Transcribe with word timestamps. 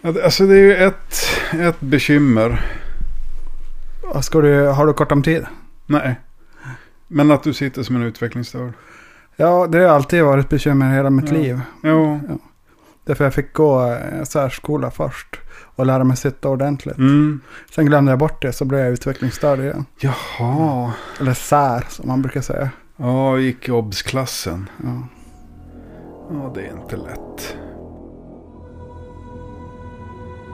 Ja, 0.00 0.14
Alltså 0.24 0.46
det 0.46 0.54
är 0.54 0.58
ju 0.62 0.74
ett, 0.76 1.14
ett 1.52 1.80
bekymmer. 1.80 2.66
Ska 4.22 4.40
du, 4.40 4.66
har 4.66 4.86
du 4.86 4.92
kort 4.92 5.12
om 5.12 5.22
tid? 5.22 5.46
Nej. 5.86 6.20
Men 7.08 7.30
att 7.30 7.42
du 7.42 7.52
sitter 7.52 7.82
som 7.82 7.96
en 7.96 8.02
utvecklingsstörd. 8.02 8.72
Ja, 9.36 9.66
det 9.66 9.78
har 9.78 9.88
alltid 9.88 10.24
varit 10.24 10.44
ett 10.44 10.50
bekymmer 10.50 10.94
hela 10.94 11.10
mitt 11.10 11.28
Ja. 11.30 11.36
liv. 11.36 11.60
Jo. 11.82 12.20
Därför 13.04 13.24
jag 13.24 13.34
fick 13.34 13.52
gå 13.52 13.92
eh, 13.92 14.22
särskola 14.24 14.90
först. 14.90 15.36
Och 15.76 15.86
lära 15.86 16.04
mig 16.04 16.16
sitta 16.16 16.48
ordentligt. 16.48 16.98
Mm. 16.98 17.40
Sen 17.74 17.86
glömde 17.86 18.12
jag 18.12 18.18
bort 18.18 18.42
det 18.42 18.52
så 18.52 18.64
blev 18.64 18.80
jag 18.80 18.90
utvecklingsstörd 18.90 19.58
igen. 19.60 19.84
Jaha. 20.00 20.92
Eller 21.20 21.34
sär 21.34 21.84
som 21.88 22.08
man 22.08 22.22
brukar 22.22 22.40
säga. 22.40 22.70
Ja, 22.96 23.38
gick 23.38 23.68
i 23.68 23.70
obs-klassen. 23.72 24.68
Ja. 24.84 25.02
Ja, 26.30 26.52
det 26.54 26.60
är 26.66 26.72
inte 26.82 26.96
lätt. 26.96 27.56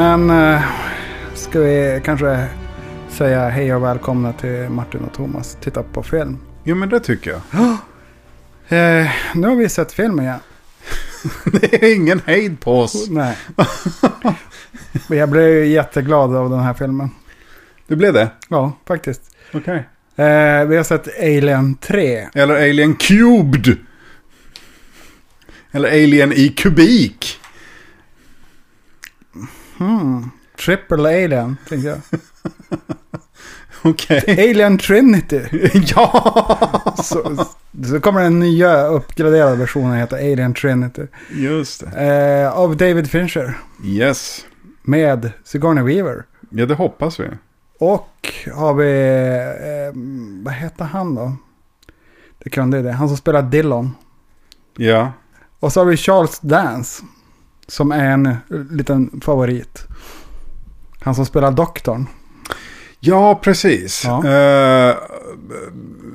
Men 0.00 0.30
eh, 0.30 0.62
ska 1.34 1.60
vi 1.60 2.00
kanske 2.04 2.46
säga 3.08 3.48
hej 3.48 3.74
och 3.74 3.84
välkomna 3.84 4.32
till 4.32 4.68
Martin 4.68 5.00
och 5.00 5.12
Thomas. 5.12 5.56
Titta 5.60 5.82
på 5.82 6.02
film. 6.02 6.38
Jo, 6.64 6.76
men 6.76 6.88
det 6.88 7.00
tycker 7.00 7.30
jag. 7.30 7.40
Eh, 8.68 9.10
nu 9.34 9.48
har 9.48 9.54
vi 9.54 9.68
sett 9.68 9.92
film 9.92 10.20
igen. 10.20 10.38
Det 11.44 11.84
är 11.84 11.94
ingen 11.94 12.20
hejd 12.26 12.60
på 12.60 12.80
oss. 12.80 13.10
Nej. 13.10 13.36
Men 15.08 15.18
jag 15.18 15.28
blev 15.28 15.64
jätteglad 15.64 16.36
av 16.36 16.50
den 16.50 16.60
här 16.60 16.74
filmen. 16.74 17.10
Det 17.86 17.96
blev 17.96 18.12
det? 18.12 18.30
Ja, 18.48 18.72
faktiskt. 18.86 19.36
Okej. 19.52 19.88
Eh, 20.16 20.64
vi 20.64 20.76
har 20.76 20.82
sett 20.82 21.18
Alien 21.18 21.74
3. 21.74 22.28
Eller 22.34 22.54
Alien 22.54 22.94
Cubed. 22.94 23.76
Eller 25.72 25.88
Alien 25.88 26.32
i 26.32 26.48
kubik. 26.48 27.39
Hmm. 29.80 30.30
Triple 30.64 31.24
Alien, 31.24 31.56
tänkte 31.68 31.88
jag. 31.88 31.98
Okej. 33.82 34.24
Alien 34.28 34.78
Trinity. 34.78 35.40
ja! 35.72 36.94
Så, 37.04 37.46
så 37.88 38.00
kommer 38.00 38.20
den 38.22 38.38
nya 38.38 38.86
uppgraderade 38.86 39.56
versionen 39.56 39.98
heta 39.98 40.16
Alien 40.16 40.54
Trinity. 40.54 41.02
Just 41.30 41.80
det. 41.80 42.44
Eh, 42.44 42.58
av 42.58 42.76
David 42.76 43.10
Fincher. 43.10 43.58
Yes. 43.84 44.46
Med 44.82 45.32
Sigourney 45.44 45.84
Weaver. 45.84 46.24
Ja, 46.50 46.66
det 46.66 46.74
hoppas 46.74 47.20
vi. 47.20 47.28
Och 47.78 48.32
har 48.54 48.74
vi, 48.74 48.92
eh, 49.46 50.00
vad 50.44 50.54
heter 50.54 50.84
han 50.84 51.14
då? 51.14 51.36
Det 52.38 52.50
kunde 52.50 52.82
det. 52.82 52.92
Han 52.92 53.08
som 53.08 53.16
spelar 53.16 53.42
Dillon. 53.42 53.94
Ja. 54.76 55.12
Och 55.60 55.72
så 55.72 55.80
har 55.80 55.84
vi 55.84 55.96
Charles 55.96 56.40
Dance. 56.40 57.02
Som 57.70 57.92
är 57.92 58.10
en 58.10 58.36
liten 58.70 59.20
favorit. 59.24 59.86
Han 61.00 61.14
som 61.14 61.26
spelar 61.26 61.50
doktorn. 61.50 62.06
Ja, 63.00 63.34
precis. 63.42 64.02
Ja. 64.04 64.28
Eh, 64.28 64.96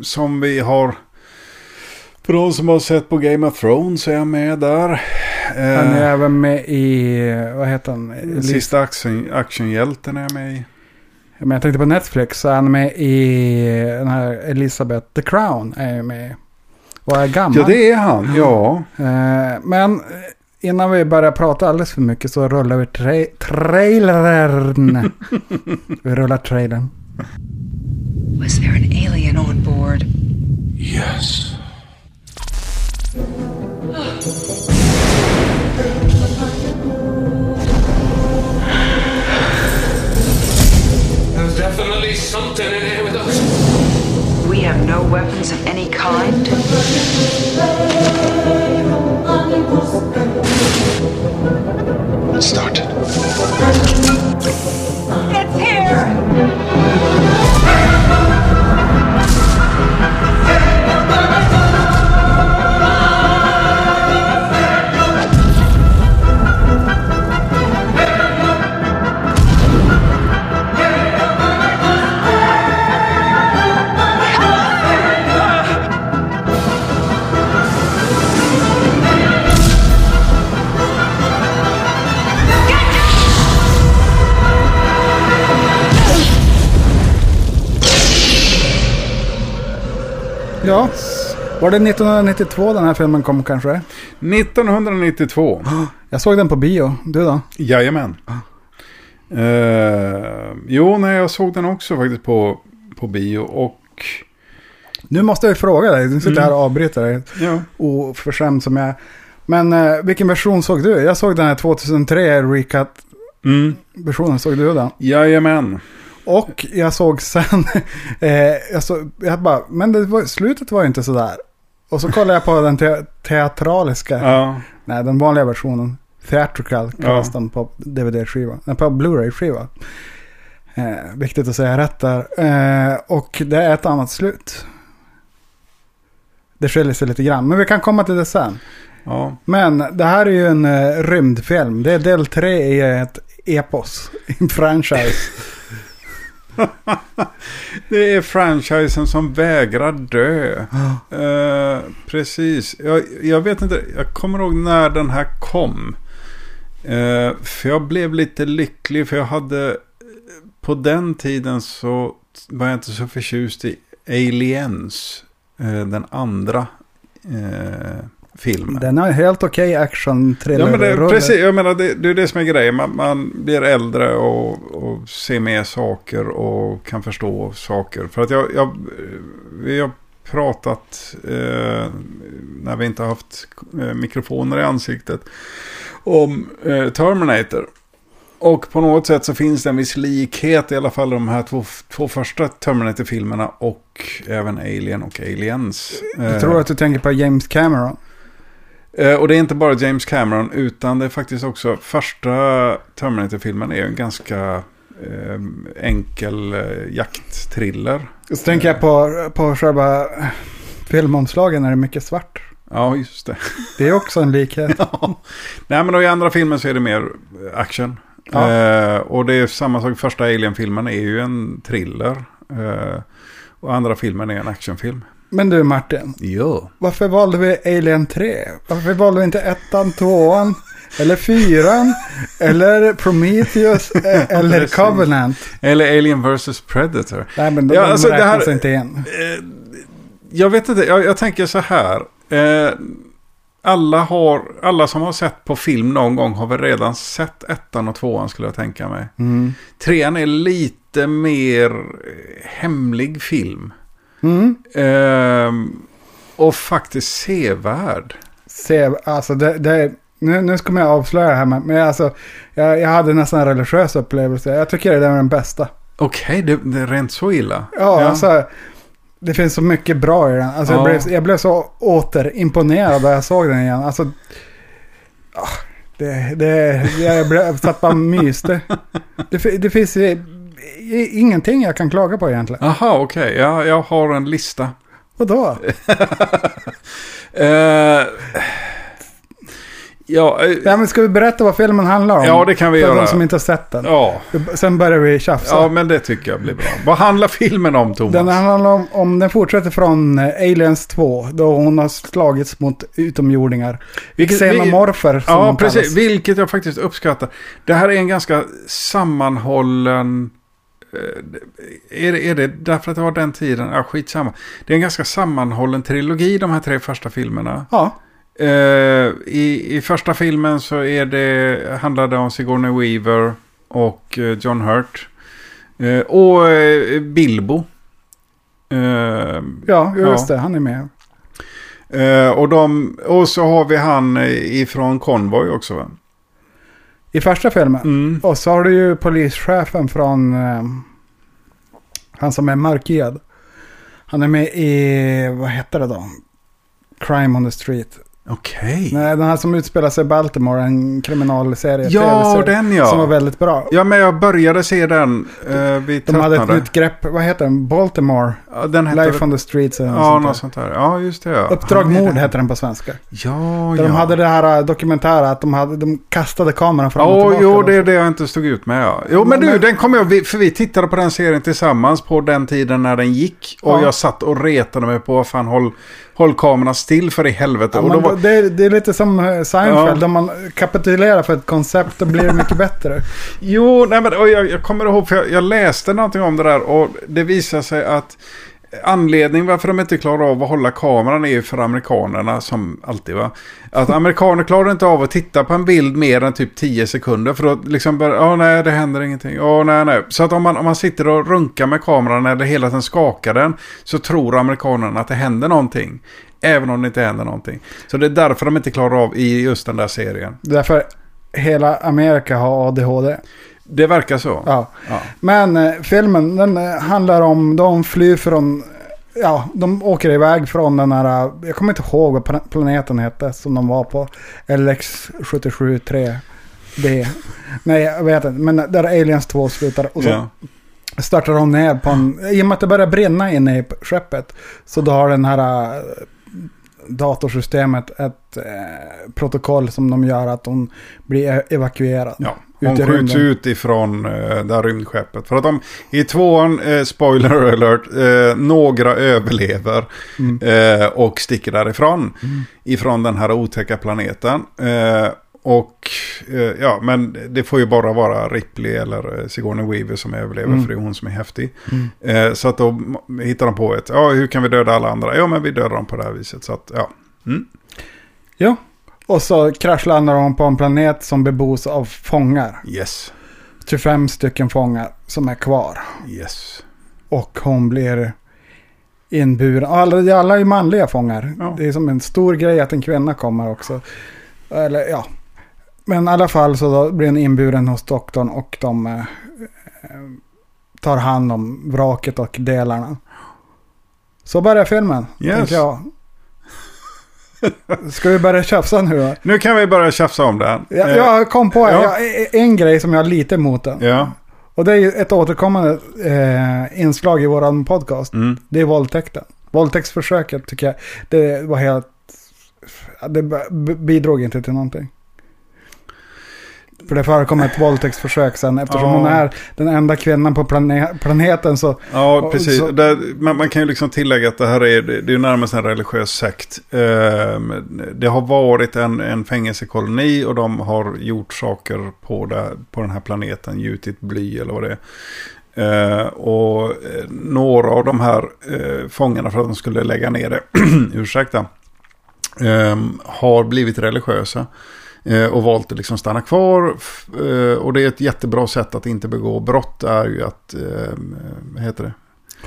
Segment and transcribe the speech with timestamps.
[0.02, 0.96] som vi har...
[2.26, 4.90] För de som har sett på Game of Thrones är jag med där.
[5.56, 7.20] Eh, Han är även med i,
[7.56, 8.44] vad heter han?
[8.44, 10.66] Sista action, actionhjälten är jag med i.
[11.38, 15.74] Men jag tänkte på Netflix så är han med i den här Elizabeth The Crown.
[15.78, 16.36] Är med i.
[17.04, 17.58] Och är gammal.
[17.60, 18.34] Ja, det är han.
[18.36, 18.84] Ja.
[18.98, 20.02] Eh, men
[20.66, 25.12] innan vi börjar prata alldeles för mycket så rullar vi tra- trailern.
[26.04, 26.90] vi rullar trailern.
[28.40, 30.04] Was there an alien on board?
[30.78, 31.56] Yes.
[41.36, 44.48] There's definitely something in here with us.
[44.48, 46.48] We have no weapons of any kind.
[52.42, 52.82] Let's.
[55.36, 56.65] It's here!
[90.68, 90.90] Ja,
[91.62, 93.82] var det 1992 den här filmen kom kanske?
[94.20, 95.64] 1992.
[96.10, 96.94] Jag såg den på bio.
[97.06, 97.42] Du då?
[97.58, 98.16] Jajamän.
[99.32, 102.60] Eh, jo, nej, jag såg den också faktiskt på,
[103.00, 103.40] på bio.
[103.40, 103.80] Och
[105.04, 106.08] Nu måste jag fråga dig.
[106.08, 107.22] Du sitter här och avbryter dig.
[107.42, 108.94] ja, Oförskämd som jag är.
[109.46, 110.90] Men eh, vilken version såg du?
[110.92, 113.76] Jag såg den här 2003 Recut-versionen.
[114.30, 114.90] mm, Såg du den?
[114.98, 115.80] jajamän.
[116.26, 117.44] Och jag såg sen,
[118.20, 121.36] eh, jag, såg, jag bara, men det var, slutet var ju inte sådär.
[121.90, 125.98] Och så kollade jag på den te, teatraliska, Ja, nej den vanliga versionen.
[126.30, 127.40] Theatrical kallas Ja.
[127.40, 129.68] den på DVD-skiva, nej på Blu-ray-skiva.
[130.76, 132.18] Eh, viktigt att säga rätt där.
[132.38, 134.66] Eh, och det är ett annat slut.
[136.58, 138.60] Det skiljer sig lite grann, men vi kan komma till det sen.
[139.04, 139.38] ja.
[139.46, 141.84] Men det här är ju en eh, rymdfilm.
[141.84, 145.18] Det är del tre i ett epos, en franchise.
[147.90, 150.66] Det är franchisen som vägrar dö.
[151.10, 152.76] Eh, precis.
[152.80, 153.84] Jag, jag vet inte.
[153.96, 155.96] Jag kommer ihåg när den här kom.
[156.84, 159.08] Eh, för jag blev lite lycklig.
[159.08, 159.78] För jag hade.
[160.62, 162.16] På den tiden så
[162.50, 163.76] var jag inte så förtjust i
[164.08, 165.24] Aliens.
[165.58, 166.68] Eh, den andra
[168.36, 168.82] eh, filmen.
[168.82, 172.14] Den har helt okej action Ja, men det, thriller precis, jag menar det, det är
[172.14, 172.76] det som är grejen.
[172.76, 178.08] Man, man blir äldre och, och ser mer saker och kan förstå saker.
[178.12, 178.78] För att jag, jag
[179.60, 179.92] vi har
[180.24, 181.86] pratat eh,
[182.64, 183.48] när vi inte har haft
[183.80, 185.22] eh, mikrofoner i ansiktet
[186.04, 187.68] om eh, Terminator.
[188.40, 191.44] Och på något sätt så finns det en viss likhet i alla fall de här
[191.44, 195.94] två, två första Terminator-filmerna och även Alien och Aliens.
[196.18, 197.98] Jag tror att du tänker på James Cameron.
[198.98, 202.30] Eh, Och det är inte bara James Cameron utan det är faktiskt också första
[202.96, 204.64] Terminator-filmen är en ganska
[205.04, 205.40] eh,
[205.82, 206.62] enkel eh,
[206.92, 208.02] jaktthriller.
[208.30, 210.06] Så tänker jag på, på själva
[210.88, 212.42] filmomslagen när det är mycket svart.
[212.72, 213.36] Ja, just det.
[213.78, 214.72] Det är också en likhet.
[214.78, 215.22] Ja.
[215.68, 217.04] Nej, men då i andra filmen så är det mer
[217.54, 218.00] action.
[218.32, 218.52] Ja.
[218.52, 222.26] Eh, och det är samma sak, första Alien-filmen är ju en thriller.
[222.50, 223.02] Eh,
[223.60, 225.04] och andra filmen är en actionfilm.
[225.30, 226.70] Men du Martin, Ja.
[226.78, 228.36] varför valde vi Alien 3?
[228.68, 230.56] Varför valde vi inte ettan, tvåan,
[231.00, 231.94] eller fyran,
[232.40, 234.68] eller Prometheus, eh, eller.
[234.68, 235.38] Covenant?
[235.62, 237.26] Eller Alien vs Predator.
[237.38, 239.04] Nej men de, Ja, alltså, det räknas här- inte in.
[239.08, 239.44] Eh,
[240.30, 242.02] jag vet inte, jag, jag tänker så här.
[242.30, 242.72] Eh,
[243.62, 247.88] alla, har, alla som har sett på film någon gång har väl redan sett ettan
[247.88, 249.08] och tvåan skulle jag tänka mig.
[249.20, 249.54] Mm.
[249.86, 253.74] Trean är lite mer eh, hemlig film.
[254.26, 254.56] Mm.
[254.76, 255.80] Ehm,
[256.36, 258.16] och faktiskt sevärd.
[258.48, 262.12] Se, alltså det, det, nu, nu ska jag avslöja det här men, alltså,
[262.54, 264.50] jag, jag hade nästan en religiös upplevelse.
[264.56, 265.68] Jag tycker det är den bästa.
[265.98, 267.66] Okej, det, det är rent så illa.
[267.80, 268.44] Ja, alltså.
[269.20, 270.50] Det finns så mycket bra i den.
[270.50, 270.78] Alltså, Ja.
[270.90, 273.84] jag, blev, jag blev så återimponerad när jag såg den igen.
[273.84, 274.12] Alltså,
[275.34, 275.48] ah,
[275.98, 278.62] det, det, jag blev, satt bara myste.
[279.30, 279.98] Det, det finns
[281.12, 282.66] ingenting jag kan klaga på egentligen.
[282.80, 283.36] Jaha, okej.
[283.38, 284.70] Ja, jag har en lista.
[285.18, 285.58] Vadå?
[287.38, 287.48] Eh,
[290.06, 292.26] ja, eh, Ja, men ska vi berätta vad filmen handlar om?
[292.26, 293.02] Ja, det kan vi För göra.
[293.02, 293.86] de som inte har sett den.
[293.86, 294.22] ja.
[294.54, 295.56] Sen börjar vi tjafsa.
[295.56, 296.66] ja, men det tycker jag blir bra.
[296.86, 298.14] Vad handlar filmen om, Thomas?
[298.14, 301.28] Den handlar om, om den fortsätter från eh, Aliens 2.
[301.34, 303.80] Då hon har slagits mot utomjordingar.
[304.16, 305.82] Vilket- Xenomorfer som Ja, precis.
[305.82, 305.98] kallas.
[305.98, 307.30] Vilket jag faktiskt uppskattar.
[307.66, 310.30] Det här är en ganska sammanhållen...
[310.96, 313.70] eh, Är det, är det därför att det var den tiden?
[313.74, 314.34] Ja, skitsamma.
[314.66, 317.66] Det är en ganska sammanhållen trilogi, de här tre första filmerna.
[317.72, 317.96] Ja,
[318.40, 323.34] Eh, i, I första filmen så är det, handlar det om Sigourney Weaver
[323.68, 325.08] och eh, John Hurt.
[325.80, 327.64] Eh, och eh, Bilbo.
[329.66, 330.36] Ja, just Ja.
[330.36, 330.42] det.
[330.42, 330.88] Han är med.
[332.36, 335.92] och, de, och så har vi han ifrån Convoy också?
[337.16, 337.82] I första filmen.
[337.82, 338.20] Mm.
[338.24, 340.34] Och så har du ju polischefen från...
[340.34, 340.64] Eh,
[342.12, 343.20] han som är mörkhyad.
[344.06, 345.36] Han är med i...
[345.40, 346.10] Vad heter det då?
[347.00, 348.00] Crime on the Street.
[348.30, 348.90] Okej.
[348.94, 350.62] Nej, den här som utspelar sig i Baltimore.
[350.62, 351.88] En kriminalserie.
[351.90, 352.86] Ja, den ja.
[352.86, 353.68] Som var väldigt bra.
[353.72, 355.28] Ja, men jag började se den.
[355.50, 355.56] Uh,
[355.86, 357.06] vi De hade ett nytt grepp.
[357.06, 357.68] Vad heter den?
[357.68, 358.34] Baltimore.
[358.56, 359.06] Ja, den hette...
[359.06, 359.80] Life on the Streets.
[359.80, 360.72] Eller Ja, något något sånt där.
[360.74, 361.30] Ja, just det.
[361.30, 361.48] Ja.
[361.48, 362.92] Uppdrag mord heter den på svenska.
[363.10, 363.30] Ja,
[363.78, 363.88] Där ja.
[363.90, 367.22] de hade det här äh, dokumentära att de, hade, de kastade kameran fram och Ja,
[367.38, 367.44] tillbaka.
[367.44, 368.84] jo, det är det jag inte stod ut med.
[368.84, 369.04] Ja.
[369.12, 370.28] Jo, men Men- du, den kommer jag...
[370.28, 373.58] För vi tittade på den serien tillsammans på den tiden när den gick.
[373.62, 373.82] Och Ja.
[373.82, 375.72] jag satt och retade mig på, fan håll,
[376.16, 377.78] håll kameran still för i helvete.
[377.78, 380.06] Ja, och då var, det, det är lite som eh, Seinfeld, Ja.
[380.06, 383.02] om man kapitulerar för ett koncept då blir det mycket bättre.
[383.40, 386.44] Jo, nej men och jag, jag kommer ihåg, för jag, jag läste någonting om det
[386.44, 388.18] där och det visar sig att
[388.84, 393.16] Anledning varför de inte klarar av att hålla kameran är ju för amerikanerna som alltid
[393.16, 393.32] va.
[393.72, 397.34] Att amerikaner klarar inte av att titta på en bild mer än typ 10 sekunder
[397.34, 400.04] för då liksom bara, ja nej det händer ingenting, ja nej nej.
[400.10, 403.34] Så att om man, om man sitter och runkar med kameran eller hela tiden skakar
[403.34, 403.54] den
[403.84, 406.00] så tror amerikanerna att det händer någonting.
[406.42, 407.60] Även om det inte händer någonting.
[407.88, 410.38] Så det är därför de inte klarar av i just den där serien.
[410.42, 410.84] Därför
[411.34, 413.18] hela Amerika har ADHD.
[413.68, 414.44] Det verkar så.
[414.46, 414.68] Ja.
[414.90, 415.00] Ja.
[415.20, 418.64] Men eh, filmen den eh, handlar om, de flyr från,
[419.16, 423.00] ja, de åker iväg från den här, eh, jag kommer inte ihåg vad pla- planeten
[423.00, 424.08] hette som de var på.
[424.48, 426.20] LX773B.
[427.64, 428.40] Nej, jag vet inte.
[428.42, 429.90] Men där Aliens 2 slutar.
[429.98, 430.28] Och så Ja.
[430.98, 432.20] startar de ner på en...
[432.32, 434.34] I och med att det börjar brinna inne i skeppet.
[434.66, 435.82] Så då har den här
[436.88, 438.44] datorsystemet ett äh,
[439.16, 440.70] protokoll som de gör att hon
[441.06, 442.16] blir e- evakuerad.
[442.18, 445.28] Ja, hon i skjuts ut ifrån uh, det här rymdskeppet.
[445.28, 445.60] För att de
[445.92, 449.86] i tvåan, eh, spoiler alert, eh, några överlever
[450.20, 450.40] Mm.
[450.82, 452.14] eh, och sticker därifrån.
[452.64, 454.42] Ifrån den här otäcka planeten.
[454.60, 455.08] Eh,
[455.48, 455.90] och
[456.34, 460.48] eh, ja, men det får ju bara vara Ripley eller eh, Sigourney Weaver som överlever
[460.48, 460.62] Mm.
[460.62, 461.54] för det är hon som är häftig.
[461.72, 462.28] Mm.
[462.28, 462.82] Eh, så att då
[463.24, 465.18] hittar de på ett, ja hur kan vi döda alla andra?
[465.18, 466.44] Ja men vi dödar dem på det här viset.
[466.44, 466.90] Så att ja.
[467.28, 467.46] Mm.
[468.38, 468.56] Ja.
[469.08, 472.62] Och så kraschlandar de på en planet som bebos av fångar.
[472.68, 473.14] Yes.
[473.68, 475.80] 25 stycken fångar som är kvar.
[476.08, 476.64] Yes.
[477.10, 478.14] Och hon blir
[479.10, 479.72] inburen.
[479.72, 481.34] Alla, alla är manliga fångar.
[481.40, 481.56] Ja.
[481.58, 483.82] Det är som en stor grej att en kvinna kommer också.
[484.50, 485.06] Eller ja.
[485.86, 489.04] Men i alla fall så blir hon inburen hos doktorn och de eh,
[490.82, 492.98] tar hand om vraket och delarna.
[494.24, 495.06] Så börjar filmen.
[495.20, 495.52] Yes.
[495.52, 495.92] Jag.
[497.92, 499.16] Ska vi börja tjafsa nu då?
[499.22, 500.66] Nu kan vi börja tjafsa om den.
[500.70, 501.82] Jag, Eh, jag kom på ja.
[501.82, 503.78] jag, en grej som jag har lite emot den.
[503.82, 504.12] ja.
[504.56, 508.14] Och det är ett återkommande eh, inslag i våran podcast.
[508.14, 508.38] Mm.
[508.50, 509.24] Det är våldtäkten.
[509.52, 510.76] Våldtäktsförsöket tycker jag,
[511.10, 511.88] det var helt...
[513.10, 513.22] Det
[513.76, 514.88] bidrog inte till någonting.
[516.88, 518.58] För det förekom ett våldtäktsförsök sen.
[518.58, 518.98] Eftersom Ja.
[518.98, 521.80] hon är den enda kvinnan på plane- planeten så...
[521.94, 522.58] Ja, precis.
[522.60, 525.54] så- Där, man, man kan ju liksom tillägga att det här är, det är närmast
[525.54, 526.60] en religiös sekt.
[526.72, 527.54] Ehm,
[527.96, 532.90] det har varit en, en fängelsekoloni och de har gjort saker på, det, på den
[532.92, 534.78] här planeten, gjutit bly eller vad det är.
[536.02, 540.30] Eh, och eh, några av de här eh, fångarna för att de skulle lägga ner
[540.30, 540.40] det,
[540.94, 541.46] ursäkta,
[542.42, 544.46] ehm, har blivit religiösa.
[545.06, 546.76] Eh, Och valt att liksom stanna kvar.
[547.20, 551.16] Eh, Och det är ett jättebra sätt att inte begå brott är ju att, ehm,
[551.54, 551.92] vad heter det?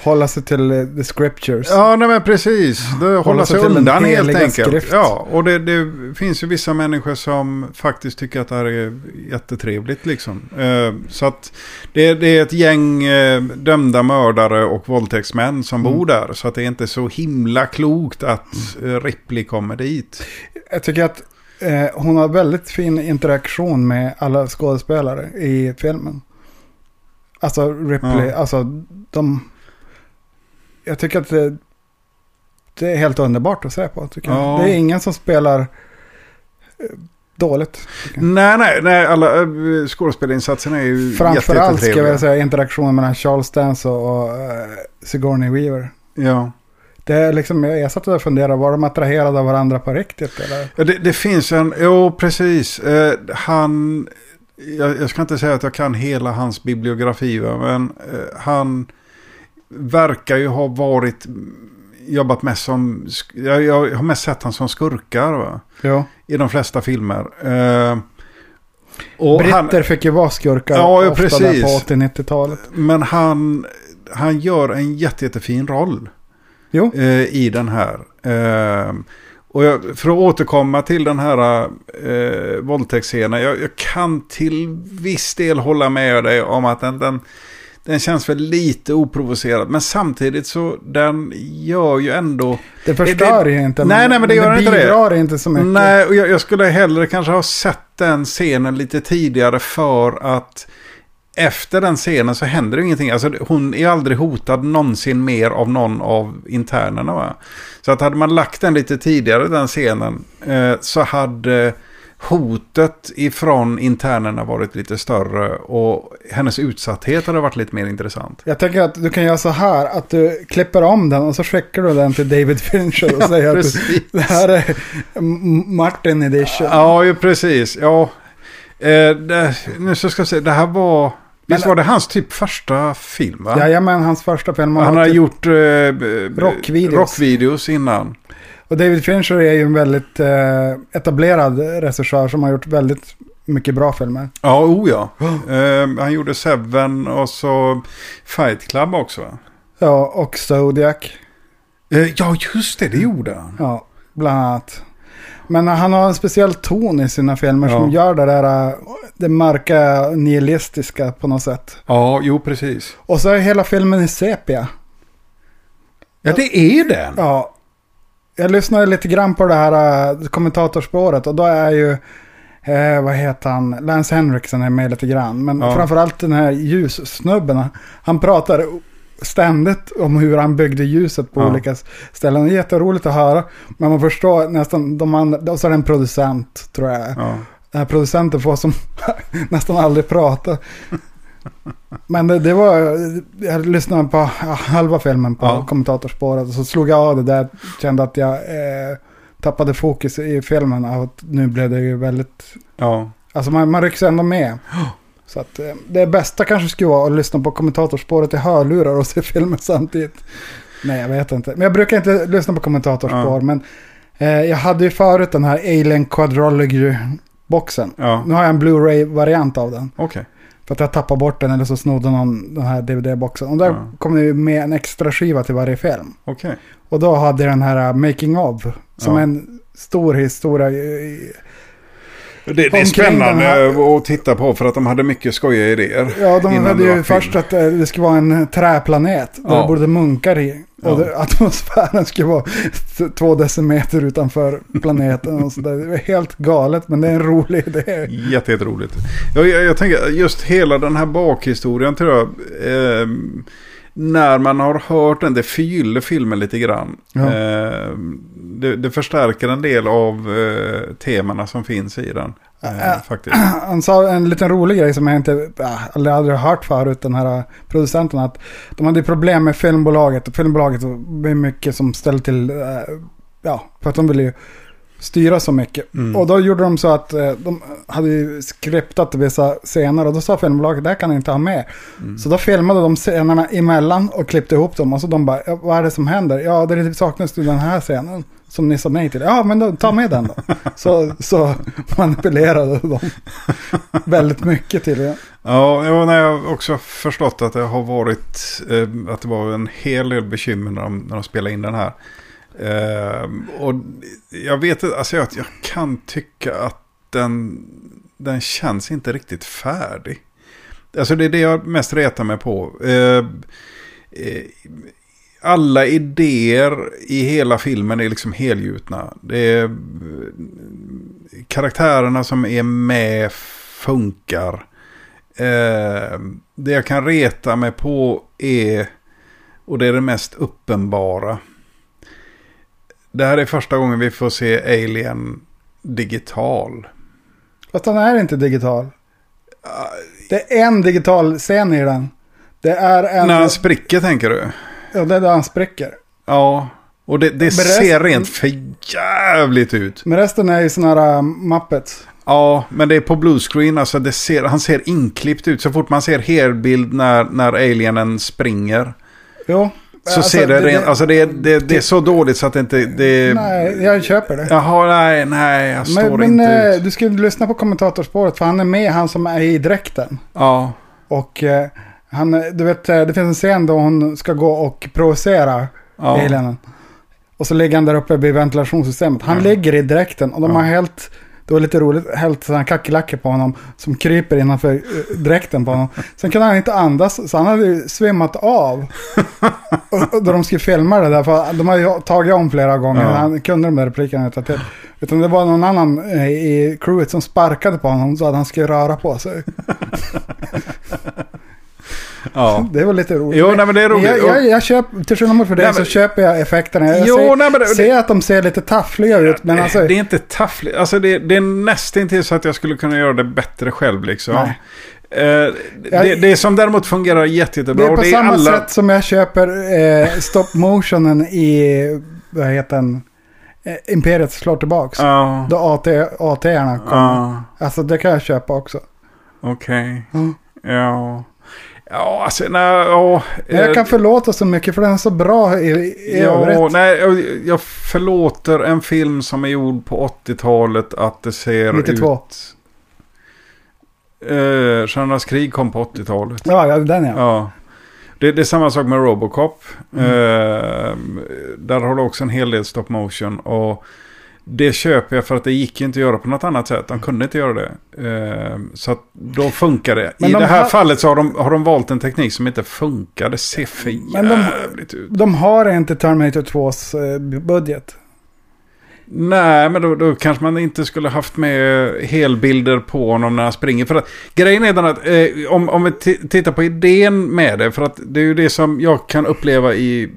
[0.05, 1.67] Hålla sig till eh, the scriptures.
[1.71, 2.81] Ja, nej men precis.
[3.00, 4.69] Det hålla sig sig den undan helt enkelt.
[4.69, 4.88] skrift.
[4.93, 9.00] Ja, och det, det finns ju vissa människor som faktiskt tycker att det här är
[9.31, 10.43] jättetrevligt liksom.
[10.59, 11.53] Eh, Så att
[11.93, 15.93] det, det är ett gäng eh, dömda mördare och våldtäktsmän som Mm.
[15.93, 16.31] bor där.
[16.33, 20.23] Så att det är inte så himla klokt att eh, Ripley kommer dit.
[20.71, 21.23] Jag tycker att
[21.61, 26.21] eh, hon har väldigt fin interaktion med alla skådespelare i filmen.
[27.41, 28.35] Alltså Ripley, Ja.
[28.37, 28.62] alltså
[29.11, 29.50] de...
[30.85, 31.57] Jag tycker att det,
[32.75, 34.09] det är helt underbart att se på.
[34.09, 34.59] Tycker Ja.
[34.59, 34.61] jag.
[34.69, 35.67] Det är ingen som spelar eh,
[37.37, 37.88] dåligt.
[38.17, 39.47] Nej, nej, nej, alla äh,
[39.87, 44.31] skådespelarinsatserna är ju Framförallt ska jag vilja säga interaktionen mellan Charles Dance och, och
[45.03, 45.91] Sigourney Weaver.
[46.15, 46.53] Ja.
[47.09, 50.41] Det är liksom, jag, satt och funderade, var de attraherade av varandra på riktigt?
[50.41, 50.69] Eller?
[50.77, 52.79] Ja, det, det finns en, jo precis.
[52.79, 54.07] Eh, han,
[54.79, 58.87] jag, jag ska inte säga att jag kan hela hans bibliografi, men eh, han
[59.69, 61.27] verkar ju ha varit,
[62.07, 65.61] jobbat mest som, jag, jag har mest sett han som skurkar va?
[65.83, 66.05] Jo.
[66.27, 67.27] i de flesta filmer.
[67.43, 67.99] Eh,
[69.19, 71.41] och han, Britter fick ju vara skurkar Ja, ja, ofta precis.
[71.41, 72.61] där på 80-90-talet.
[72.71, 73.67] men han,
[74.12, 76.09] han gör en jätte, jättefin roll.
[76.70, 76.92] Jo.
[76.94, 77.98] eh, i den här.
[78.22, 78.92] Eh,
[79.50, 81.62] och jag, för att återkomma till den här
[82.04, 83.42] eh, våldtäktsscenen.
[83.42, 84.68] Jag, jag kan till
[85.00, 87.20] viss del hålla med dig om att den, den,
[87.84, 89.68] den känns väl lite oprovocerad.
[89.70, 92.58] Men samtidigt så den gör ju ändå...
[92.84, 93.84] Det förstör det- ju inte.
[93.84, 94.78] Nej, nej, men det gör inte det.
[94.78, 95.66] bidrar inte så mycket.
[95.66, 100.66] Nej, och jag, jag skulle hellre kanske ha sett den scenen lite tidigare för att
[101.38, 103.11] efter den scenen så händer det ingenting.
[103.11, 107.14] Alltså hon är aldrig hotad någonsin mer av någon av internerna.
[107.14, 107.37] Va?
[107.83, 111.73] Så att hade man lagt den lite tidigare den scenen eh, så hade
[112.18, 118.42] hotet ifrån internerna varit lite större och hennes utsatthet hade varit lite mer intressant.
[118.45, 121.45] Jag tänker att du kan göra så här, att du klipper om den och så
[121.45, 124.02] skickar du den till David Fincher och säger att du, precis.
[124.12, 124.75] det här är
[125.76, 126.66] Martin edition.
[126.71, 127.76] Ja, ju precis.
[127.80, 128.02] Ja,
[128.78, 131.12] eh, det, nu så ska jag säga, det här var...
[131.49, 133.59] Visst var det hans typ första film va?
[133.59, 134.76] Jajamän, hans första film.
[134.76, 135.52] Han har typ- gjort eh,
[136.43, 136.95] Rockvideos.
[136.95, 138.14] rockvideos innan.
[138.69, 140.26] Och David Fincher är ju en väldigt eh,
[140.93, 144.28] etablerad regissör som har gjort väldigt mycket bra filmer.
[144.43, 145.11] Ja, oh ja.
[145.55, 147.83] Eh, han gjorde Seven och så
[148.25, 149.38] Fight Club också va?
[149.78, 150.97] Ja, och Zodiac.
[151.90, 153.57] Eh, ja, just det, det gjorde han.
[153.59, 154.83] Ja, bland annat.
[155.49, 158.05] Men han har en speciell ton i sina filmer som Ja.
[158.05, 158.75] gör det där, eh,
[159.17, 161.76] det mörka nihilistiska på något sätt.
[161.87, 162.97] Ja, jo precis.
[162.99, 164.69] Och så är hela filmen i sepia.
[166.23, 167.14] Ja, det är den.
[167.17, 167.55] Ja.
[168.37, 171.90] Jag lyssnade lite grann på det här uh, kommentatorspåret och då är ju,
[172.62, 175.45] eh, vad heter han, Lance Henriksen är med lite grann.
[175.45, 175.75] Men Ja.
[175.75, 177.64] framförallt den här ljussnubben,
[178.02, 178.64] han pratar
[179.22, 181.46] ständigt om hur han byggde ljuset på Ja.
[181.48, 181.75] olika
[182.12, 182.44] ställen.
[182.44, 183.44] Det är jätteroligt att höra.
[183.78, 187.00] Men man förstår nästan, de andra, och så är det en producent tror jag.
[187.16, 187.34] Ja.
[187.70, 188.72] Den här producenten får som
[189.50, 190.58] nästan aldrig prata.
[192.06, 192.98] Men det, det var,
[193.40, 194.18] jag lyssnade på
[194.58, 195.66] halva filmen på Ja.
[195.68, 197.48] kommentatorspåret och så slog jag av det där.
[197.82, 198.96] Kände att jag, eh,
[199.42, 202.44] tappade fokus i filmen att nu blev det ju väldigt...
[202.76, 203.10] Ja.
[203.32, 204.58] Alltså man, man rycks ändå med.
[205.28, 209.06] Så att eh, det bästa kanske skulle vara att lyssna på kommentatorspåret i hörlurar och
[209.06, 210.14] se filmen samtidigt.
[210.85, 211.50] Nej, jag vet inte.
[211.50, 213.38] Men jag brukar inte lyssna på kommentatorspår.
[213.38, 213.40] Ja.
[213.40, 213.62] Men
[214.18, 217.90] eh, jag hade ju förut den här Alien Quadrology-boxen.
[217.97, 218.25] Ja.
[218.26, 219.90] Nu har jag en Blu-ray-variant av den.
[219.97, 220.25] Okej.
[220.66, 223.49] För att jag tappade bort den eller så snodde någon den här DVD-boxen.
[223.49, 223.87] Och där Ja.
[223.99, 226.14] kom det med en extra skiva till varje film.
[226.25, 226.56] Okej.
[226.88, 228.66] Och då hade jag den här uh, Making of.
[228.97, 230.70] Som en stor historia.
[232.55, 236.14] Det, det är spännande här- att titta på för att de hade mycket skojiga idéer.
[236.21, 239.31] Ja, de hade ju först att eh, det skulle vara en träplanet.
[239.35, 239.61] Där Ja.
[239.62, 240.64] det bodde munkar i.
[240.83, 241.23] Och Ja.
[241.23, 242.45] atmosfären skulle vara
[243.19, 245.43] två decimeter utanför planeten.
[245.43, 245.73] Och så där.
[245.76, 248.07] Det var helt galet, men det är en rolig idé.
[248.33, 248.95] Jätte, jätteroligt.
[249.35, 252.23] Jag, jag, jag tänker just hela den här bakhistorien tror jag.
[253.00, 253.09] Eh,
[254.00, 256.97] när man har hört den, det förgyller filmen lite grann.
[257.12, 257.21] Ja.
[257.21, 257.90] Eh,
[258.37, 262.35] det, det förstärker en del av eh, temana som finns i den.
[262.62, 263.02] Eh, Äh.
[263.02, 263.37] faktiskt.
[263.67, 267.43] Han sa en liten rolig grej som jag inte äh, aldrig, hört förut, den här
[267.69, 268.21] producenten.
[268.21, 268.38] Att
[268.71, 270.28] de hade problem med filmbolaget.
[270.28, 272.57] Och filmbolaget var mycket som ställde till, äh,
[273.43, 274.33] ja, för att de ville ju
[274.99, 275.95] styra så mycket.
[275.95, 276.17] Mm.
[276.17, 280.21] Och då gjorde de så att eh, de hade ju skriptat vissa scener och då
[280.21, 281.64] sa filmbolaget det här kan ni inte ha med.
[282.00, 282.19] Mm.
[282.19, 285.78] Så då filmade de scenerna emellan och klippte ihop dem och så de bara, vad
[285.78, 286.38] är det som händer?
[286.38, 289.21] Ja, det saknas ju den här scenen som ni sa nej till.
[289.21, 290.35] Ja, men då, ta med den då.
[290.76, 291.55] så, så
[291.99, 292.99] manipulerade de
[294.05, 295.17] väldigt mycket till det.
[295.43, 300.09] Ja, jag har också förstått att det har varit eh, att det var en hel
[300.09, 301.93] del bekymmer när de, när de spelade in den här.
[302.59, 303.75] Eh, och
[304.31, 307.65] jag vet inte, alltså jag, jag kan tycka att den,
[308.17, 310.19] den känns inte riktigt färdig.
[310.99, 312.73] Alltså det är det jag mest retar mig på.
[312.85, 313.27] Eh,
[314.11, 314.45] eh,
[315.41, 319.15] alla idéer i hela filmen är liksom helgjutna.
[319.21, 319.71] Det är eh,
[321.49, 324.67] karaktärerna som är med funkar.
[325.37, 328.87] Ehm, det jag kan reta mig på är,
[329.65, 331.38] och det är det mest uppenbara.
[333.18, 335.40] Det här är första gången vi får se Alien
[335.83, 336.87] digital.
[337.72, 338.87] Fast den är inte digital.
[340.31, 342.09] Det är en digital scen i den.
[342.61, 343.26] Det är en...
[343.26, 344.48] När han spricker tänker du?
[344.94, 345.90] Ja, det är där han spricker.
[346.26, 346.68] Ja,
[347.04, 348.50] och det, det Men ser resten- rent för
[348.94, 350.04] jävligt ut.
[350.04, 352.07] Men resten är ju sådana här uh, Muppets.
[352.26, 353.78] Ja, men det är på bluescreen.
[353.78, 355.62] Alltså det ser, han ser inklippt ut.
[355.62, 358.94] Så fort man ser helbild när, när alienen springer.
[359.46, 359.70] Jo.
[360.09, 362.53] Så Alltså, ser det, rent, alltså det, är- det, det är så dåligt så att
[362.53, 362.77] det inte...
[362.85, 364.47] Det, Nej, jag köper det.
[364.51, 366.85] Jaha, nej, nej, jag står men men inte eh, ut.
[366.85, 370.18] du ska lyssna på kommentatorspåret för han är med, han som är i dräkten.
[370.33, 370.73] Ja,
[371.09, 371.66] Och eh,
[372.11, 375.66] han, du vet, eh, det finns en scen då hon ska gå och provocera
[375.97, 376.05] ja.
[376.23, 376.57] alienen.
[377.37, 379.23] Och så ligger han där uppe vid ventilationssystemet.
[379.23, 379.42] Han Ja.
[379.42, 380.57] ligger i dräkten och de Ja.
[380.57, 381.11] har hällt,
[381.48, 384.80] det var lite roligt, hällt sådana kackerlackor på honom som kryper innanför eh,
[385.16, 385.88] dräkten på honom.
[386.16, 388.87] Sen kunde han inte andas så han hade ju svimmat av.
[389.90, 392.78] och, och då de skulle filma det där, för de har ju tagit om flera
[392.78, 393.02] gånger.
[393.02, 393.08] Ja.
[393.08, 394.61] Han kunde de där replikerna utan till.
[395.00, 398.44] Utan det var någon annan eh, i crewet som sparkade på honom så att han
[398.44, 399.42] skulle röra på sig.
[402.33, 402.68] ja.
[402.72, 403.38] Det var lite roligt.
[403.40, 404.04] Jo, nej, men det är roligt.
[404.04, 406.87] Jag, jag, jag köper, till skillnad mot för dig så köper jag effekterna.
[406.87, 409.44] Jag Jo, ser, nej, men det- ser att de ser lite taffliga ut.
[409.44, 410.76] Men alltså, det är inte taffligt.
[410.76, 414.35] Alltså det, det är nästan så att jag skulle kunna göra det bättre själv liksom.
[414.35, 414.59] Nej.
[415.11, 415.54] Eh,
[415.90, 417.87] det, det som däremot fungerar jätte, jättebra.
[417.87, 418.59] det är på det är samma alla...
[418.59, 419.48] sätt som jag köper
[419.81, 423.02] eh, stop motionen i, vad heter den,
[423.64, 424.98] eh, Imperiet slår tillbaks.
[424.98, 425.87] Ja, Då AT,
[426.18, 427.02] AT-erna kommer.
[427.02, 428.81] ja, Alltså det kan jag köpa också.
[429.40, 430.02] okej.
[430.14, 430.35] Mm.
[430.62, 431.24] Ja.
[431.90, 433.22] Ja, alltså nej, ja.
[433.46, 436.72] Jag eh, kan förlåta så mycket för den är så bra i, i Ja, övrigt.
[436.72, 442.14] nej, jag, jag förlåter en film som är gjord på 80-talet att det ser 92.
[442.14, 442.55] ut...
[444.31, 446.42] Eh, Stjärnornas krig kom på 80-talet.
[446.44, 447.12] Ja, ja, den ja.
[447.16, 447.51] Ja.
[448.18, 449.64] Det, det är samma sak med Robocop.
[449.92, 450.05] Mm.
[450.05, 450.96] Eh,
[451.59, 453.38] där har du också en hel del stop motion.
[453.40, 453.85] Och
[454.50, 456.88] det köper jag för att det gick ju inte att göra på något annat sätt.
[456.88, 457.70] De kunde inte göra det.
[458.08, 460.12] Eh, så att då funkar det.
[460.18, 462.32] Men I de det här har- fallet så har de, har de valt en teknik
[462.32, 463.30] som inte funkar.
[463.30, 465.11] Det ser för jävligt ut.
[465.11, 467.96] De har inte Terminator 2s eh, budget.
[469.11, 473.52] Nej, men då, då kanske man inte skulle haft med helbilder på honom när han
[473.52, 473.84] springer.
[473.84, 477.58] För att grejen är den att eh, om, om vi ti- tittar på idén med
[477.58, 477.72] det.
[477.72, 480.08] För att det är ju det som jag kan uppleva i eh,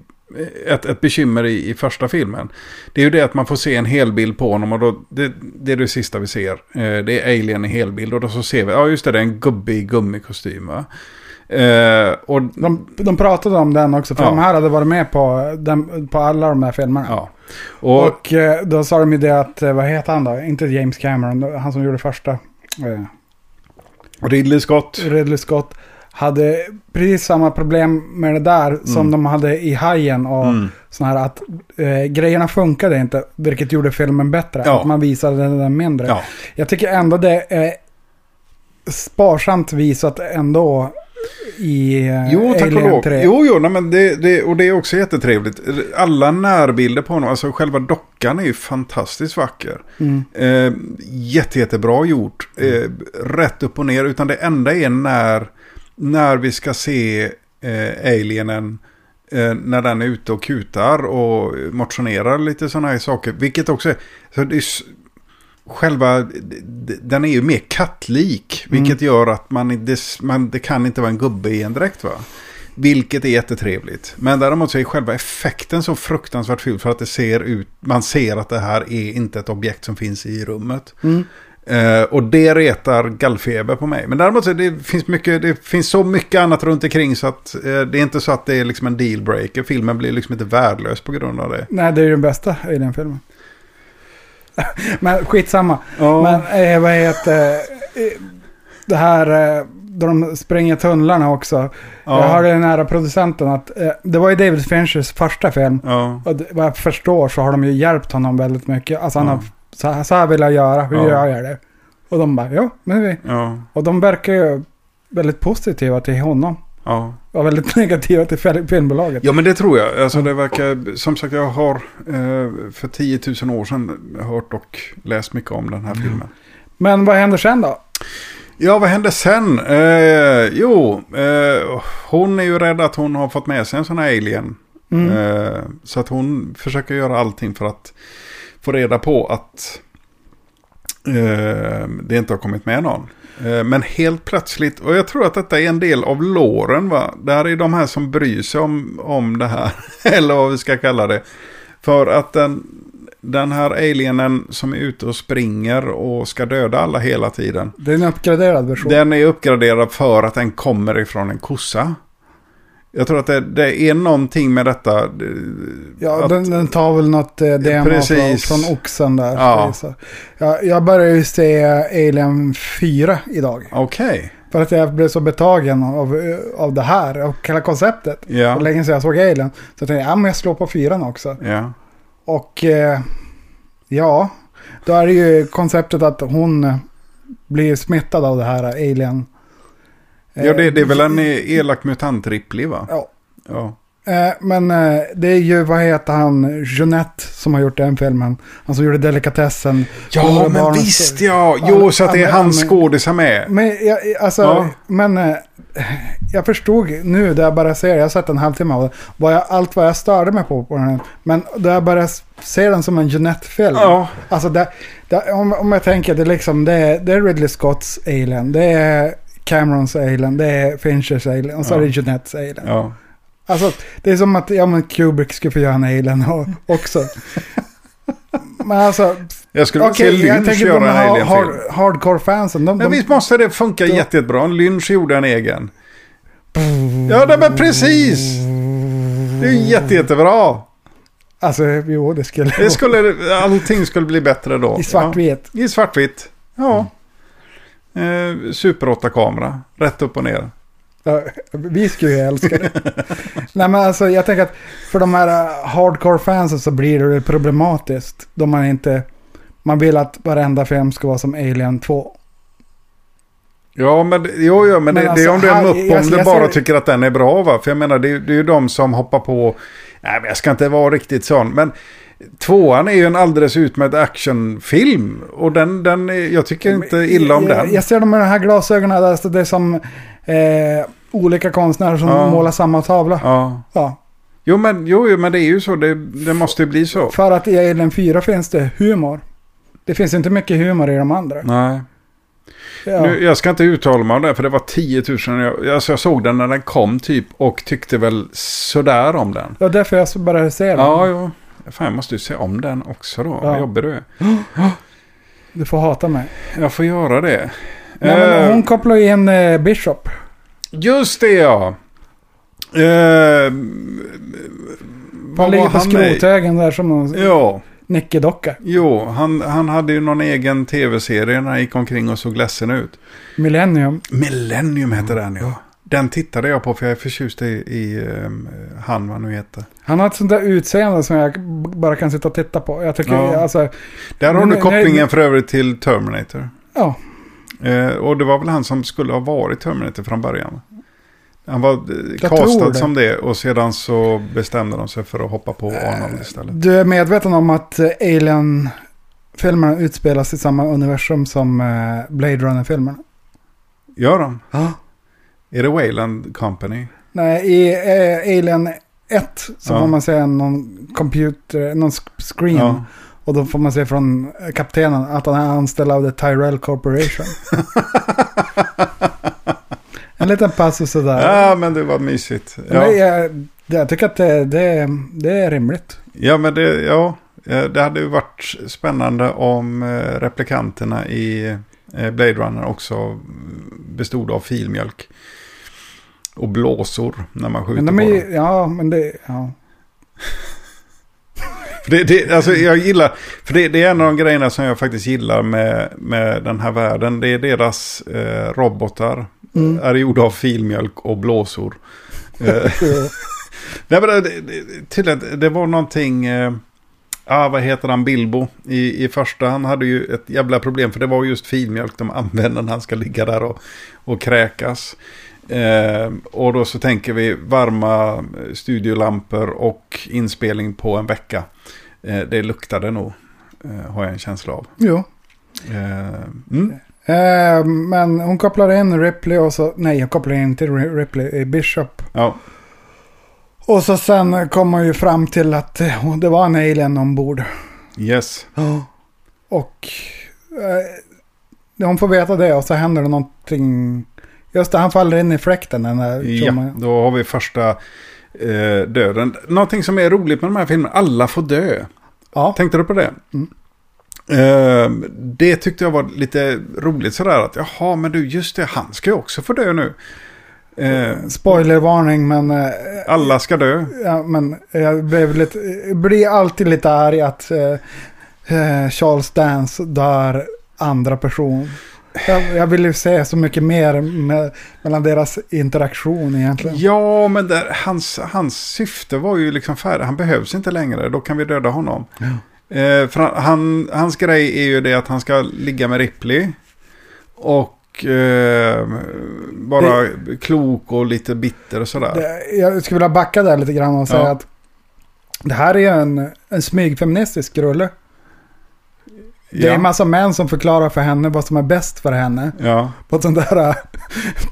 [0.68, 2.50] ett, ett bekymmer i, i första filmen.
[2.94, 5.32] Det är ju det att man får se en helbild på honom och då, det,
[5.40, 6.52] det är det sista vi ser.
[6.52, 9.20] Eh, det är Alien i helbild och då så ser vi, ja just det, det
[9.20, 10.86] är en gubbe i gummikostym va?
[11.58, 14.30] Eh, och, De, de pratade om den också, för Ja.
[14.30, 17.06] de här hade varit med på, den, på alla de här filmerna.
[17.10, 17.30] ja.
[17.80, 20.40] Och, Och eh, då sa de ju det att, eh, vad heter han då?
[20.42, 22.32] Inte James Cameron, han som gjorde första.
[22.32, 23.02] Eh,
[24.22, 25.00] Ridley Scott.
[25.06, 25.74] Ridley Scott.
[26.12, 30.70] Hade precis samma problem med det där som de hade i Hajen och Mm.
[31.00, 31.42] här att
[31.78, 34.64] eh, grejerna funkade inte, vilket gjorde filmen bättre.
[34.66, 34.80] Ja.
[34.80, 36.08] Att man visade den mindre.
[36.08, 36.22] Ja.
[36.56, 37.74] Jag tycker ändå det är
[38.88, 40.94] sparsamt visat ändå
[41.58, 43.02] i eh, Jo, tack och Alien lov.
[43.02, 43.22] 3.
[43.24, 45.62] Jo, jo, nej, men det, det, och det är också jättetrevligt.
[45.96, 49.82] Alla närbilder på honom, alltså själva dockan är ju fantastiskt vacker.
[50.00, 50.24] Mm.
[50.34, 50.74] Eh,
[51.10, 52.50] jätte, jättebra gjort.
[52.58, 52.90] Eh,
[53.24, 55.50] rätt upp och ner, utan det enda är när,
[56.02, 57.24] när vi ska se
[57.62, 58.80] eh, alienen.
[59.32, 63.32] Eh, när den är ute och kutar och motionerar lite sådana här saker.
[63.32, 63.96] Vilket också är,
[64.36, 64.64] så det är
[65.66, 66.28] själva,
[67.02, 68.66] den är ju mer kattlik.
[68.70, 72.04] Vilket gör att man, det, man, det kan inte vara en gubbe i en dräkt
[72.04, 72.12] va.
[72.76, 74.14] Vilket är jättetrevligt.
[74.18, 78.04] Men däremot så är själva effekten så fruktansvärt ful för att det ser ut, man
[78.04, 80.96] ser att det här är inte ett objekt som finns i rummet.
[81.02, 81.24] Mm.
[81.66, 84.06] Eh, och det retar gallfeber på mig.
[84.08, 87.56] Men däremot så det finns, mycket, det finns så mycket annat runt omkring så att
[87.56, 89.64] eh, det är inte så att det är liksom en dealbreaker.
[89.64, 91.66] Filmen blir liksom inte värdelös på grund av det.
[91.70, 93.20] Nej, det är ju den bästa i den filmen.
[95.00, 95.78] Men skitsamma.
[96.00, 96.22] Ja.
[96.22, 98.22] Men eh, vad heter eh,
[98.86, 101.70] det här eh, då de springer tunnlarna också.
[102.04, 102.22] Ja.
[102.22, 105.80] Jag hörde den nära producenten att eh, det var ju David Finchers första film.
[105.84, 106.22] Ja.
[106.26, 109.02] Och det, vad jag förstår så har de ju hjälpt honom väldigt mycket.
[109.02, 109.34] Alltså han Ja.
[109.34, 111.08] har, så, här- så här vill jag göra, hur Ja.
[111.10, 111.58] gör jag det?
[112.10, 113.18] Och de bara, ja, men vi.
[113.28, 113.58] Ja.
[113.74, 114.62] Och de verkar ju
[115.10, 116.58] väldigt positiva till honom.
[116.84, 117.14] Ja.
[117.32, 119.24] Och väldigt negativa till fil- filmbolaget.
[119.24, 119.98] ja, men det tror jag.
[120.00, 121.76] Alltså det verkar, som sagt jag har
[122.08, 126.28] eh, för 10 000 år sedan hört och läst mycket om den här filmen.
[126.78, 127.82] Men vad händer sen då?
[128.58, 129.60] Ja, vad hände sen?
[129.60, 133.98] Eh, jo, eh, hon är ju rädd att hon har fått med sig en sån
[133.98, 134.56] här alien.
[134.92, 135.10] Mm.
[135.18, 137.94] Eh, så att hon försöker göra allting för att
[138.62, 139.82] få reda på att
[141.08, 143.08] eh, det inte har kommit med någon.
[143.46, 147.14] Eh, men helt plötsligt, och jag tror att detta är en del av låren va.
[147.24, 149.72] Det här är de här som bryr sig om, om det här.
[150.04, 151.22] Eller vad vi ska kalla det.
[151.82, 152.64] För att den,
[153.22, 157.72] den här alienen som är ute och springer och ska döda alla hela tiden.
[157.78, 158.92] Det är uppgraderad version.
[158.92, 161.96] Den är uppgraderad för att den kommer ifrån en kossa.
[162.94, 165.00] Jag tror att det, det är någonting med detta.
[165.00, 165.08] eh,
[166.00, 168.46] Ja, att, den, den tar väl något eh, DNA från, Precis.
[168.46, 169.34] från oxen där.
[169.34, 169.74] Ja.
[169.74, 169.94] Så,
[170.38, 173.64] ja, jag började ju se Alien 4 idag.
[173.72, 174.34] Okej.
[174.52, 178.20] För att jag blev så betagen av, eh, av det här och hela konceptet.
[178.28, 178.56] Ja.
[178.56, 179.50] Och länge sedan jag såg Alien.
[179.56, 181.38] Så jag tänkte, ja men jag slår på fyran också.
[181.46, 181.74] Ja.
[182.26, 183.00] Och eh,
[183.88, 184.30] ja,
[184.86, 186.76] då är det ju konceptet att hon eh,
[187.48, 189.26] blir smittad av det här Alien.
[190.34, 192.88] Ja, det, det är väl Eh, en elak mutant Ripley va?
[192.90, 193.08] Ja.
[193.50, 193.78] Ja.
[194.08, 198.38] Eh, men eh, det är ju, vad heter han, Jeanette som har gjort den filmen.
[198.66, 199.86] Han som gjorde Delikatessen.
[200.12, 201.58] Ja, men barn- visst ja.
[201.68, 203.52] Jo, så att det är hans skådisar med.
[203.52, 204.68] Men, jag, alltså, Ja.
[204.88, 205.36] men eh,
[206.34, 209.34] jag förstod nu där jag bara ser, jag har sett en halvtimme av det, vad
[209.34, 211.00] jag, allt vad jag störde mig på på den.
[211.24, 212.08] Men där jag bara
[212.42, 213.76] se den som en Jeanette-film.
[213.76, 214.08] Ja.
[214.30, 214.68] Alltså det,
[215.10, 218.64] det, om, om jag tänker, det liksom, det är, det är Ridley Scotts Alien, det
[218.64, 219.14] är
[219.60, 221.78] Camerons Alien, det är Finchers Alien och så Ja.
[221.78, 222.56] är det Jeanettes Alien.
[222.66, 222.94] Ja.
[223.46, 226.24] Alltså, det är som att ja, men Kubrick skulle få göra en Alien
[226.66, 227.04] också.
[228.66, 229.16] men alltså,
[229.52, 231.28] Jag skulle vilja okej, se Lynch göra en alien-film.
[231.28, 232.66] hard, hardcore-fansen.
[232.66, 234.48] De, Men de, visst måste det funka då- jätte, jättebra.
[234.48, 235.70] Lynch gjorde en egen.
[237.10, 238.20] Ja, nej, men precis.
[239.42, 240.58] Det är jätte, jättebra.
[241.40, 244.78] Alltså, jo, det skulle Det skulle, allting skulle bli bättre då.
[244.80, 245.50] I svartvitt.
[245.52, 246.30] Ja, I svartvitt.
[246.56, 246.86] Ja.
[247.94, 249.62] Eh, Super 8-kamera.
[249.76, 250.50] Rätt upp och ner.
[251.04, 252.72] Ja, vi skulle ju älska det.
[253.54, 254.54] Nej men alltså jag tänker att
[254.92, 258.28] för de här uh, hardcore-fansen så blir det problematiskt.
[258.34, 259.02] Då man inte...
[259.64, 262.16] Man vill att varenda film ska vara som Alien 2.
[263.74, 266.10] Ja, men, jo, jo, men, Men det, det alltså, är om du är mupp om
[266.10, 267.60] du bara ser- tycker att den är bra va?
[267.64, 269.56] För jag menar, det, det är ju de som hoppar på...
[270.02, 271.50] Nej, men jag ska inte vara riktigt sån.
[271.50, 271.72] Men
[272.40, 275.22] tvåan är ju en alldeles utmärkt actionfilm.
[275.34, 277.74] Och den, den är, jag tycker inte illa om jag, den.
[277.74, 281.98] Jag ser dem med de här glasögonen där så det är som eh, olika konstnärer
[281.98, 282.30] som Ja.
[282.30, 283.20] målar samma tavla.
[283.24, 283.62] Ja.
[283.74, 283.98] Ja.
[284.44, 285.76] Jo, men, jo, men det är ju så.
[285.76, 287.10] Det, det måste ju bli så.
[287.10, 289.20] För att i Alien 4 finns det humor.
[289.86, 291.42] Det finns inte mycket humor i de andra.
[291.44, 291.80] Nej.
[292.86, 293.02] Ja.
[293.02, 295.42] Nu, jag ska inte uttala mig om det, för det var 10 000.
[295.42, 299.56] Jag, alltså jag såg den när den kom typ och tyckte väl sådär om den.
[299.60, 300.78] Var därför jag började se den.
[300.80, 301.32] Ja, ja.
[301.68, 303.30] Fan, jag måste ju se om den också då.
[303.44, 303.50] Ja.
[303.52, 304.00] Vad jobbig du.
[305.54, 306.26] Du får hata mig.
[306.60, 307.52] Jag får göra det.
[308.00, 310.10] Nej, Eh, hon kopplar ju in eh, Bishop.
[310.72, 311.76] Just det ja.
[315.12, 318.56] Vad Han ligger på skrothögen där som en Ja, nickedocka.
[318.64, 322.72] jo, han, han hade ju någon egen tv-serie när han gick omkring och såg ledsen
[322.72, 323.00] ut.
[323.38, 324.02] Millennium.
[324.12, 325.54] Millennium heter den ja.
[325.92, 328.50] Den tittade jag på för jag är förtjust i, i um,
[328.86, 329.64] han vad nu heter.
[329.82, 331.40] Han har ett sånt där utseende som jag
[331.78, 332.84] bara kan sitta och titta på.
[332.84, 333.36] Jag tycker, Ja.
[333.42, 333.68] alltså,
[334.18, 335.08] Där har du kopplingen nej.
[335.08, 336.50] för övrigt till Terminator.
[336.74, 336.96] ja.
[337.64, 340.62] Eh, och det var väl han som skulle ha varit Terminator från början.
[341.46, 345.54] Han var eh, castad som det och sedan så bestämde de sig för att hoppa
[345.54, 346.62] på Arnold istället.
[346.62, 352.98] Du är medveten om att eh, Alien-filmerna utspelas i samma universum som eh, Blade Runner-filmerna?
[353.96, 354.40] Gör de?
[354.52, 354.74] Ja.
[355.52, 356.88] Är det Wayland Company?
[357.12, 358.68] Nej, i eh, Alien
[359.10, 359.80] 1 så Ja.
[359.80, 362.56] får man se någon computer, någon screen.
[362.58, 362.84] Ja.
[363.24, 367.26] Och då får man se från kaptenen att han är anställd av The Tyrell Corporation.
[370.18, 371.22] en liten passus sådär.
[371.50, 372.58] ja, men det var mysigt.
[372.72, 376.00] Ja, jag, jag tycker att det, det, det är rimligt.
[376.14, 377.18] ja men det, ja,
[377.74, 381.58] det hade ju varit spännande om eh, replikanterna i
[381.98, 383.20] eh, Blade Runner också
[383.90, 385.10] bestod av filmjölk.
[386.36, 388.30] Och blåsor när man skjuter Men de på är, dem.
[388.30, 389.52] ju- ja, men det, ja.
[391.84, 393.14] För Det, det, alltså jag gillar,
[393.44, 396.60] för det, det är en av de grejerna som jag faktiskt gillar med, med den
[396.60, 397.20] här världen.
[397.20, 399.26] Det är deras eh, robotar.
[399.56, 399.80] Mm.
[399.84, 401.74] Är gjorda av filmjölk och blåsor.
[402.40, 402.72] Eh,
[403.88, 406.26] Nej, men det, det, tydligen, det var någonting...
[406.26, 406.54] Eh,
[407.26, 408.04] ah, vad heter han?
[408.06, 408.48] Bilbo.
[408.66, 410.92] I, I första han hade ju ett jävla problem.
[410.92, 413.60] För det var just filmjölk de använde när han ska ligga där och,
[413.94, 414.96] och kräkas.
[415.52, 421.44] Eh, och då så tänker vi varma eh, studiolampor och inspelning på en vecka.
[422.04, 423.12] Eh, det luktade nog.
[423.64, 424.68] Eh, har jag en känsla av.
[424.78, 425.04] Jo.
[425.70, 426.74] Eh, mm.
[427.06, 431.30] Eh, men hon kopplar in Ripley och så, nej hon kopplar in till Ri- Ripley
[431.42, 432.02] i Bishop.
[432.14, 432.36] Ja,
[433.66, 437.44] Och så sen kommer man ju fram till att eh, det var en alien ombord.
[437.98, 438.46] yes.
[439.50, 439.88] Och
[441.80, 444.06] eh, hon får veta det och så händer det någonting.
[444.54, 447.70] Just det, han faller in i fläkten den där Ja, då har vi första
[448.34, 449.36] eh, döden.
[449.48, 451.86] Någonting som är roligt med de här filmerna, alla får dö.
[452.34, 452.54] Ja.
[452.58, 453.12] Tänkte du på det?
[453.34, 453.48] Mm.
[454.30, 458.94] Eh, det tyckte jag var lite roligt sådär att jaha men du just det, han
[458.94, 459.94] ska ju också få dö nu.
[460.78, 462.70] Eh, Spoilervarning men, eh,
[463.08, 463.86] alla ska dö.
[464.04, 465.60] ja, men jag blev lite,
[465.96, 467.72] blir alltid lite arg att eh,
[468.58, 470.46] eh, Charles Dance dör
[470.78, 471.70] andra person.
[472.28, 476.78] Jag, jag vill ju se så mycket mer med, mellan deras interaktion egentligen.
[476.78, 480.06] Ja, men där, hans, hans syfte var ju liksom färdigt.
[480.06, 482.06] Han behövs inte längre, då kan vi döda honom.
[482.70, 486.48] Eh, för han- han, hans grej är ju det att han ska ligga med Ripley.
[487.36, 488.88] Och eh,
[489.52, 490.08] vara
[490.42, 492.12] klok och lite bitter och sådär.
[492.16, 494.30] Det, jag skulle vilja backa där lite grann och säga Ja.
[494.32, 494.48] att
[495.44, 497.90] det här är en, en smygfeministisk rulle.
[499.52, 502.52] Det är en massa män som förklarar för henne vad som är bäst för henne.
[502.58, 503.76] ja, På ett sånt där äh,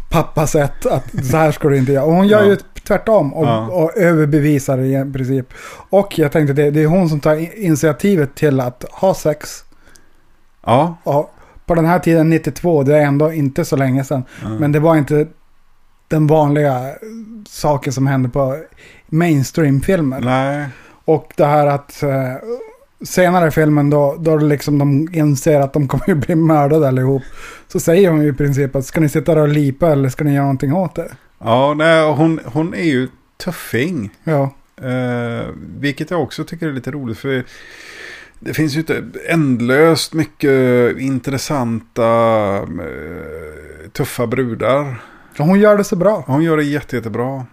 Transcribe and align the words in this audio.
pappasätt 0.10 0.86
att 0.86 1.26
så 1.26 1.38
här 1.38 1.52
ska 1.52 1.68
du 1.70 1.78
inte 1.78 1.92
göra. 1.92 2.04
Och 2.06 2.14
hon 2.14 2.28
gör 2.28 2.44
ju 2.44 2.58
tvärtom 2.88 3.34
och, 3.34 3.46
Ja. 3.48 3.68
och 3.68 3.98
överbevisar 3.98 4.78
i 4.80 5.12
princip. 5.14 5.54
Och 5.90 6.20
jag 6.20 6.32
tänkte 6.32 6.54
det, 6.54 6.72
det 6.72 6.84
är 6.84 6.88
hon 6.88 7.10
som 7.10 7.20
tar 7.20 7.60
initiativet 7.64 8.36
till 8.36 8.60
att 8.60 8.86
ha 8.92 9.14
sex. 9.14 9.64
ja. 10.66 10.98
Och 11.04 11.34
på 11.66 11.76
den 11.76 11.86
här 11.86 12.00
tiden 12.00 12.30
92, 12.30 12.84
det 12.84 12.98
är 12.98 13.02
ändå 13.02 13.34
inte 13.34 13.66
så 13.66 13.76
länge 13.76 14.04
sedan. 14.04 14.24
ja. 14.42 14.50
Men 14.50 14.72
det 14.72 14.80
var 14.80 14.96
inte 14.96 15.28
den 16.08 16.28
vanliga 16.28 16.82
saken 17.50 17.94
som 17.94 18.08
hände 18.08 18.30
på 18.30 18.58
mainstream-filmer. 19.08 20.20
Nej, 20.22 20.66
Och 21.06 21.34
det 21.36 21.46
här 21.46 21.68
att 21.68 22.04
eh, 22.04 22.10
senare 23.06 23.48
i 23.48 23.52
filmen 23.52 23.90
då, 23.90 24.16
då 24.20 24.38
liksom 24.38 24.78
de 24.78 25.08
inser 25.14 25.60
att 25.60 25.74
de 25.74 25.88
kommer 25.88 26.08
ju 26.08 26.16
bli 26.16 26.36
mördade 26.36 26.88
allihop. 26.88 27.24
Så 27.68 27.80
säger 27.80 28.10
hon 28.10 28.22
ju 28.22 28.30
i 28.30 28.34
princip 28.34 28.76
att 28.76 28.86
ska 28.86 29.00
ni 29.02 29.10
sitta 29.10 29.36
där 29.36 29.42
och 29.42 29.48
lipa 29.48 29.92
eller 29.92 30.10
ska 30.10 30.24
ni 30.24 30.34
göra 30.34 30.44
någonting 30.44 30.74
åt 30.74 30.96
det? 30.96 31.12
ja 31.40 31.74
nej, 31.74 32.12
hon, 32.14 32.40
hon 32.46 32.74
är 32.74 32.84
ju 32.84 33.08
tuffing. 33.44 34.10
Ja, 34.24 34.52
Eh, 34.82 35.46
vilket 35.80 36.12
jag 36.12 36.22
också 36.24 36.44
tycker 36.44 36.68
är 36.68 36.74
lite 36.74 36.92
roligt. 36.92 37.18
För 37.18 37.44
det 38.40 38.54
finns 38.54 38.76
ju 38.76 38.80
inte 38.80 39.04
ändlöst 39.30 40.14
mycket 40.14 40.52
intressanta 40.98 42.08
eh, 42.58 43.90
tuffa 43.92 44.28
brudar. 44.28 45.02
hon 45.38 45.60
gör 45.60 45.78
det 45.78 45.84
så 45.84 45.96
bra. 45.96 46.24
Hon 46.28 46.44
gör 46.44 46.58
det 46.58 46.64
jätte, 46.64 46.96
jättebra. 46.96 47.46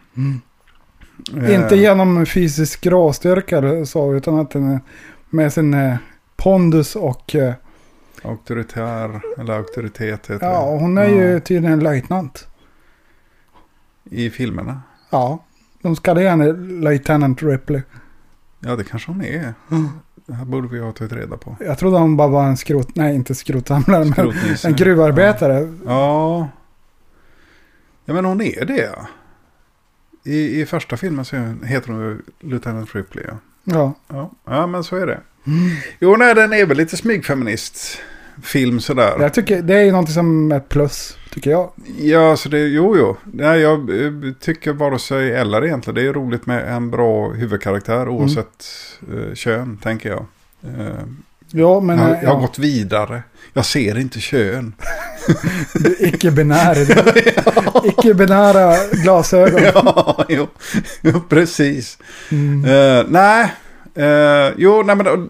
Eh, 1.36 1.54
Inte 1.54 1.76
genom 1.76 2.26
fysisk 2.26 2.86
råstyrka 2.86 3.58
eller 3.58 3.84
så, 3.84 4.14
utan 4.14 4.38
att 4.38 4.50
den 4.50 4.72
är 4.72 4.80
med 5.30 5.52
sin 5.52 5.74
eh, 5.74 5.96
pondus 6.36 6.96
och 6.96 7.34
eh, 7.34 7.54
Auktoritär, 8.22 9.20
eller 9.38 9.52
auktoritet 9.56 10.26
heter 10.30 10.46
ja, 10.46 10.60
och 10.60 10.80
hon 10.80 10.98
är 10.98 11.08
ju 11.08 11.22
Ja, 11.32 11.40
tydligen 11.40 11.72
en 11.72 11.80
löjtnant. 11.84 12.48
I 14.04 14.30
filmerna. 14.30 14.82
Ja, 15.10 15.44
de 15.82 15.96
kallar 15.96 16.22
henne 16.22 16.52
Lieutenant 16.90 17.42
Ripley. 17.42 17.82
Ja, 18.60 18.76
det 18.76 18.84
kanske 18.84 19.10
hon 19.12 19.22
är. 19.24 19.54
Det 20.26 20.34
här 20.34 20.44
borde 20.44 20.68
vi 20.68 20.80
ha 20.80 20.92
tagit 20.92 21.12
reda 21.12 21.36
på. 21.36 21.56
Jag 21.60 21.78
trodde 21.78 21.98
hon 21.98 22.16
bara 22.16 22.28
var 22.28 22.44
en 22.46 22.56
skrot, 22.56 22.96
nej 22.96 23.14
inte 23.14 23.34
skrotsamlare, 23.34 24.04
men 24.16 24.32
en 24.64 24.76
gruvarbetare. 24.76 25.72
Ja. 25.86 26.48
Ja, 28.04 28.14
men 28.14 28.24
hon 28.24 28.40
är 28.40 28.64
det. 28.64 28.76
ja. 28.96 29.06
I, 30.24 30.60
I 30.60 30.66
första 30.66 30.96
filmen 30.96 31.24
så 31.24 31.36
heter 31.64 31.92
hon 31.92 32.00
ju 32.00 32.18
Lieutenant 32.40 32.94
Ripley. 32.94 33.24
Ja. 33.28 33.34
Ja. 33.68 33.94
Ja, 34.08 34.30
ja, 34.44 34.66
men 34.66 34.84
så 34.84 34.96
är 34.96 35.06
det. 35.06 35.20
Jo, 36.00 36.16
nej, 36.16 36.34
den 36.34 36.52
är 36.52 36.66
väl 36.66 36.76
lite 36.76 36.96
smygfeminist. 36.96 37.98
Film 38.42 38.80
sådär. 38.80 39.16
Jag 39.20 39.34
tycker 39.34 39.62
det 39.62 39.74
är 39.74 39.82
ju 39.82 39.90
någonting 39.90 40.14
som 40.14 40.52
är 40.52 40.56
ett 40.56 40.68
plus, 40.68 41.18
tycker 41.30 41.50
jag. 41.50 41.70
Ja, 41.98 42.36
så 42.36 42.48
det, 42.48 42.58
jo, 42.58 42.96
jo. 42.96 43.16
Nej, 43.24 43.60
jag 43.60 44.04
eh, 44.04 44.12
tycker 44.40 44.72
vare 44.72 44.98
sig 44.98 45.32
eller 45.32 45.64
egentligen. 45.64 45.94
Det 45.94 46.02
är 46.02 46.12
roligt 46.12 46.46
med 46.46 46.74
en 46.74 46.90
bra 46.90 47.28
huvudkaraktär 47.28 48.08
oavsett 48.08 48.66
eh, 49.12 49.34
kön, 49.34 49.78
tänker 49.82 50.08
jag. 50.08 50.26
Jo, 51.50 51.80
men... 51.80 51.98
Jag, 51.98 52.10
eh, 52.10 52.18
jag 52.22 52.28
har 52.28 52.34
ja, 52.34 52.40
gått 52.40 52.58
vidare. 52.58 53.22
Jag 53.52 53.64
ser 53.64 53.98
inte 53.98 54.20
kön. 54.20 54.74
du 55.74 55.88
är 55.90 56.06
icke-binär. 56.14 56.74
du- 56.74 57.88
Icke-binära 57.88 58.74
glasögon. 59.02 59.60
ja, 59.74 60.24
jo, 60.28 60.46
jo, 61.00 61.20
precis. 61.28 61.98
Mm. 62.30 62.64
Eh, 62.64 63.04
nej, 63.08 63.52
eh, 63.94 64.54
jo, 64.56 64.82
nej 64.82 64.96
men 64.96 65.28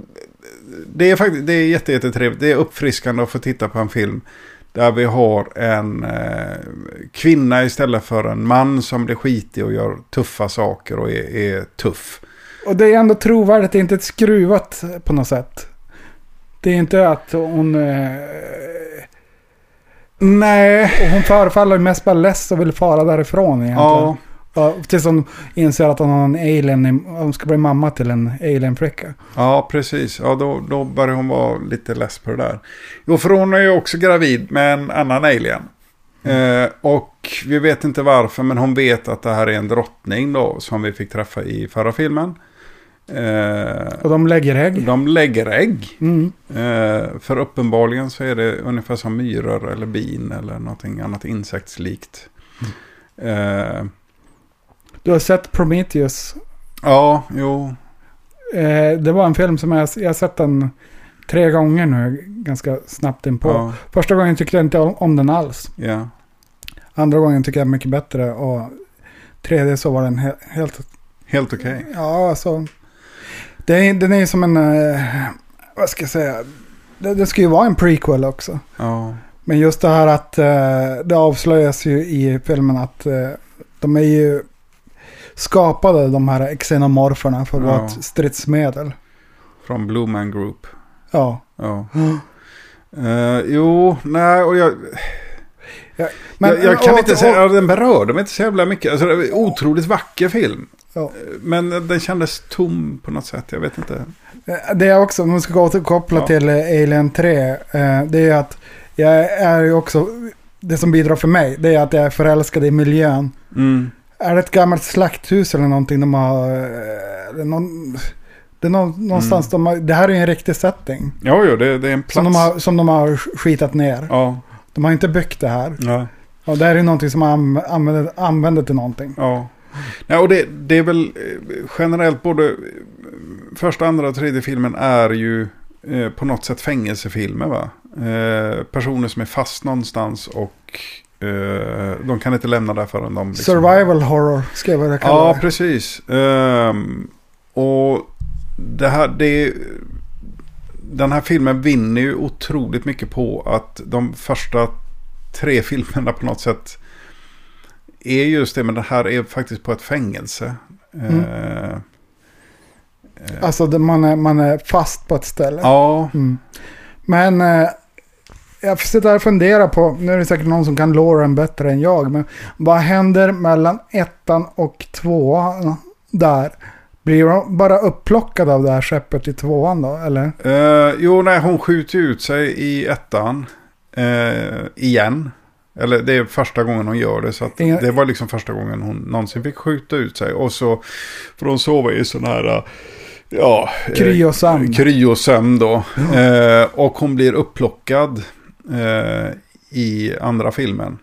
det 0.94 1.10
är 1.10 1.16
faktiskt 1.16 1.46
det 1.46 1.52
är 1.52 1.66
jätte, 1.66 1.92
jättetrevligt. 1.92 2.40
Det 2.40 2.50
är 2.50 2.56
uppfriskande 2.56 3.22
att 3.22 3.30
få 3.30 3.38
titta 3.38 3.68
på 3.68 3.78
en 3.78 3.88
film 3.88 4.20
där 4.72 4.92
vi 4.92 5.04
har 5.04 5.58
en 5.58 6.04
eh, 6.04 6.56
kvinna 7.12 7.64
istället 7.64 8.04
för 8.04 8.24
en 8.24 8.46
man 8.46 8.82
som 8.82 9.04
blir 9.04 9.14
skitig 9.14 9.64
och 9.64 9.72
gör 9.72 9.96
tuffa 10.14 10.48
saker 10.48 10.98
och 10.98 11.10
är, 11.10 11.36
är 11.36 11.64
tuff. 11.76 12.20
Och 12.66 12.76
det 12.76 12.86
är 12.94 12.98
ändå 12.98 13.14
trovärdigt, 13.14 13.72
det 13.72 13.78
är 13.78 13.80
inte 13.80 13.94
ett 13.94 14.02
skruvat 14.04 14.84
på 15.04 15.12
något 15.12 15.28
sätt. 15.28 15.66
Det 16.60 16.70
är 16.70 16.74
inte 16.74 17.08
att 17.08 17.32
hon... 17.32 17.74
Eh, 17.74 18.20
Nej. 20.18 20.92
och 21.02 21.10
hon 21.10 21.22
förefaller 21.22 21.78
mest 21.78 22.04
bara 22.04 22.14
less 22.14 22.52
och 22.52 22.60
vill 22.60 22.72
fara 22.72 23.04
därifrån 23.04 23.62
egentligen. 23.62 23.76
Ja, 23.76 24.16
Ja, 24.56 24.74
tills 24.86 25.04
hon 25.04 25.24
inser 25.54 25.88
att 25.88 25.98
hon 25.98 26.10
har 26.10 26.24
en 26.24 26.34
alien, 26.34 27.04
hon 27.06 27.32
ska 27.32 27.46
bli 27.46 27.56
mamma 27.56 27.90
till 27.90 28.10
en 28.10 28.32
alien-flicka. 28.40 29.14
ja, 29.34 29.68
precis. 29.70 30.20
Ja, 30.20 30.34
då, 30.34 30.60
då 30.68 30.84
börjar 30.84 31.14
hon 31.14 31.28
vara 31.28 31.58
lite 31.58 31.94
less 31.94 32.18
på 32.18 32.30
det 32.30 32.36
där. 32.36 32.58
Jo, 33.06 33.18
för 33.18 33.30
hon 33.30 33.54
är 33.54 33.58
ju 33.58 33.70
också 33.70 33.98
gravid 33.98 34.52
med 34.52 34.72
en 34.72 34.90
annan 34.90 35.24
alien. 35.24 35.62
Eh, 36.22 36.70
och 36.80 37.28
vi 37.46 37.58
vet 37.58 37.84
inte 37.84 38.02
varför, 38.02 38.42
men 38.42 38.58
hon 38.58 38.74
vet 38.74 39.08
att 39.08 39.22
det 39.22 39.34
här 39.34 39.46
är 39.46 39.52
en 39.52 39.68
drottning 39.68 40.32
då, 40.32 40.60
som 40.60 40.82
vi 40.82 40.92
fick 40.92 41.10
träffa 41.10 41.42
i 41.42 41.68
förra 41.68 41.92
filmen. 41.92 42.34
Eh, 43.08 43.92
Och 44.02 44.10
de 44.10 44.26
lägger 44.26 44.54
ägg. 44.54 44.86
de 44.86 45.06
lägger 45.06 45.46
ägg. 45.46 45.88
Mm. 46.00 46.32
Eh, 46.48 47.18
för 47.20 47.38
uppenbarligen 47.38 48.10
så 48.10 48.24
är 48.24 48.34
det 48.34 48.56
ungefär 48.58 48.96
som 48.96 49.16
myror 49.16 49.72
eller 49.72 49.86
bin 49.86 50.32
eller 50.32 50.58
någonting 50.58 51.00
annat 51.00 51.24
insektslikt. 51.24 52.28
Eh, 53.22 53.84
Du 55.02 55.10
har 55.12 55.18
sett 55.18 55.52
Prometheus. 55.52 56.34
ja, 56.82 57.22
jo. 57.36 57.74
Eh, 58.54 58.98
det 58.98 59.12
var 59.12 59.26
en 59.26 59.34
film 59.34 59.58
som 59.58 59.72
jag, 59.72 59.88
jag 59.96 60.16
sett 60.16 60.36
den 60.36 60.70
tre 61.30 61.50
gånger 61.50 61.86
nu, 61.86 62.24
ganska 62.26 62.78
snabbt 62.86 63.26
inpå. 63.26 63.48
Ja, 63.48 63.72
Första 63.92 64.14
gången 64.14 64.36
tyckte 64.36 64.56
jag 64.56 64.66
inte 64.66 64.78
om, 64.78 65.16
den 65.16 65.30
alls. 65.30 65.70
ja. 65.76 66.08
Andra 66.98 67.18
gången 67.18 67.42
tycker 67.42 67.60
jag 67.60 67.66
mycket 67.66 67.90
bättre. 67.90 68.32
Och 68.32 68.70
tredje 69.42 69.76
så 69.76 69.90
var 69.90 70.02
den 70.02 70.18
he, 70.18 70.32
helt... 70.40 70.80
Helt 71.26 71.52
okej. 71.52 71.86
Ja, 71.94 72.28
alltså. 72.30 72.66
Det 73.66 73.74
är, 73.88 73.94
den 73.94 74.12
är 74.12 74.16
ju 74.18 74.26
som 74.26 74.42
en... 74.44 74.56
Eh, 74.56 75.00
vad 75.76 75.88
ska 75.88 76.02
jag 76.02 76.10
säga? 76.10 76.44
Det, 76.98 77.14
det 77.14 77.26
ska 77.26 77.40
ju 77.40 77.46
vara 77.46 77.66
en 77.66 77.74
prequel 77.74 78.24
också. 78.24 78.58
Ja. 78.76 79.14
Men 79.44 79.58
just 79.58 79.80
det 79.80 79.88
här 79.88 80.06
att 80.06 80.38
eh, 80.38 81.04
det 81.04 81.14
avslöjas 81.16 81.86
ju 81.86 81.98
i 81.98 82.40
filmen 82.44 82.76
att 82.76 83.06
eh, 83.06 83.12
de 83.80 83.96
är 83.96 84.00
ju 84.00 84.42
skapade 85.34 86.08
de 86.08 86.28
här 86.28 86.56
xenomorferna 86.56 87.44
för 87.46 87.60
Ja. 87.62 87.86
ett 87.86 88.04
stridsmedel. 88.04 88.92
Från 89.66 89.86
Blue 89.86 90.06
Man 90.06 90.30
Group. 90.30 90.66
Ja. 91.10 91.40
Ja. 91.56 91.86
Eh, 92.98 93.40
jo, 93.46 93.96
nej, 94.02 94.42
och 94.42 94.56
jag... 94.56 94.72
Men, 96.38 96.50
jag, 96.50 96.64
jag 96.64 96.82
kan 96.82 96.92
och- 96.92 96.98
inte 96.98 97.12
och- 97.12 97.18
säga, 97.18 97.40
ja, 97.42 97.48
den 97.48 97.66
berörde 97.66 98.12
mig 98.12 98.20
inte 98.20 98.32
så 98.32 98.42
jävla 98.42 98.64
mycket. 98.64 98.92
Alltså, 98.92 99.06
det 99.06 99.12
är 99.12 99.28
en 99.28 99.32
otroligt 99.34 99.86
vacker 99.86 100.28
film. 100.28 100.68
Ja. 100.96 101.10
Men 101.40 101.86
den 101.88 102.00
kändes 102.00 102.42
tom 102.48 103.00
på 103.04 103.10
något 103.10 103.26
sätt, 103.26 103.44
jag 103.48 103.60
vet 103.60 103.78
inte. 103.78 103.94
Eh, 104.46 104.74
Det 104.76 104.86
är 104.86 105.00
också, 105.00 105.22
om 105.22 105.30
man 105.30 105.40
ska 105.40 105.60
återkoppla 105.60 106.20
Ja. 106.20 106.26
till 106.26 106.48
eh, 106.48 106.54
Alien 106.54 107.10
3. 107.10 107.48
eh, 107.50 108.02
Det 108.06 108.28
är 108.28 108.34
att 108.34 108.58
jag 108.96 109.14
är 109.32 109.60
ju 109.60 109.72
också, 109.72 110.06
det 110.60 110.76
som 110.76 110.90
bidrar 110.92 111.16
för 111.16 111.28
mig, 111.28 111.56
det 111.58 111.74
är 111.74 111.80
att 111.80 111.92
jag 111.92 112.04
är 112.04 112.10
förälskad 112.10 112.64
i 112.64 112.70
miljön. 112.70 113.30
Mm. 113.56 113.90
Är 114.18 114.34
det 114.34 114.40
ett 114.40 114.50
gammalt 114.50 114.82
slakthus 114.82 115.54
eller 115.54 115.68
någonting 115.68 116.00
de 116.00 116.14
har... 116.14 116.48
någon, 117.44 117.92
det 118.60 118.66
är 118.66 118.70
någon, 118.70 119.06
någonstans 119.08 119.50
de 119.50 119.66
har, 119.66 119.76
det 119.76 119.94
här 119.94 120.08
är 120.08 120.12
ju 120.12 120.18
en 120.20 120.26
riktig 120.26 120.56
setting. 120.56 121.12
Ja, 121.22 121.44
jo, 121.50 121.56
det, 121.56 121.78
det 121.78 121.88
är 121.88 121.92
en 121.92 122.02
plats. 122.02 122.14
Som 122.14 122.24
de, 122.24 122.34
har, 122.34 122.58
som 122.58 122.76
de 122.76 122.88
har 122.88 123.16
skitat 123.16 123.74
ner. 123.74 124.06
Ja, 124.10 124.40
De 124.74 124.84
har 124.84 124.92
inte 124.92 125.08
byggt 125.08 125.40
det 125.40 125.48
här. 125.48 125.76
ja. 125.78 126.06
Och 126.44 126.58
det 126.58 126.64
här 126.64 126.76
är 126.76 126.82
någonting 126.82 127.10
som 127.10 127.20
man 127.20 127.38
anv- 127.56 127.66
använder, 127.68 128.12
använder 128.16 128.62
till 128.62 128.74
någonting. 128.74 129.14
Ja, 129.16 129.48
ja 130.06 130.18
och 130.18 130.28
det, 130.28 130.46
det 130.50 130.78
är 130.78 130.82
väl 130.82 131.04
eh, 131.16 131.64
generellt 131.78 132.22
både 132.22 132.48
eh, 132.48 132.54
första, 133.56 133.86
andra 133.86 134.08
och 134.08 134.14
tredje 134.14 134.42
filmen 134.42 134.74
är 134.78 135.10
ju 135.10 135.46
eh, 135.88 136.08
på 136.10 136.24
något 136.24 136.44
sätt 136.44 136.60
fängelsefilmer 136.60 137.46
va? 137.46 137.70
Eh, 137.96 138.62
personer 138.64 139.08
som 139.08 139.22
är 139.22 139.26
fast 139.26 139.64
någonstans 139.64 140.26
och 140.28 140.80
eh, 141.26 141.94
de 142.04 142.20
kan 142.20 142.34
inte 142.34 142.48
lämna 142.48 142.74
där 142.74 142.86
förrän 142.86 143.14
de... 143.14 143.28
liksom- 143.28 143.44
Survival 143.54 144.02
horror 144.02 144.42
ska 144.54 144.70
jag 144.72 144.78
vilja 144.78 144.98
kalla 144.98 145.14
Ja, 145.14 145.32
det. 145.34 145.40
precis. 145.40 146.02
Ehm, 146.08 147.10
och 147.52 148.10
det 148.58 148.88
här, 148.88 149.08
det, 149.08 149.52
den 150.92 151.12
här 151.12 151.20
filmen 151.20 151.62
vinner 151.62 152.00
ju 152.00 152.14
otroligt 152.14 152.84
mycket 152.84 153.10
på 153.10 153.42
att 153.46 153.80
de 153.84 154.12
första 154.14 154.68
tre 155.32 155.62
filmerna 155.62 156.12
på 156.12 156.26
något 156.26 156.40
sätt 156.40 156.78
är 158.06 158.24
just 158.24 158.54
det, 158.54 158.62
men 158.64 158.74
det 158.74 158.80
här 158.88 159.08
är 159.08 159.22
faktiskt 159.22 159.62
på 159.62 159.72
ett 159.72 159.82
fängelse. 159.82 160.54
Mm. 160.94 161.20
Eh, 161.20 161.76
Alltså 163.42 163.66
det, 163.66 163.78
man, 163.78 164.04
är, 164.04 164.16
man 164.16 164.40
är 164.40 164.58
fast 164.58 165.08
på 165.08 165.14
ett 165.14 165.24
ställe. 165.24 165.60
ja, 165.62 166.10
Mm. 166.14 166.38
Men 167.04 167.40
eh, 167.40 167.68
jag 168.60 168.80
sitter 168.80 169.08
här 169.08 169.16
och 169.16 169.22
funderar 169.22 169.68
på, 169.68 169.96
nu 170.00 170.12
är 170.12 170.18
det 170.18 170.24
säkert 170.24 170.46
någon 170.46 170.64
som 170.64 170.76
kan 170.76 170.92
Lauren 170.92 171.34
bättre 171.34 171.70
än 171.72 171.80
jag, 171.80 172.10
men 172.12 172.24
vad 172.56 172.76
händer 172.78 173.32
mellan 173.32 173.78
ettan 173.90 174.46
och 174.54 174.86
tvåan 174.92 175.76
där? 176.10 176.50
Blir 177.02 177.24
de 177.26 177.56
bara 177.56 177.78
upplockade 177.78 178.54
av 178.54 178.62
det 178.62 178.70
här 178.70 178.82
skeppet 178.82 179.28
i 179.28 179.32
tvåan 179.32 179.82
då, 179.82 179.96
eller? 179.96 180.32
Eh, 180.44 180.94
jo, 180.98 181.22
nej, 181.22 181.40
hon 181.40 181.58
skjuter 181.58 181.98
ut 181.98 182.22
sig 182.22 182.46
i 182.52 182.86
ettan. 182.86 183.46
eh, 183.96 184.60
igen. 184.76 185.30
Eller 185.80 186.02
det 186.02 186.12
är 186.14 186.24
första 186.24 186.64
gången 186.64 186.86
hon 186.86 186.98
gör 186.98 187.20
det. 187.20 187.32
Så 187.32 187.50
Inga- 187.58 187.80
det 187.80 187.90
var 187.90 188.04
liksom 188.06 188.28
första 188.28 188.52
gången 188.52 188.82
hon 188.82 188.96
någonsin 188.96 189.42
fick 189.42 189.56
skjuta 189.56 189.96
ut 189.96 190.16
sig. 190.16 190.32
Och 190.32 190.52
så 190.52 190.82
får 191.36 191.46
hon 191.46 191.58
sova 191.58 191.92
i 191.92 192.04
sån 192.04 192.24
här... 192.24 192.56
eh, 192.56 192.62
Ja, 193.28 193.70
eh, 193.88 193.94
Kryosömn. 193.94 194.72
kryosömn 194.72 195.58
då. 195.58 195.74
Eh, 196.14 196.64
och 196.74 196.98
hon 196.98 197.14
blir 197.16 197.32
upplockad 197.32 198.22
eh, 198.72 199.30
i 199.70 200.14
andra 200.20 200.52
filmen. 200.52 200.98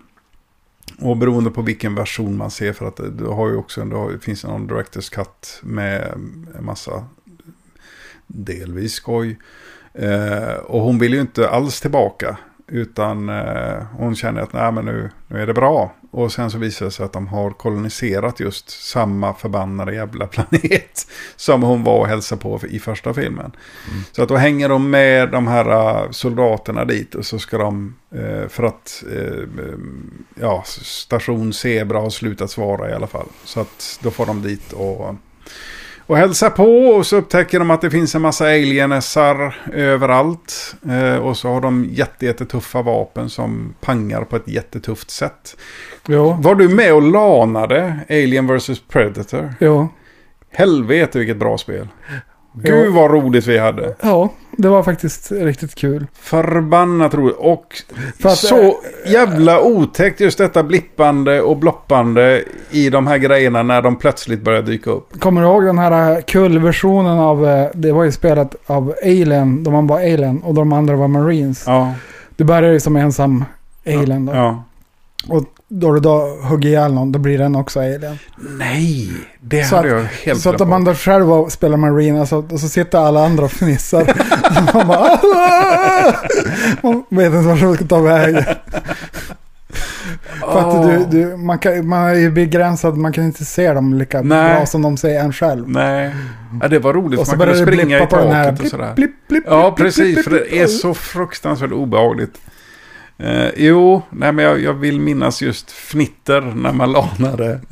Och 0.99 1.17
beroende 1.17 1.49
på 1.51 1.61
vilken 1.61 1.95
version 1.95 2.37
man 2.37 2.51
ser 2.51 2.73
för 2.73 2.85
att 2.87 2.99
du 3.17 3.25
har 3.25 3.49
ju 3.49 3.55
också, 3.55 3.85
det 3.85 3.95
har- 3.95 4.11
det 4.11 4.19
finns 4.19 4.43
någon 4.43 4.67
Directors 4.67 5.09
Cut 5.09 5.59
med 5.61 6.01
en 6.59 6.65
massa 6.65 7.05
delvis 8.27 8.93
skoj. 8.93 9.39
Eh, 9.93 10.53
och 10.53 10.81
hon 10.81 10.99
vill 10.99 11.13
ju 11.13 11.21
inte 11.21 11.49
alls 11.49 11.81
tillbaka. 11.81 12.37
Utan 12.67 13.29
eh, 13.29 13.83
hon 13.97 14.15
känner 14.15 14.41
att 14.41 14.53
nej, 14.53 14.71
men 14.71 14.85
nu, 14.85 15.09
nu 15.27 15.41
är 15.41 15.47
det 15.47 15.53
bra. 15.53 15.93
Och 16.11 16.31
sen 16.31 16.51
så 16.51 16.57
visar 16.57 16.85
det 16.85 16.91
sig 16.91 17.05
att 17.05 17.13
de 17.13 17.27
har 17.27 17.51
koloniserat 17.51 18.39
just 18.39 18.69
samma 18.69 19.33
förbannade 19.33 19.95
jävla 19.95 20.27
planet. 20.27 21.07
Som 21.35 21.63
hon 21.63 21.83
var 21.83 21.99
och 21.99 22.07
hälsade 22.07 22.41
på 22.41 22.59
i 22.69 22.79
första 22.79 23.13
filmen. 23.13 23.51
Så 24.11 24.23
att 24.23 24.29
då 24.29 24.35
hänger 24.35 24.69
de 24.69 24.89
med 24.89 25.31
de 25.31 25.47
här 25.47 25.71
eh, 25.71 26.11
soldaterna 26.11 26.85
dit. 26.85 27.15
Och 27.15 27.25
så 27.25 27.39
ska 27.39 27.57
de, 27.57 27.95
eh, 28.11 28.47
för 28.47 28.63
att 28.63 29.03
eh, 29.11 29.43
ja, 30.35 30.63
station 30.65 31.53
Zebra 31.53 31.99
har 31.99 32.09
slutat 32.09 32.51
svara 32.51 32.89
i 32.89 32.93
alla 32.93 33.07
fall. 33.07 33.27
Så 33.43 33.59
att 33.59 33.99
då 34.03 34.11
får 34.11 34.25
de 34.25 34.41
dit 34.41 34.73
och 34.73 35.15
och 36.07 36.17
hälsar 36.17 36.49
på 36.49 36.87
och 36.87 37.05
så 37.05 37.15
upptäcker 37.15 37.59
de 37.59 37.71
att 37.71 37.81
det 37.81 37.91
finns 37.91 38.15
en 38.15 38.21
massa 38.21 38.45
alienesar 38.45 39.55
överallt. 39.73 40.75
Eh, 40.89 41.15
och 41.15 41.37
så 41.37 41.49
har 41.49 41.61
de 41.61 41.85
jätte, 41.91 42.25
jättetuffa 42.25 42.81
vapen 42.81 43.29
som 43.29 43.73
pangar 43.81 44.21
på 44.21 44.35
ett 44.35 44.47
jättetufft 44.47 45.09
sätt. 45.09 45.57
Jo. 46.07 46.37
Var 46.39 46.55
du 46.55 46.69
med 46.69 46.93
och 46.93 47.01
lanade 47.01 47.99
Alien 48.09 48.47
vs 48.47 48.79
Predator? 48.87 49.53
Jo. 49.59 49.89
Helvete 50.51 51.19
vilket 51.19 51.37
bra 51.37 51.57
spel. 51.57 51.87
Gud 52.53 52.93
vad 52.93 53.11
roligt 53.11 53.47
vi 53.47 53.57
hade. 53.57 53.95
Ja, 54.01 54.29
det 54.57 54.69
var 54.69 54.83
faktiskt 54.83 55.31
riktigt 55.31 55.75
kul. 55.75 56.07
Förbannat 56.21 57.13
roligt. 57.13 57.35
Och 57.39 57.75
att, 58.23 58.37
så 58.37 58.75
jävla 59.05 59.61
otäckt 59.61 60.19
just 60.19 60.37
detta 60.37 60.63
blippande 60.63 61.41
och 61.41 61.57
bloppande 61.57 62.43
i 62.71 62.89
de 62.89 63.07
här 63.07 63.17
grejerna 63.17 63.63
när 63.63 63.81
de 63.81 63.95
plötsligt 63.95 64.41
börjar 64.41 64.61
dyka 64.61 64.89
upp. 64.91 65.19
Kommer 65.19 65.41
du 65.41 65.47
ihåg 65.47 65.63
den 65.65 65.77
här 65.79 66.21
kul-versionen 66.21 67.19
av, 67.19 67.47
eh, 67.47 67.67
det 67.73 67.91
var 67.91 68.03
ju 68.03 68.11
spelat 68.11 68.55
av 68.65 68.93
Alien, 69.03 69.63
då 69.63 69.71
man 69.71 69.87
var 69.87 69.97
Alien 69.97 70.41
och 70.43 70.53
de 70.53 70.73
andra 70.73 70.95
var 70.95 71.07
Marines. 71.07 71.63
Ja, 71.67 71.93
Du 72.35 72.43
började 72.43 72.73
ju 72.73 72.79
som 72.79 72.95
ensam 72.95 73.45
Alien 73.85 74.25
då. 74.25 74.33
ja. 74.33 74.63
Och 75.29 75.43
då 75.67 75.93
du 75.93 75.99
då 75.99 76.37
hugger 76.49 76.69
ihjäl 76.69 76.93
någon, 76.93 77.11
då 77.11 77.19
blir 77.19 77.37
den 77.37 77.55
också 77.55 77.79
alien. 77.79 78.19
Nej, 78.59 79.09
det 79.41 79.63
Så 79.63 79.75
hade 79.75 79.95
att- 79.95 80.01
jag 80.01 80.07
helt 80.25 80.41
Så 80.41 80.49
att 80.49 80.61
om 80.61 80.69
man 80.69 80.83
då 80.83 80.93
själv 80.93 81.49
spelar 81.49 81.77
Marine 81.77 82.19
och 82.21 82.27
så, 82.27 82.37
och 82.51 82.59
så 82.59 82.69
sitter 82.69 82.97
alla 82.99 83.25
andra 83.25 83.45
och 83.45 83.51
fnissar. 83.51 84.13
man 84.73 84.87
bara... 84.87 84.99
"Ah!" 84.99 86.13
Man 86.83 87.03
vet 87.09 87.25
inte 87.33 87.47
vart 87.47 87.61
man 87.61 87.75
ska 87.75 87.85
ta 87.85 87.99
vägen. 87.99 88.43
För 90.39 90.59
att 90.59 91.11
du, 91.11 91.17
du, 91.19 91.37
man, 91.37 91.59
kan, 91.59 91.87
man 91.87 92.09
är 92.09 92.13
ju 92.15 92.31
begränsad, 92.31 92.97
man 92.97 93.13
kan 93.13 93.23
inte 93.23 93.45
se 93.45 93.73
dem 93.73 93.93
lika 93.93 94.21
Nej. 94.21 94.55
bra 94.55 94.65
som 94.65 94.81
de 94.81 94.97
ser 94.97 95.19
en 95.19 95.33
själv. 95.33 95.69
Nej, 95.69 96.15
ja, 96.61 96.67
det 96.67 96.79
var 96.79 96.93
roligt 96.93 97.19
Och 97.19 97.27
så 97.27 97.35
man 97.35 97.47
kunde 97.47 97.61
springa 97.63 98.03
i 98.03 98.07
taket 98.07 98.59
och 98.61 98.67
sådär. 98.67 98.93
blipp, 98.95 99.27
blipp, 99.27 99.43
Ja, 99.47 99.73
blipp, 99.75 99.75
blipp, 99.95 99.95
precis. 99.95 100.23
För 100.23 100.31
det 100.31 100.59
är 100.61 100.67
så 100.67 100.93
fruktansvärt 100.93 101.71
obehagligt. 101.71 102.37
Eh, 103.17 103.49
jo, 103.55 104.01
nej, 104.09 104.31
men 104.31 104.45
jag, 104.45 104.61
jag 104.61 104.73
vill 104.73 104.99
minnas 104.99 105.41
just 105.41 105.71
fnitter 105.71 106.41
när 106.41 106.73
man 106.73 106.91
lanade. 106.91 107.59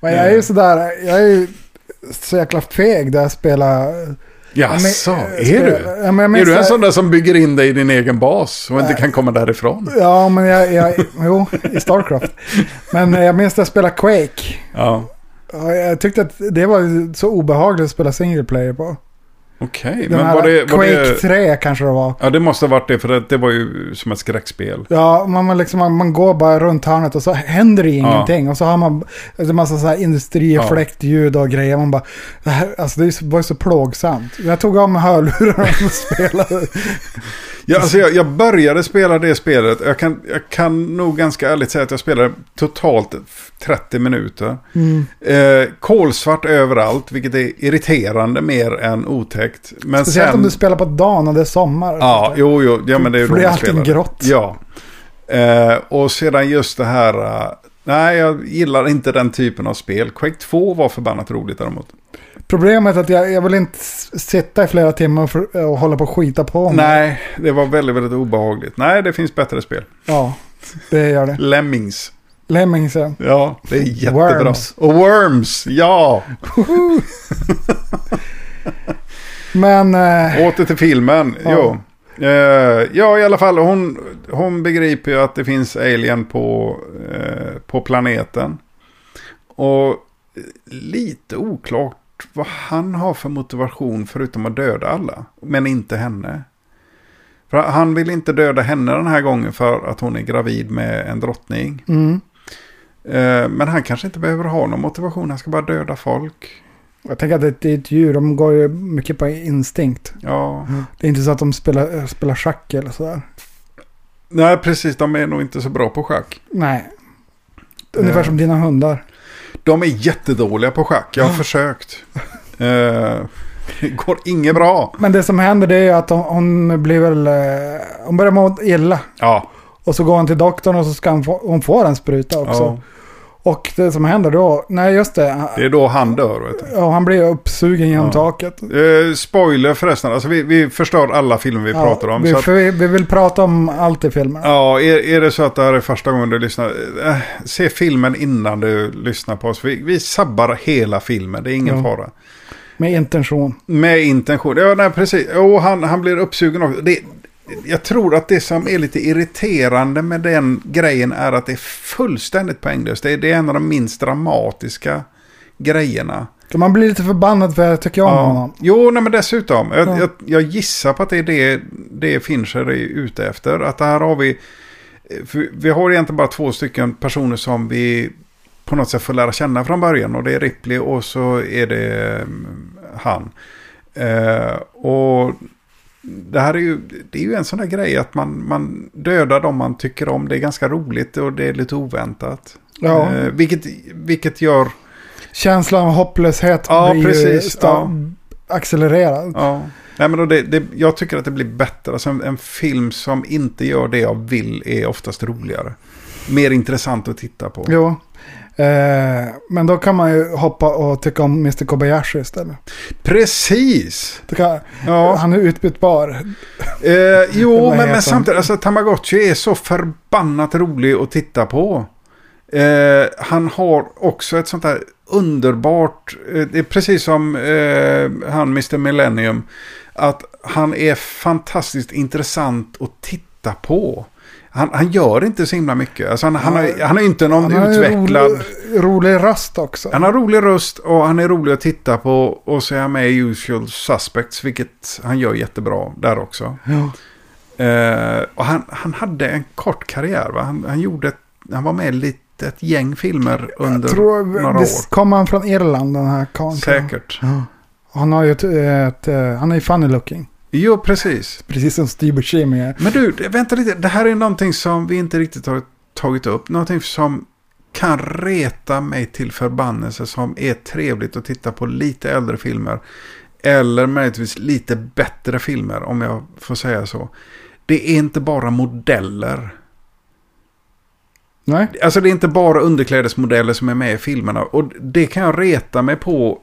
Men 0.00 0.12
jag 0.12 0.26
är 0.26 0.32
ju 0.34 0.42
sådär, 0.42 1.06
jag 1.06 1.20
är 1.20 1.26
ju 1.26 1.46
så 2.12 2.36
jäkla 2.36 2.60
feg 2.60 3.12
där 3.12 3.22
jag 3.22 3.30
spelar. 3.32 3.92
Jaså, 4.52 5.10
Ja, 5.10 5.16
men, 5.16 5.54
är 5.54 5.64
du? 5.66 6.04
Ja, 6.04 6.12
men 6.12 6.34
Är 6.34 6.44
du 6.44 6.56
en 6.56 6.64
sån 6.64 6.80
där 6.80 6.90
som 6.90 7.10
bygger 7.10 7.34
in 7.34 7.56
dig 7.56 7.68
i 7.68 7.72
din 7.72 7.90
egen 7.90 8.18
bas 8.18 8.70
och 8.70 8.80
inte 8.80 8.92
Nej. 8.92 9.00
kan 9.00 9.12
komma 9.12 9.30
därifrån? 9.30 9.90
Ja, 9.98 10.28
men 10.28 10.44
jag, 10.44 10.72
jag, 10.72 10.94
jo, 11.20 11.46
i 11.72 11.80
Starcraft. 11.80 12.32
Men 12.92 13.12
jag 13.12 13.34
minns 13.34 13.52
att 13.54 13.58
jag 13.58 13.66
spelade 13.66 13.94
Quake. 13.94 14.54
Ja, 14.74 15.04
Jag 15.52 16.00
tyckte 16.00 16.22
att 16.22 16.32
det 16.50 16.66
var 16.66 17.14
så 17.14 17.28
obehagligt 17.28 17.84
att 17.84 17.90
spela 17.90 18.12
single 18.12 18.44
player 18.44 18.72
på. 18.72 18.96
Okej. 19.58 20.06
Den 20.10 20.18
Men 20.18 20.34
var 20.34 20.42
det, 20.42 20.60
var 20.60 20.68
Quake 20.68 20.92
det... 20.92 21.14
3 21.14 21.56
kanske 21.56 21.84
det 21.84 21.90
var. 21.90 22.14
Ja, 22.20 22.30
det 22.30 22.40
måste 22.40 22.66
ha 22.66 22.70
varit 22.70 22.88
det, 22.88 22.98
för 22.98 23.08
det, 23.08 23.28
det 23.28 23.36
var 23.36 23.50
ju 23.50 23.94
som 23.94 24.12
ett 24.12 24.18
skräckspel. 24.18 24.86
Ja, 24.88 25.26
man, 25.26 25.44
man, 25.44 25.58
liksom, 25.58 25.78
man, 25.78 25.92
man 25.92 26.12
går 26.12 26.34
bara 26.34 26.58
runt 26.58 26.84
hörnet 26.84 27.14
och 27.14 27.22
så 27.22 27.32
händer 27.32 27.82
det 27.82 27.90
ingenting. 27.90 28.48
Och 28.48 28.56
så 28.56 28.64
har 28.64 28.76
man 28.76 29.04
en 29.36 29.56
massa 29.56 29.78
så 29.78 29.86
här 29.86 30.02
industrifläktljud 30.02 31.36
och 31.36 31.50
grejer. 31.50 31.76
Man 31.76 31.90
bara, 31.90 32.02
det, 32.44 32.50
här, 32.50 32.74
alltså 32.78 33.00
det 33.00 33.22
var 33.22 33.38
ju 33.38 33.42
så 33.42 33.54
plågsamt. 33.54 34.32
Jag 34.38 34.60
tog 34.60 34.78
av 34.78 34.90
mig 34.90 35.02
hörlurarna 35.02 35.68
och 35.84 35.92
spelade. 36.14 36.66
Ja, 37.66 37.80
alltså 37.80 37.98
jag, 37.98 38.14
jag 38.14 38.26
började 38.26 38.82
spela 38.82 39.18
det 39.18 39.34
spelet. 39.34 39.78
Jag 39.84 39.98
kan, 39.98 40.20
jag 40.28 40.40
kan 40.48 40.96
nog 40.96 41.16
ganska 41.16 41.50
ärligt 41.50 41.70
säga 41.70 41.84
att 41.84 41.90
jag 41.90 42.00
spelade 42.00 42.30
totalt 42.54 43.14
30 43.64 43.98
minuter. 43.98 44.58
Mm. 44.74 45.06
Eh, 45.20 45.68
kolsvart 45.80 46.44
överallt, 46.44 47.12
vilket 47.12 47.34
är 47.34 47.52
irriterande 47.64 48.40
mer 48.40 48.80
än 48.80 49.06
otäckt. 49.06 49.72
Men 49.84 50.04
Speciellt 50.04 50.30
sen... 50.30 50.38
om 50.38 50.42
du 50.42 50.50
spelar 50.50 50.76
på 50.76 50.84
dagen 50.84 51.28
och 51.28 51.34
det 51.34 51.40
är 51.40 51.44
sommar. 51.44 51.98
Ja, 51.98 52.32
jo, 52.36 52.62
jo. 52.62 52.80
Ja, 52.86 52.98
men 52.98 53.12
det 53.12 53.18
är 53.18 53.20
ju 53.20 53.28
För 53.28 53.34
då 53.34 53.40
det 53.40 53.48
är 53.48 53.56
spelar. 53.56 53.84
grått. 53.84 54.20
Ja. 54.20 54.56
Eh, 55.28 55.74
och 55.88 56.10
sedan 56.12 56.48
just 56.48 56.76
det 56.76 56.84
här... 56.84 57.14
nej, 57.84 58.16
jag 58.16 58.48
gillar 58.48 58.88
inte 58.88 59.12
den 59.12 59.30
typen 59.30 59.66
av 59.66 59.74
spel. 59.74 60.10
Quake 60.10 60.36
2 60.36 60.74
var 60.74 60.88
förbannat 60.88 61.30
roligt 61.30 61.58
däremot. 61.58 61.86
Problemet 62.46 62.96
är 62.96 63.00
att 63.00 63.08
jag, 63.08 63.32
jag 63.32 63.42
vill 63.42 63.54
inte 63.54 63.78
sitta 64.18 64.64
i 64.64 64.66
flera 64.66 64.92
timmar 64.92 65.26
för, 65.26 65.56
och 65.66 65.78
hålla 65.78 65.96
på 65.96 66.04
och 66.04 66.10
skita 66.10 66.44
på 66.44 66.72
mig. 66.72 66.86
Nej, 66.86 67.20
det 67.36 67.52
var 67.52 67.66
väldigt, 67.66 67.96
väldigt 67.96 68.12
obehagligt. 68.12 68.76
Nej, 68.76 69.02
det 69.02 69.12
finns 69.12 69.34
bättre 69.34 69.62
spel. 69.62 69.84
Ja, 70.06 70.34
det 70.90 71.08
gör 71.08 71.26
det. 71.26 71.36
Lemmings. 71.38 72.12
Lemmings 72.48 72.94
ja. 72.94 73.12
Ja, 73.18 73.60
det 73.68 73.76
är 73.76 73.82
jättebra. 73.82 74.44
Worms. 74.44 74.74
Och 74.76 74.94
Worms, 74.94 75.66
ja. 75.66 76.22
Men... 79.52 79.94
Eh, 79.94 80.46
Åter 80.46 80.64
till 80.64 80.76
filmen. 80.76 81.36
Ja. 81.44 81.50
Jo. 81.50 81.78
Eh, 82.18 82.88
ja, 82.92 83.18
i 83.18 83.24
alla 83.24 83.38
fall. 83.38 83.58
Hon, 83.58 83.98
hon 84.30 84.62
begriper 84.62 85.10
ju 85.10 85.20
att 85.20 85.34
det 85.34 85.44
finns 85.44 85.76
alien 85.76 86.24
på, 86.24 86.76
eh, 87.12 87.58
på 87.66 87.80
planeten. 87.80 88.58
Och 89.48 89.96
lite 90.64 91.36
oklart 91.36 91.96
vad 92.32 92.46
han 92.46 92.94
har 92.94 93.14
för 93.14 93.28
motivation 93.28 94.06
förutom 94.06 94.46
att 94.46 94.56
döda 94.56 94.88
alla. 94.88 95.24
Men 95.42 95.66
inte 95.66 95.96
henne. 95.96 96.42
För 97.50 97.58
han 97.58 97.94
vill 97.94 98.10
inte 98.10 98.32
döda 98.32 98.62
henne 98.62 98.92
den 98.92 99.06
här 99.06 99.20
gången 99.20 99.52
för 99.52 99.86
att 99.90 100.00
hon 100.00 100.16
är 100.16 100.20
gravid 100.22 100.70
med 100.70 101.06
en 101.10 101.20
drottning. 101.20 101.84
mm, 101.88 102.20
Eh, 103.08 103.48
men 103.48 103.68
han 103.68 103.82
kanske 103.82 104.06
inte 104.06 104.18
behöver 104.18 104.44
ha 104.44 104.66
någon 104.66 104.80
motivation. 104.80 105.30
Han 105.30 105.38
ska 105.38 105.50
bara 105.50 105.62
döda 105.62 105.96
folk. 105.96 106.62
Jag 107.08 107.18
tänker 107.18 107.34
att 107.34 107.60
det, 107.60 107.70
är 107.70 107.78
ett 107.78 107.90
djur. 107.90 108.14
De 108.14 108.36
går 108.36 108.52
ju 108.52 108.68
mycket 108.68 109.18
på 109.18 109.28
instinkt. 109.28 110.14
Ja. 110.20 110.66
Det 111.00 111.06
är 111.06 111.08
inte 111.08 111.22
så 111.22 111.30
att 111.30 111.38
de 111.38 111.52
spelar, 111.52 111.98
eh, 111.98 112.06
spelar 112.06 112.34
schack 112.34 112.74
eller 112.74 112.90
sådär. 112.90 113.20
Nej, 114.28 114.56
precis. 114.56 114.96
De 114.96 115.16
är 115.16 115.26
nog 115.26 115.40
inte 115.40 115.60
så 115.60 115.68
bra 115.68 115.88
på 115.88 116.02
schack. 116.02 116.40
Nej. 116.50 116.84
Ungefär 117.96 118.20
Ja. 118.20 118.24
som 118.24 118.36
dina 118.36 118.54
hundar. 118.56 119.04
De 119.62 119.82
är 119.82 119.86
jättedåliga 119.86 120.70
på 120.70 120.84
schack. 120.84 121.08
Jag 121.16 121.24
har 121.24 121.32
försökt. 121.32 121.96
Eh, 122.58 123.18
det 123.80 123.88
går 123.96 124.18
inget 124.24 124.54
bra. 124.54 124.94
Men 124.98 125.12
det 125.12 125.22
som 125.22 125.38
händer 125.38 125.66
det 125.66 125.76
är 125.76 125.94
att 125.94 126.10
hon, 126.10 126.20
hon 126.22 126.82
blir 126.82 127.00
väl... 127.00 127.26
eh, 127.26 127.32
Hon 128.06 128.16
börjar 128.16 128.32
må 128.32 128.56
illa. 128.62 129.00
Ja. 129.20 129.50
Och 129.84 129.94
så 129.96 130.04
går 130.04 130.16
hon 130.16 130.26
till 130.26 130.38
doktorn 130.38 130.76
och 130.76 130.86
så 130.86 130.94
ska 130.94 131.10
hon 131.10 131.24
få, 131.24 131.40
hon 131.42 131.62
får 131.62 131.84
en 131.86 131.96
spruta 131.96 132.38
också. 132.38 132.62
ja. 132.62 132.78
Och 133.46 133.72
det 133.76 133.92
som 133.92 134.04
händer 134.04 134.30
då, 134.30 134.64
nej 134.68 134.94
just 134.94 135.14
det. 135.14 135.42
Det 135.56 135.64
är 135.64 135.68
då 135.68 135.86
han 135.86 136.16
dör. 136.16 136.40
Vet 136.40 136.58
du. 136.58 136.66
Ja, 136.76 136.90
han 136.90 137.04
blir 137.04 137.22
uppsugen 137.22 137.88
genom 137.88 138.06
Ja. 138.06 138.12
taket. 138.12 138.62
Eh, 138.62 139.14
spoiler 139.16 139.74
förresten. 139.74 140.12
Alltså 140.12 140.28
vi, 140.28 140.42
vi 140.42 140.70
förstör 140.70 141.08
alla 141.12 141.38
filmer 141.38 141.60
vi 141.60 141.70
Ja, 141.70 141.82
pratar 141.84 142.08
om. 142.08 142.22
Vi, 142.22 142.32
att, 142.34 142.44
för 142.44 142.52
vi, 142.52 142.70
vi 142.70 142.86
vill 142.86 143.06
prata 143.06 143.42
om 143.44 143.68
allt 143.68 144.04
i 144.04 144.10
filmen. 144.10 144.42
ja, 144.44 144.80
är, 144.80 144.98
är 145.08 145.20
det 145.20 145.30
så 145.30 145.42
att 145.42 145.54
det 145.54 145.62
här 145.62 145.72
är 145.72 145.80
första 145.80 146.10
gången 146.10 146.30
du 146.30 146.38
lyssnar. 146.38 146.66
Eh, 147.06 147.16
se 147.44 147.68
filmen 147.68 148.16
innan 148.16 148.60
du 148.60 148.90
lyssnar 148.92 149.36
på 149.36 149.48
oss. 149.48 149.64
Vi, 149.64 149.82
vi 149.82 150.00
sabbar 150.00 150.58
hela 150.62 151.00
filmen. 151.00 151.44
Det 151.44 151.50
är 151.52 151.54
ingen 151.54 151.76
Ja. 151.76 151.82
fara. 151.82 152.10
Med 152.76 152.92
intention. 152.92 153.54
Med 153.66 154.04
intention. 154.04 154.56
Ja, 154.56 154.74
nej, 154.76 154.90
precis. 154.90 155.26
Jo, 155.34 155.58
han, 155.58 155.82
han 155.84 156.00
blir 156.02 156.18
uppsugen 156.18 156.62
också. 156.62 156.80
Det, 156.80 156.98
jag 157.64 157.82
tror 157.82 158.14
att 158.14 158.28
det 158.28 158.40
som 158.40 158.68
är 158.68 158.78
lite 158.78 159.00
irriterande 159.00 160.02
med 160.02 160.20
den 160.20 160.62
grejen 160.64 161.12
är 161.12 161.32
att 161.32 161.46
det 161.46 161.52
är 161.52 161.56
fullständigt 161.96 162.60
poänglöst. 162.60 163.02
Det 163.02 163.10
är, 163.10 163.16
det 163.16 163.32
är 163.32 163.36
en 163.36 163.48
av 163.48 163.54
de 163.54 163.68
minst 163.68 164.00
dramatiska 164.00 165.04
grejerna. 165.58 166.26
Man 166.54 166.72
blir 166.72 166.88
lite 166.88 167.02
förbannad 167.02 167.54
för 167.54 167.70
jag 167.70 167.80
tycker 167.80 168.02
om 168.02 168.26
honom. 168.26 168.52
Jo, 168.60 168.90
nej, 168.90 169.02
men 169.02 169.12
dessutom. 169.12 169.72
Jag, 169.72 169.88
Ja. 169.88 169.98
jag, 169.98 170.10
jag 170.26 170.42
gissar 170.42 170.92
på 170.92 171.02
att 171.02 171.10
det 171.10 171.18
är 171.18 171.22
det, 171.22 171.60
det 171.90 172.20
Fincher 172.20 172.60
är 172.60 172.74
ute 172.74 173.26
efter. 173.26 173.60
Att 173.60 173.80
här 173.80 174.00
har 174.00 174.16
vi... 174.16 174.38
Vi 175.52 175.70
har 175.70 175.90
egentligen 175.90 176.16
bara 176.16 176.28
två 176.28 176.52
stycken 176.52 176.94
personer 176.94 177.36
som 177.36 177.68
vi 177.68 178.10
på 178.64 178.76
något 178.76 178.88
sätt 178.88 179.02
får 179.02 179.14
lära 179.14 179.32
känna 179.32 179.64
från 179.64 179.80
början. 179.80 180.16
Och 180.16 180.24
det 180.24 180.34
är 180.34 180.40
Ripley 180.40 180.78
och 180.78 181.04
så 181.04 181.36
är 181.36 181.66
det 181.66 182.12
mm, 182.16 182.70
han. 182.96 183.30
Eh, 183.94 184.54
och 184.72 185.32
det 186.06 186.40
här 186.40 186.54
är 186.54 186.58
ju, 186.58 186.78
det 187.10 187.18
är 187.18 187.22
ju 187.22 187.34
en 187.34 187.44
sån 187.44 187.58
där 187.58 187.66
grej 187.66 187.96
att 187.96 188.14
man, 188.14 188.48
man 188.48 188.90
dödar 188.92 189.40
dem 189.40 189.56
man 189.56 189.76
tycker 189.76 190.08
om. 190.08 190.28
Det 190.28 190.36
är 190.36 190.38
ganska 190.38 190.68
roligt 190.68 191.16
och 191.16 191.32
det 191.32 191.44
är 191.48 191.54
lite 191.54 191.74
oväntat. 191.74 192.56
Ja. 192.80 193.12
Eh, 193.14 193.26
vilket, 193.32 193.66
vilket 193.94 194.40
gör... 194.40 194.68
Känslan 195.32 195.86
av 195.86 195.92
hopplöshet 195.92 196.66
Ja, 196.68 196.92
blir 196.92 197.04
precis. 197.04 197.56
sta- 197.56 198.12
accelererad. 198.48 199.32
Ja. 199.36 199.62
Nej, 199.98 200.08
men 200.08 200.18
då 200.18 200.26
det, 200.26 200.42
det, 200.42 200.62
jag 200.76 200.96
tycker 200.96 201.16
att 201.16 201.24
det 201.24 201.30
blir 201.30 201.44
bättre. 201.44 201.92
Alltså 201.92 202.10
en, 202.10 202.22
en 202.22 202.36
film 202.36 202.92
som 202.92 203.24
inte 203.28 203.66
gör 203.66 203.88
det 203.88 203.98
jag 203.98 204.28
vill 204.28 204.62
är 204.66 204.86
oftast 204.86 205.22
roligare. 205.22 205.72
Mer 206.30 206.50
intressant 206.50 207.08
att 207.08 207.18
titta 207.18 207.50
på. 207.50 207.66
Jo. 207.68 207.96
Eh, 208.56 209.34
men 209.50 209.66
då 209.66 209.76
kan 209.76 209.94
man 209.94 210.12
ju 210.12 210.28
hoppa 210.36 210.74
och 210.74 211.02
tycka 211.02 211.22
om 211.22 211.32
Mr. 211.40 211.64
Kobayashi 211.64 212.18
istället. 212.18 212.56
Precis! 213.02 214.22
Kan, 214.36 214.58
Ja. 214.86 215.16
Han 215.16 215.32
är 215.32 215.38
utbytbar. 215.38 216.08
Eh, 216.82 216.94
jo, 217.32 217.70
men, 217.76 217.88
men 217.88 218.02
samtidigt, 218.02 218.36
alltså 218.36 218.56
Tamagotchi 218.56 219.30
är 219.30 219.34
så 219.34 219.54
förbannat 219.54 220.54
rolig 220.54 220.94
att 220.94 221.10
titta 221.10 221.46
på. 221.46 221.86
Eh, 222.52 223.06
han 223.18 223.48
har 223.48 223.86
också 223.96 224.38
ett 224.38 224.48
sånt 224.48 224.62
där 224.62 224.82
underbart, 225.06 226.16
eh, 226.34 226.40
det 226.40 226.58
är 226.58 226.62
precis 226.62 227.02
som 227.02 227.36
eh, 227.36 228.30
han 228.32 228.48
Mr. 228.48 228.78
Millennium, 228.78 229.42
att 229.92 230.22
han 230.42 230.74
är 230.74 230.94
fantastiskt 230.94 231.92
intressant 231.92 232.76
att 232.80 233.00
titta 233.00 233.52
på. 233.52 234.06
Han, 234.56 234.70
han 234.72 234.90
gör 234.90 235.24
inte 235.24 235.46
så 235.46 235.56
himla 235.56 235.74
mycket. 235.74 236.10
Alltså 236.10 236.26
han, 236.26 236.36
han, 236.36 236.52
har, 236.52 236.84
han 236.86 236.96
har 236.96 237.04
inte 237.04 237.28
någon 237.28 237.52
Han 237.52 237.72
utvecklad... 237.72 238.30
rolig, 238.30 238.84
rolig 238.84 239.14
röst 239.14 239.58
också. 239.58 239.90
Han 239.92 240.02
har 240.02 240.12
rolig 240.12 240.42
röst 240.42 240.78
och 240.78 241.06
han 241.06 241.18
är 241.18 241.28
rolig 241.28 241.52
att 241.52 241.60
titta 241.60 241.96
på. 241.98 242.26
Och 242.44 242.62
så 242.62 242.74
är 242.74 242.80
han 242.80 242.92
med 242.92 243.10
i 243.10 243.16
Usual 243.16 243.68
Suspects, 243.68 244.44
vilket 244.44 245.00
han 245.04 245.18
gör 245.18 245.34
jättebra 245.34 245.92
där 245.96 246.18
också. 246.18 246.56
Ja. 246.64 246.90
Eh, 247.64 248.22
och 248.34 248.44
han, 248.44 248.62
han 248.68 248.94
hade 248.94 249.28
en 249.28 249.44
kort 249.54 249.86
karriär, 249.86 250.30
va? 250.34 250.42
Han, 250.42 250.64
han, 250.68 250.80
gjorde 250.80 251.08
ett, 251.08 251.20
han 251.52 251.64
var 251.64 251.72
med 251.72 251.94
lite, 251.94 252.46
ett 252.48 252.62
gäng 252.62 252.96
filmer 252.96 253.50
under 253.58 253.88
Jag 253.88 253.96
tror, 253.96 254.24
några 254.42 254.58
år. 254.58 254.90
kommer 254.90 255.16
han 255.16 255.26
från 255.26 255.44
Irland 255.48 255.94
den 255.96 256.06
här 256.06 256.26
karln? 256.32 256.56
Säkert. 256.56 257.18
Ja. 257.22 257.42
Han 257.92 258.12
har 258.12 258.22
ju 258.24 258.32
ett, 258.32 258.44
ett, 258.44 259.08
eh, 259.08 259.34
han 259.34 259.50
är 259.50 259.54
ju 259.54 259.60
funny 259.60 259.88
looking. 259.88 260.28
Jo, 260.56 260.78
precis. 260.78 261.44
Precis 261.46 261.74
som 261.74 261.88
Steve 261.88 262.12
Buscemi 262.12 262.60
är. 262.60 262.76
Men 262.78 262.92
du, 262.92 263.10
vänta 263.10 263.56
lite. 263.56 263.74
Det 263.74 263.88
här 263.88 264.04
är 264.04 264.14
någonting 264.14 264.52
som 264.52 264.86
vi 264.86 264.96
inte 264.96 265.18
riktigt 265.18 265.46
har 265.46 265.62
tagit 265.94 266.26
upp. 266.26 266.48
Någonting 266.48 266.80
som 266.80 267.26
kan 267.72 267.98
reta 267.98 268.80
mig 268.80 269.06
till 269.06 269.32
förbannelse 269.32 270.06
som 270.06 270.34
är 270.36 270.54
trevligt 270.54 271.16
att 271.16 271.24
titta 271.24 271.52
på 271.52 271.66
lite 271.66 272.10
äldre 272.10 272.36
filmer. 272.36 272.80
Eller 273.42 273.86
möjligtvis 273.86 274.38
lite 274.38 274.76
bättre 274.76 275.38
filmer, 275.38 275.82
om 275.82 276.00
jag 276.00 276.26
får 276.38 276.54
säga 276.54 276.86
så. 276.86 277.08
Det 277.66 277.90
är 277.90 277.96
inte 277.96 278.20
bara 278.20 278.50
modeller. 278.50 279.54
Nej? 281.44 281.68
Alltså 281.82 282.00
det 282.00 282.08
är 282.08 282.10
inte 282.10 282.28
bara 282.28 282.60
underklädesmodeller 282.60 283.52
som 283.52 283.68
är 283.68 283.74
med 283.74 283.94
i 283.94 283.98
filmerna. 283.98 284.42
Och 284.42 284.72
det 284.80 285.06
kan 285.06 285.22
jag 285.22 285.38
reta 285.38 285.82
mig 285.82 285.96
på 285.96 286.40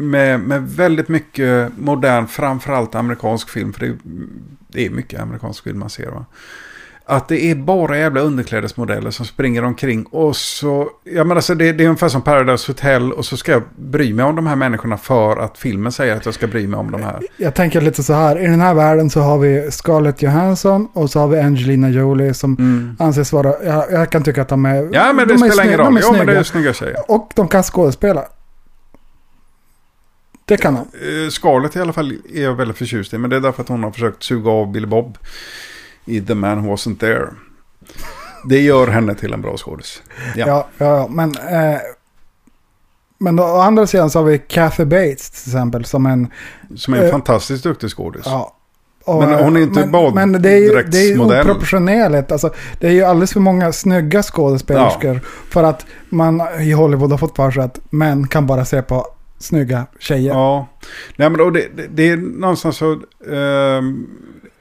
med, 0.00 0.40
med 0.40 0.62
väldigt 0.68 1.08
mycket 1.08 1.72
modern, 1.78 2.26
framförallt 2.26 2.94
amerikansk 2.94 3.50
film. 3.50 3.72
För 3.72 3.80
det, 3.86 3.96
det 4.68 4.86
är 4.86 4.90
mycket 4.90 5.20
amerikansk 5.20 5.64
film 5.64 5.78
man 5.78 5.90
ser 5.90 6.10
va. 6.10 6.24
Att 7.04 7.28
det 7.28 7.44
är 7.50 7.54
bara 7.54 7.98
jävla 7.98 8.20
underklädesmodeller 8.20 9.10
som 9.10 9.26
springer 9.26 9.64
omkring. 9.64 10.04
Och 10.06 10.36
så, 10.36 10.88
jag 11.04 11.26
menar 11.26 11.40
så 11.40 11.54
det, 11.54 11.72
det 11.72 11.84
är 11.84 11.88
ungefär 11.88 12.08
som 12.08 12.22
Paradise 12.22 12.70
Hotel. 12.72 13.12
Och 13.12 13.24
så 13.24 13.36
ska 13.36 13.52
jag 13.52 13.62
bry 13.76 14.12
mig 14.12 14.24
om 14.24 14.36
de 14.36 14.46
här 14.46 14.56
människorna 14.56 14.96
för 14.96 15.36
att 15.36 15.58
filmen 15.58 15.92
säger 15.92 16.16
att 16.16 16.24
jag 16.24 16.34
ska 16.34 16.46
bry 16.46 16.66
mig 16.66 16.80
om 16.80 16.90
de 16.90 17.02
här. 17.02 17.20
Jag 17.36 17.54
tänker 17.54 17.80
lite 17.80 18.02
så 18.02 18.12
här. 18.12 18.38
I 18.38 18.46
den 18.46 18.60
här 18.60 18.74
världen 18.74 19.10
så 19.10 19.20
har 19.20 19.38
vi 19.38 19.70
Scarlett 19.70 20.22
Johansson 20.22 20.88
och 20.92 21.10
så 21.10 21.20
har 21.20 21.28
vi 21.28 21.40
Angelina 21.40 21.88
Jolie 21.90 22.34
som 22.34 22.56
Mm. 22.58 22.96
anses 22.98 23.32
vara... 23.32 23.64
Jag, 23.64 23.92
jag 23.92 24.10
kan 24.10 24.22
tycka 24.24 24.42
att 24.42 24.48
de 24.48 24.64
är... 24.66 24.88
Ja 24.92 25.12
men 25.12 25.28
det 25.28 25.34
de 25.34 25.38
spelar 25.38 25.64
ingen 25.64 25.78
roll. 25.78 25.86
De 25.86 25.96
är 25.96 26.02
Jo 26.02 26.12
men 26.12 26.26
det 26.26 26.36
är 26.36 26.42
snygga 26.42 26.72
tjejer. 26.72 26.96
Och 27.08 27.30
de 27.34 27.48
kan 27.48 27.62
skådespela. 27.62 28.24
Det 30.50 30.56
kan 30.56 30.74
de. 30.74 30.80
Eh, 31.24 31.28
Scarlett 31.30 31.76
i 31.76 31.80
alla 31.80 31.92
fall 31.92 32.12
är 32.34 32.42
jag 32.42 32.54
väldigt 32.54 32.78
förtjust 32.78 33.12
i. 33.14 33.18
Men 33.18 33.30
det 33.30 33.36
är 33.36 33.40
därför 33.40 33.62
att 33.62 33.68
hon 33.68 33.82
har 33.84 33.90
försökt 33.90 34.22
suga 34.22 34.50
av 34.50 34.72
Billy 34.72 34.86
Bob 34.86 35.18
i 36.04 36.20
The 36.20 36.34
Man 36.34 36.64
Who 36.64 36.74
Wasn't 36.74 36.98
There. 36.98 37.26
Det 38.44 38.60
gör 38.60 38.86
henne 38.88 39.14
till 39.14 39.32
en 39.32 39.42
bra 39.42 39.56
skådis. 39.56 40.02
Ja. 40.36 40.46
Ja, 40.46 40.68
ja, 40.78 40.96
ja 40.98 41.08
men... 41.10 41.30
Eh, 41.36 41.80
men 43.18 43.36
då, 43.36 43.42
å 43.44 43.60
andra 43.60 43.86
sidan 43.86 44.10
så 44.10 44.18
har 44.18 44.26
vi 44.26 44.38
Kathy 44.38 44.84
Bates 44.84 45.30
till 45.30 45.50
exempel 45.50 45.84
som 45.84 46.06
en... 46.06 46.28
Som 46.76 46.94
är 46.94 46.98
en 46.98 47.04
Eh, 47.04 47.10
fantastiskt 47.10 47.64
duktig 47.64 47.90
skådis. 47.90 48.22
Ja, 48.24 48.56
och, 49.04 49.22
Men 49.22 49.44
hon 49.44 49.56
är 49.56 49.60
inte 49.60 49.86
men, 49.86 50.14
men 50.14 50.42
det 50.42 50.50
är 50.50 50.56
ju 50.56 50.68
det 50.68 50.74
är 50.74 50.74
ju 50.74 50.82
baddräktsmodell. 50.82 51.40
oproportionerligt. 51.40 52.32
Alltså, 52.32 52.52
det 52.80 52.86
är 52.86 52.92
ju 52.92 53.04
alldeles 53.04 53.32
för 53.32 53.40
många 53.40 53.72
snygga 53.72 54.22
skådespelerskor. 54.22 55.20
För 55.50 55.64
att 55.64 55.86
man 56.08 56.42
i 56.60 56.72
Hollywood 56.72 57.10
har 57.10 57.18
fått 57.18 57.36
för 57.36 57.50
sig 57.50 57.62
att 57.62 57.80
män 57.90 58.28
kan 58.28 58.46
bara 58.46 58.64
se 58.64 58.82
på 58.82 59.06
snygga 59.40 59.86
tjejer. 59.98 60.32
Ja. 60.32 60.68
Nej, 61.16 61.30
men 61.30 61.38
då 61.38 61.50
det, 61.50 61.68
det, 61.76 61.86
det 61.86 62.10
är 62.10 62.16
någonstans 62.16 62.76
så... 62.76 62.92
ehm, 63.32 64.06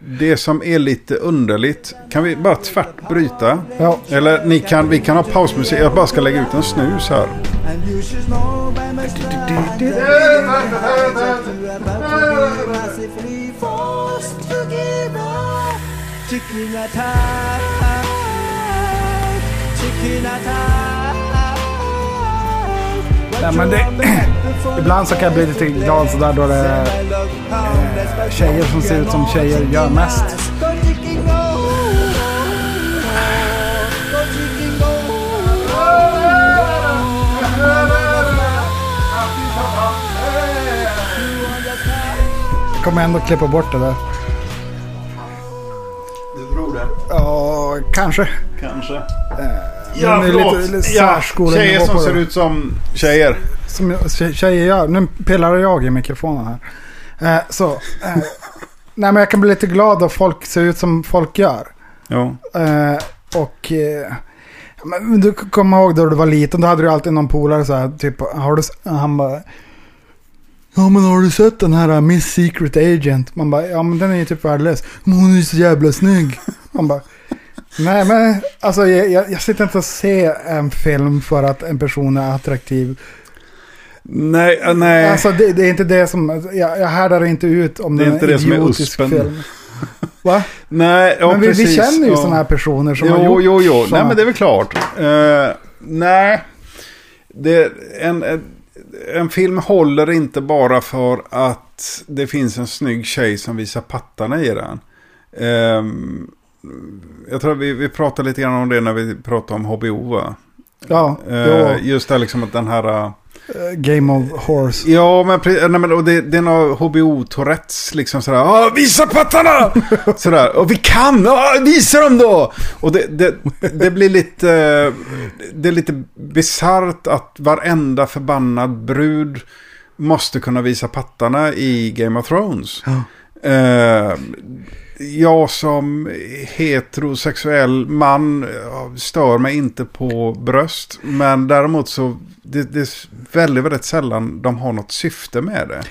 det 0.02 0.38
som 0.38 0.64
är 0.64 0.80
lite 0.80 1.16
underligt. 1.16 1.96
Kan 2.12 2.24
vi 2.24 2.36
bara 2.36 2.56
tvärt 2.56 3.10
bryta? 3.10 3.60
Ja, 3.78 4.00
Eller 4.10 4.46
ni 4.46 4.60
kan, 4.60 4.90
vi 4.90 5.00
kan 5.00 5.16
ha 5.16 5.24
pausmusik. 5.24 5.80
Jag 5.80 5.96
bara 5.96 6.08
ska 6.08 6.22
lägga 6.22 6.42
ut 6.42 6.54
en 6.54 6.64
snus 6.64 7.10
här. 7.10 7.28
And 7.68 7.90
you 7.90 8.02
should 8.02 8.26
know 8.26 8.60
Nej, 23.42 23.52
men 23.58 23.70
det- 23.70 23.86
ibland 24.80 25.08
så 25.08 25.16
kan 25.16 25.24
jag 25.24 25.34
bli 25.34 25.46
lite 25.46 25.66
glad 25.66 26.10
sådär 26.10 26.34
då 26.34 26.48
det 26.48 26.56
är 26.56 26.82
eh, 26.82 28.30
tjejer 28.30 28.64
som 28.64 28.82
ser 28.82 28.96
ut 29.02 29.12
som 29.12 29.26
tjejer 29.28 29.62
gör 29.72 29.90
mest. 29.90 30.26
Jag 42.76 42.84
kommer 42.84 43.04
ändå 43.04 43.20
klippa 43.20 43.48
bort 43.48 43.72
det 43.72 43.80
där. 43.80 43.94
Du 46.38 46.54
tror 46.54 46.74
det? 46.74 46.88
Ja, 47.10 47.78
kanske. 47.94 48.28
Kanske. 48.60 48.94
Men 49.38 49.50
det 49.96 50.06
är 50.06 50.34
lite, 50.62 50.78
lite 50.78 50.90
ja, 50.90 51.22
tjejer 51.22 51.80
som 51.80 51.96
det. 51.96 52.02
ser 52.02 52.18
ut 52.18 52.32
som 52.32 52.74
tjejer. 52.94 53.38
Som 53.68 53.92
jag- 53.92 54.00
tje- 54.02 54.34
tjejer 54.34 54.66
gör. 54.66 54.88
Nu 54.88 55.08
pillar 55.26 55.56
jag 55.58 55.86
i 55.86 55.90
mikrofonen 55.90 56.46
här. 57.20 57.36
Eh, 57.38 57.42
så. 57.50 57.72
Eh, 57.72 57.78
nej 58.96 59.12
men 59.12 59.16
jag 59.16 59.32
kan 59.32 59.42
bli 59.42 59.50
lite 59.50 59.68
glad 59.68 60.04
att 60.04 60.14
folk 60.14 60.46
ser 60.46 60.62
ut 60.62 60.78
som 60.78 61.04
folk 61.04 61.40
gör. 61.40 61.68
Ja. 62.08 62.36
Eh, 62.54 62.98
och... 63.42 63.72
Eh, 63.72 64.14
men 65.02 65.22
du 65.22 65.32
kommer 65.34 65.78
ihåg 65.78 65.96
då 65.96 66.06
du 66.06 66.16
var 66.16 66.26
liten, 66.26 66.62
då 66.62 66.68
hade 66.68 66.82
du 66.82 66.90
alltid 66.90 67.14
någon 67.14 67.28
polare 67.28 67.66
så 67.66 67.74
här, 67.74 67.92
typ, 68.00 68.22
har 68.22 68.56
du, 68.56 68.62
han 68.90 69.18
bara... 69.18 69.40
Ja 70.76 70.90
men 70.90 71.04
har 71.04 71.22
du 71.22 71.32
sett 71.32 71.60
den 71.60 71.74
här 71.74 71.90
uh, 71.90 72.02
Miss 72.02 72.26
Secret 72.26 72.78
Agent? 72.78 73.36
Man 73.36 73.50
bara, 73.50 73.68
ja 73.68 73.84
men 73.84 74.00
den 74.00 74.12
är 74.12 74.16
ju 74.16 74.26
typ 74.26 74.46
värdelös. 74.46 74.84
Men 75.04 75.14
hon 75.14 75.32
är 75.32 75.38
ju 75.38 75.44
så 75.44 75.58
jävla 75.58 75.92
snygg. 75.92 76.40
Man 76.72 76.88
bara, 76.88 77.02
nej 77.78 78.06
men 78.06 78.42
alltså 78.60 78.88
jag, 78.88 79.32
jag, 79.32 79.42
sitter 79.42 79.64
inte 79.64 79.78
och 79.78 79.86
ser 79.86 80.34
en 80.48 80.72
film 80.72 81.22
för 81.22 81.44
att 81.44 81.64
en 81.64 81.80
person 81.80 82.18
är 82.18 82.36
attraktiv. 82.36 83.00
Nej, 84.04 84.60
äh, 84.64 84.74
nej. 84.74 85.10
Alltså 85.10 85.32
det, 85.32 85.54
det 85.54 85.66
är 85.66 85.70
inte 85.70 85.84
det 85.84 86.08
som, 86.08 86.50
jag, 86.54 86.80
jag 86.80 86.88
härdar 86.88 87.26
inte 87.26 87.48
ut 87.48 87.80
om 87.80 87.98
Det 87.98 88.04
det 88.06 88.10
är 88.10 88.14
inte 88.14 88.28
det 88.28 88.40
som 88.40 88.52
är 88.52 88.70
uspen. 88.70 89.10
film. 89.10 89.42
Va? 90.22 90.44
nej, 90.68 91.18
ja, 91.20 91.32
men 91.32 91.42
vi, 91.42 91.48
vi 91.48 91.54
precis. 91.54 91.76
känner 91.76 92.06
ju 92.06 92.12
ja. 92.12 92.16
sådana 92.16 92.36
här 92.36 92.44
personer 92.44 92.96
som 92.96 93.08
har 93.08 93.18
Jo, 93.18 93.42
gjort 93.42 93.44
jo, 93.44 93.62
jo. 93.62 93.74
Nej, 93.74 93.90
såna- 93.90 94.08
men 94.08 94.16
det 94.16 94.22
är 94.22 94.26
väl 94.26 94.34
klart. 94.34 94.76
Eh, 95.00 95.56
nej. 95.80 96.44
Det, 97.34 97.72
en, 98.02 98.42
en, 99.16 99.30
film 99.30 99.58
håller 99.58 100.12
inte 100.12 100.42
bara 100.42 100.82
för 100.82 101.22
att 101.30 102.04
det 102.08 102.28
finns 102.28 102.58
en 102.58 102.68
snygg 102.68 103.06
tjej 103.06 103.38
som 103.38 103.58
visar 103.58 103.82
pattarna 103.82 104.42
i 104.42 104.50
den. 104.50 104.80
Ehm, 105.38 106.32
jag 107.32 107.42
tror 107.42 107.56
vi, 107.56 107.74
vi 107.74 107.90
pratade 107.90 108.30
lite 108.30 108.42
grann 108.42 108.54
om 108.54 108.70
det 108.70 108.82
när 108.82 108.94
vi 108.94 109.16
pratade 109.16 109.54
om 109.60 109.66
HBO 109.66 110.10
va? 110.16 110.36
Ja, 110.88 111.18
jo. 111.30 111.70
just 111.82 112.10
det 112.10 112.18
liksom 112.18 112.44
att 112.44 112.54
den 112.54 112.68
här... 112.68 113.04
eh, 113.04 113.12
Eh, 113.56 113.72
Game 113.78 114.14
of 114.14 114.46
Horse. 114.46 114.92
Ja, 114.92 115.24
men, 115.24 115.40
nej, 115.72 115.80
men 115.80 115.92
och 115.92 116.04
det, 116.04 116.22
det 116.22 116.38
är 116.38 116.42
några 116.42 116.74
HBO-tourettes 116.76 117.96
liksom 117.96 118.22
sådär. 118.22 118.38
Ah, 118.40 118.72
visa 118.76 119.08
pattarna! 119.08 119.72
sådär. 120.18 120.56
Och 120.58 120.72
vi 120.72 120.76
kan! 120.76 121.28
Ah, 121.28 121.60
visa 121.66 122.02
dem 122.02 122.18
då! 122.18 122.54
Och 122.80 122.92
det, 122.92 123.08
det, 123.10 123.36
det 123.74 123.92
blir 123.92 124.10
lite... 124.10 124.48
Det 125.54 125.70
är 125.70 125.72
lite 125.72 126.04
bisarrt 126.16 127.08
att 127.08 127.36
varenda 127.40 128.08
förbannad 128.08 128.70
brud 128.70 129.42
måste 129.96 130.40
kunna 130.40 130.62
visa 130.62 130.88
pattarna 130.88 131.54
i 131.54 131.92
Game 131.92 132.20
of 132.20 132.28
Thrones. 132.28 132.84
Ja. 132.86 133.04
Eh, 133.50 134.14
jag 135.00 135.50
som 135.50 136.12
heterosexuell 136.48 137.86
man 137.86 138.48
stör 138.98 139.38
mig 139.38 139.58
inte 139.58 139.86
på 139.86 140.34
bröst. 140.34 141.00
Men 141.02 141.48
däremot 141.48 141.90
så 141.90 142.18
det, 142.44 142.74
det 142.74 142.80
är 142.80 142.90
väldigt, 143.32 143.64
väldigt 143.64 143.84
sällan 143.84 144.42
de 144.42 144.58
har 144.58 144.74
något 144.74 144.92
syfte 144.92 145.42
med 145.42 145.68
det. 145.68 145.84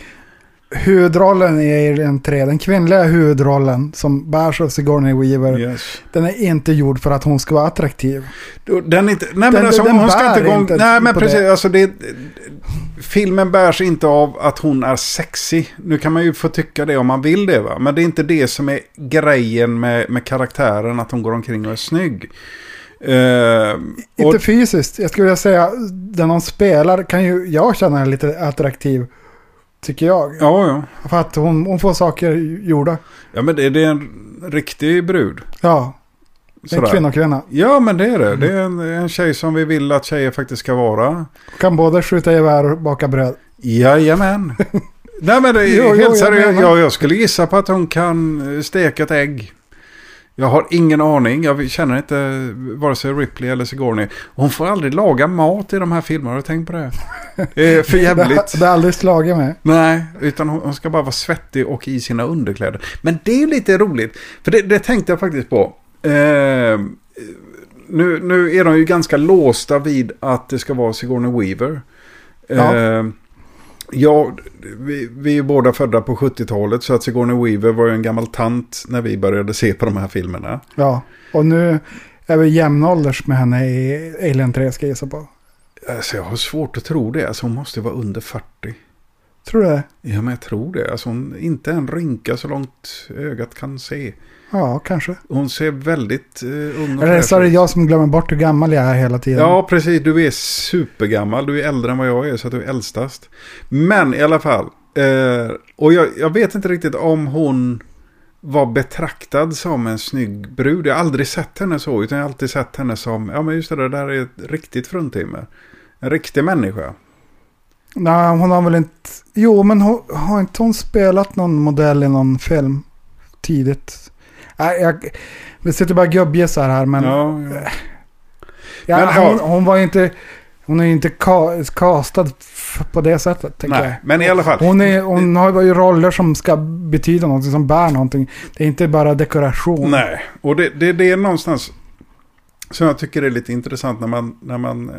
Huvudrollen 0.70 1.60
i 1.60 1.88
Alien 1.90 2.20
3, 2.20 2.44
den 2.44 2.58
kvinnliga 2.58 3.02
huvudrollen 3.02 3.92
som 3.94 4.30
bärs 4.30 4.60
av 4.60 4.68
Sigourney 4.68 5.14
Weaver, 5.14 5.58
Yes. 5.60 5.82
den 6.12 6.24
är 6.24 6.42
inte 6.42 6.72
gjord 6.72 7.00
för 7.00 7.10
att 7.10 7.24
hon 7.24 7.38
ska 7.38 7.54
vara 7.54 7.66
attraktiv. 7.66 8.26
Den, 8.84 9.08
inte, 9.08 9.26
nej 9.26 9.34
men 9.34 9.52
Den- 9.52 9.66
alltså, 9.66 9.82
den 9.82 9.96
hon 9.98 10.10
ska 10.10 10.18
bär 10.18 10.28
inte 10.38 10.50
gå... 10.50 10.54
inte 10.60 10.76
Nej 10.76 11.00
men 11.00 11.14
precis, 11.14 11.38
det. 11.38 11.50
alltså 11.50 11.68
det... 11.68 11.90
Filmen 13.00 13.50
bärs 13.52 13.80
inte 13.80 14.06
av 14.06 14.38
att 14.40 14.58
hon 14.58 14.84
är 14.84 14.96
sexy. 14.96 15.64
Nu 15.84 15.98
kan 15.98 16.12
man 16.12 16.24
ju 16.24 16.32
få 16.32 16.48
tycka 16.48 16.84
det 16.84 16.96
om 16.96 17.06
man 17.06 17.22
vill 17.22 17.46
det 17.46 17.60
va. 17.60 17.78
Men 17.78 17.94
det 17.94 18.02
är 18.02 18.04
inte 18.04 18.22
det 18.22 18.48
som 18.48 18.68
är 18.68 18.80
grejen 18.96 19.80
med, 19.80 20.10
med 20.10 20.24
karaktären, 20.24 21.00
att 21.00 21.10
hon 21.10 21.22
går 21.22 21.32
omkring 21.32 21.66
och 21.66 21.72
är 21.72 21.76
snygg. 21.76 22.30
Och, 24.18 24.24
Inte 24.24 24.38
fysiskt, 24.38 24.98
jag 24.98 25.10
skulle 25.10 25.24
vilja 25.24 25.36
säga, 25.36 25.70
den 25.90 26.30
hon 26.30 26.40
spelar 26.40 27.02
kan 27.02 27.24
ju 27.24 27.44
jag 27.46 27.76
känna 27.76 28.04
lite 28.04 28.38
attraktiv. 28.40 29.06
Tycker 29.81 30.07
jag. 30.07 30.35
ja, 30.41 30.66
ja. 31.03 31.09
För 31.09 31.20
att 31.20 31.37
hon, 31.37 31.66
hon 31.66 31.79
får 31.79 31.95
saker 31.95 32.33
gjorda. 32.62 32.97
Ja 33.33 33.43
men 33.43 33.57
det, 33.57 33.70
det 33.70 33.85
är 33.85 33.89
en 33.91 34.09
riktig 34.43 35.07
brud. 35.07 35.41
Ja, 35.61 35.95
det 36.62 36.72
är 36.72 36.76
en 36.76 36.81
Sådär. 36.81 36.93
kvinna 36.93 37.09
och 37.09 37.14
kvinna. 37.14 37.43
Ja 37.49 37.81
men 37.81 37.97
det 37.97 38.07
är 38.07 38.18
det. 38.18 38.37
Det 38.37 38.53
är 38.53 38.61
en, 38.62 38.79
en 38.81 39.09
tjej 39.09 39.35
som 39.35 39.55
vi 39.55 39.64
vill 39.64 39.93
att 39.93 40.05
tjejer 40.05 40.31
faktiskt 40.31 40.61
ska 40.61 40.74
vara. 40.74 41.26
Kan 41.61 41.76
både 41.76 42.03
skjuta 42.03 42.33
gevär 42.33 42.72
och 42.72 42.79
baka 42.79 43.09
bröd. 43.09 43.35
Jajamän. 43.57 44.53
Nej 45.20 45.41
men 45.41 45.55
det 45.55 45.61
är 45.62 45.66
Jo, 45.66 45.85
jo, 45.85 45.89
helt 45.89 46.01
jag 46.01 46.16
seriöst. 46.16 46.61
Jag, 46.61 46.79
jag 46.79 46.93
skulle 46.93 47.14
gissa 47.14 47.47
på 47.47 47.57
att 47.57 47.68
hon 47.68 47.87
kan 47.87 48.41
eh, 48.57 48.62
steka 48.62 49.03
ett 49.03 49.11
ägg. 49.11 49.53
Jag 50.41 50.47
har 50.47 50.66
ingen 50.70 51.01
aning. 51.01 51.43
Jag 51.43 51.70
känner 51.70 51.97
inte 51.97 52.51
vare 52.76 52.97
sig 52.97 53.12
Ripley 53.12 53.51
eller 53.51 53.64
Sigourney. 53.64 54.07
Hon 54.34 54.51
får 54.51 54.66
aldrig 54.66 54.95
laga 54.95 55.26
mat 55.26 55.72
i 55.72 55.78
de 55.78 55.93
här 55.93 56.01
filmerna. 56.01 56.30
Har 56.30 56.36
du 56.36 56.43
tänkt 56.43 56.66
på 56.66 56.72
det? 56.72 56.91
Det 57.55 57.74
är 57.74 57.82
för 57.82 57.99
jävligt. 57.99 58.59
det 58.59 58.66
har 58.66 58.72
aldrig 58.72 58.95
slagit 58.95 59.36
mig. 59.36 59.55
Nej, 59.62 60.05
utan 60.20 60.49
hon 60.49 60.74
ska 60.74 60.91
bara 60.91 61.03
vara 61.03 61.12
svettig 61.12 61.66
och 61.66 61.89
i 61.89 62.01
sina 62.01 62.22
underkläder. 62.22 62.80
Men 63.03 63.18
det 63.24 63.32
är 63.32 63.39
ju 63.39 63.47
lite 63.47 63.78
roligt. 63.78 64.16
För 64.43 64.51
det, 64.51 64.62
det 64.62 64.78
tänkte 64.78 65.12
jag 65.12 65.20
faktiskt 65.20 65.51
på. 65.51 65.74
Eh, 66.03 66.11
nu, 67.89 68.20
nu 68.22 68.57
är 68.57 68.64
de 68.64 68.78
ju 68.78 68.84
ganska 68.84 69.16
låsta 69.16 69.78
vid 69.78 70.12
att 70.20 70.49
det 70.49 70.59
ska 70.59 70.74
vara 70.74 70.93
Sigourney 70.93 71.30
Weaver. 71.30 71.80
Eh, 72.49 72.57
ja, 72.57 73.05
vi, 74.78 75.09
vi 75.12 75.39
är 75.39 75.43
båda 75.43 75.72
födda 75.72 76.01
på 76.01 76.16
70-talet 76.16 76.82
så 76.82 76.95
att 76.95 77.03
Sigourney 77.03 77.36
Weaver 77.36 77.72
var 77.72 77.86
ju 77.86 77.93
en 77.93 78.03
gammal 78.03 78.26
tant 78.26 78.84
när 78.89 79.03
vi 79.03 79.18
började 79.18 79.55
se 79.55 79.74
på 79.74 79.84
de 79.84 79.97
här 79.97 80.09
filmerna. 80.09 80.61
Ja, 80.74 81.03
och 81.32 81.47
nu 81.47 81.78
är 82.26 82.36
vi 82.36 82.49
jämnålders 82.49 83.26
med 83.26 83.39
henne 83.39 83.66
i 83.66 84.14
Alien 84.30 84.53
3 84.53 84.72
ska 84.72 84.86
jag 84.86 84.91
gissa 84.91 85.07
på. 85.07 85.28
Alltså 85.89 86.16
jag 86.16 86.24
har 86.24 86.36
svårt 86.36 86.76
att 86.76 86.84
tro 86.84 87.11
det. 87.11 87.28
Alltså 87.28 87.47
hon 87.47 87.55
måste 87.55 87.80
vara 87.80 87.95
under 87.95 88.20
40. 88.20 88.45
Tror 89.47 89.62
du 89.62 89.68
det? 89.68 89.82
Ja 90.01 90.22
men 90.22 90.30
jag 90.30 90.41
tror 90.41 90.72
det. 90.72 90.91
Alltså 90.91 91.09
hon 91.09 91.36
inte 91.39 91.72
en 91.72 91.89
rynka 91.89 92.36
så 92.36 92.49
långt 92.49 93.09
ögat 93.16 93.55
kan 93.55 93.78
se. 93.78 94.12
Ja, 94.51 94.78
kanske. 94.78 95.14
Hon 95.28 95.51
ser 95.51 95.70
väldigt 95.70 96.42
uh, 96.44 96.82
ung 96.82 96.99
och 96.99 97.05
Eller 97.05 97.22
så 97.22 97.36
är 97.36 97.40
det 97.40 97.46
ut. 97.46 97.53
jag 97.53 97.70
som 97.70 97.86
glömmer 97.86 98.07
bort 98.07 98.32
hur 98.32 98.36
gammal 98.36 98.72
jag 98.72 98.84
är 98.84 98.94
hela 98.94 99.18
tiden. 99.18 99.40
Ja, 99.40 99.62
precis. 99.62 100.03
Du 100.03 100.26
är 100.26 100.30
supergammal. 100.30 101.46
Du 101.46 101.61
är 101.61 101.68
äldre 101.68 101.92
än 101.92 101.99
vad 101.99 102.09
jag 102.09 102.28
är, 102.28 102.36
så 102.36 102.46
att 102.46 102.53
du 102.53 102.62
är 102.62 102.68
äldstast. 102.68 103.28
Men 103.68 104.14
i 104.14 104.22
alla 104.22 104.38
fall. 104.38 104.64
Eh, 104.94 105.55
och 105.76 105.92
jag, 105.92 106.09
jag 106.16 106.32
vet 106.32 106.55
inte 106.55 106.68
riktigt 106.68 106.94
om 106.94 107.26
hon 107.26 107.82
var 108.40 108.66
betraktad 108.66 109.57
som 109.57 109.86
en 109.86 109.99
snygg 109.99 110.53
brud. 110.53 110.86
Jag 110.86 110.94
har 110.94 111.01
aldrig 111.01 111.26
sett 111.26 111.59
henne 111.59 111.78
så, 111.78 112.03
utan 112.03 112.18
jag 112.18 112.24
har 112.24 112.28
alltid 112.30 112.51
sett 112.51 112.76
henne 112.76 112.96
som, 112.96 113.28
ja 113.28 113.42
men 113.42 113.55
just 113.55 113.68
det, 113.68 113.76
det 113.76 113.88
där 113.88 114.09
är 114.09 114.22
ett 114.22 114.51
riktigt 114.51 114.86
fruntimmer. 114.86 115.46
En 116.01 116.11
riktig 116.11 116.44
människa. 116.44 116.94
Nej, 117.94 118.28
hon 118.28 118.51
har 118.51 118.62
väl 118.62 118.74
inte... 118.74 119.11
Jo, 119.34 119.62
men 119.62 119.80
hon, 119.80 120.03
har 120.14 120.40
inte 120.40 120.62
hon 120.62 120.74
spelat 120.74 121.36
någon 121.36 121.55
modell 121.55 122.03
i 122.03 122.09
någon 122.09 122.38
film 122.38 122.82
tidigt? 123.40 124.07
Nej, 124.59 124.80
jag... 124.80 125.09
Vi 125.62 125.72
sitter 125.72 125.94
bara 125.94 126.06
gubbgissar 126.06 126.68
här, 126.68 126.86
men... 126.86 127.04
ja, 127.04 127.40
ja. 127.54 127.70
Ja, 128.86 128.96
Men, 128.96 129.09
hon, 129.26 129.38
hon 129.38 129.64
var 129.64 129.78
inte... 129.78 130.11
Hon 130.66 130.80
är 130.80 130.84
inte 130.84 131.09
ka, 131.09 131.64
castad 131.74 132.26
f- 132.40 132.80
på 132.92 133.00
det 133.00 133.18
sättet, 133.18 133.59
tänker 133.59 133.76
jag. 133.78 133.86
Nej, 133.86 134.00
men 134.04 134.22
i 134.22 134.28
alla 134.28 134.42
fall. 134.42 134.59
Hon, 134.59 134.80
är, 134.80 135.00
hon 135.00 135.36
har 135.36 135.61
ju 135.62 135.74
roller 135.74 136.11
som 136.11 136.34
ska 136.34 136.56
betyda 136.90 137.26
någonting, 137.26 137.52
som 137.52 137.66
bär 137.66 137.90
någonting. 137.90 138.30
Det 138.56 138.64
är 138.64 138.68
inte 138.68 138.88
bara 138.88 139.14
dekoration. 139.14 139.90
Nej, 139.90 140.20
och 140.40 140.56
det, 140.56 140.68
det, 140.68 140.92
det 140.92 141.11
är 141.11 141.16
någonstans 141.16 141.72
som 142.70 142.86
jag 142.86 142.98
tycker 142.98 143.22
är 143.22 143.30
lite 143.30 143.52
intressant 143.52 144.00
när 144.00 144.06
man, 144.06 144.38
när 144.42 144.59
man 144.59 144.88
eh, 144.88 144.94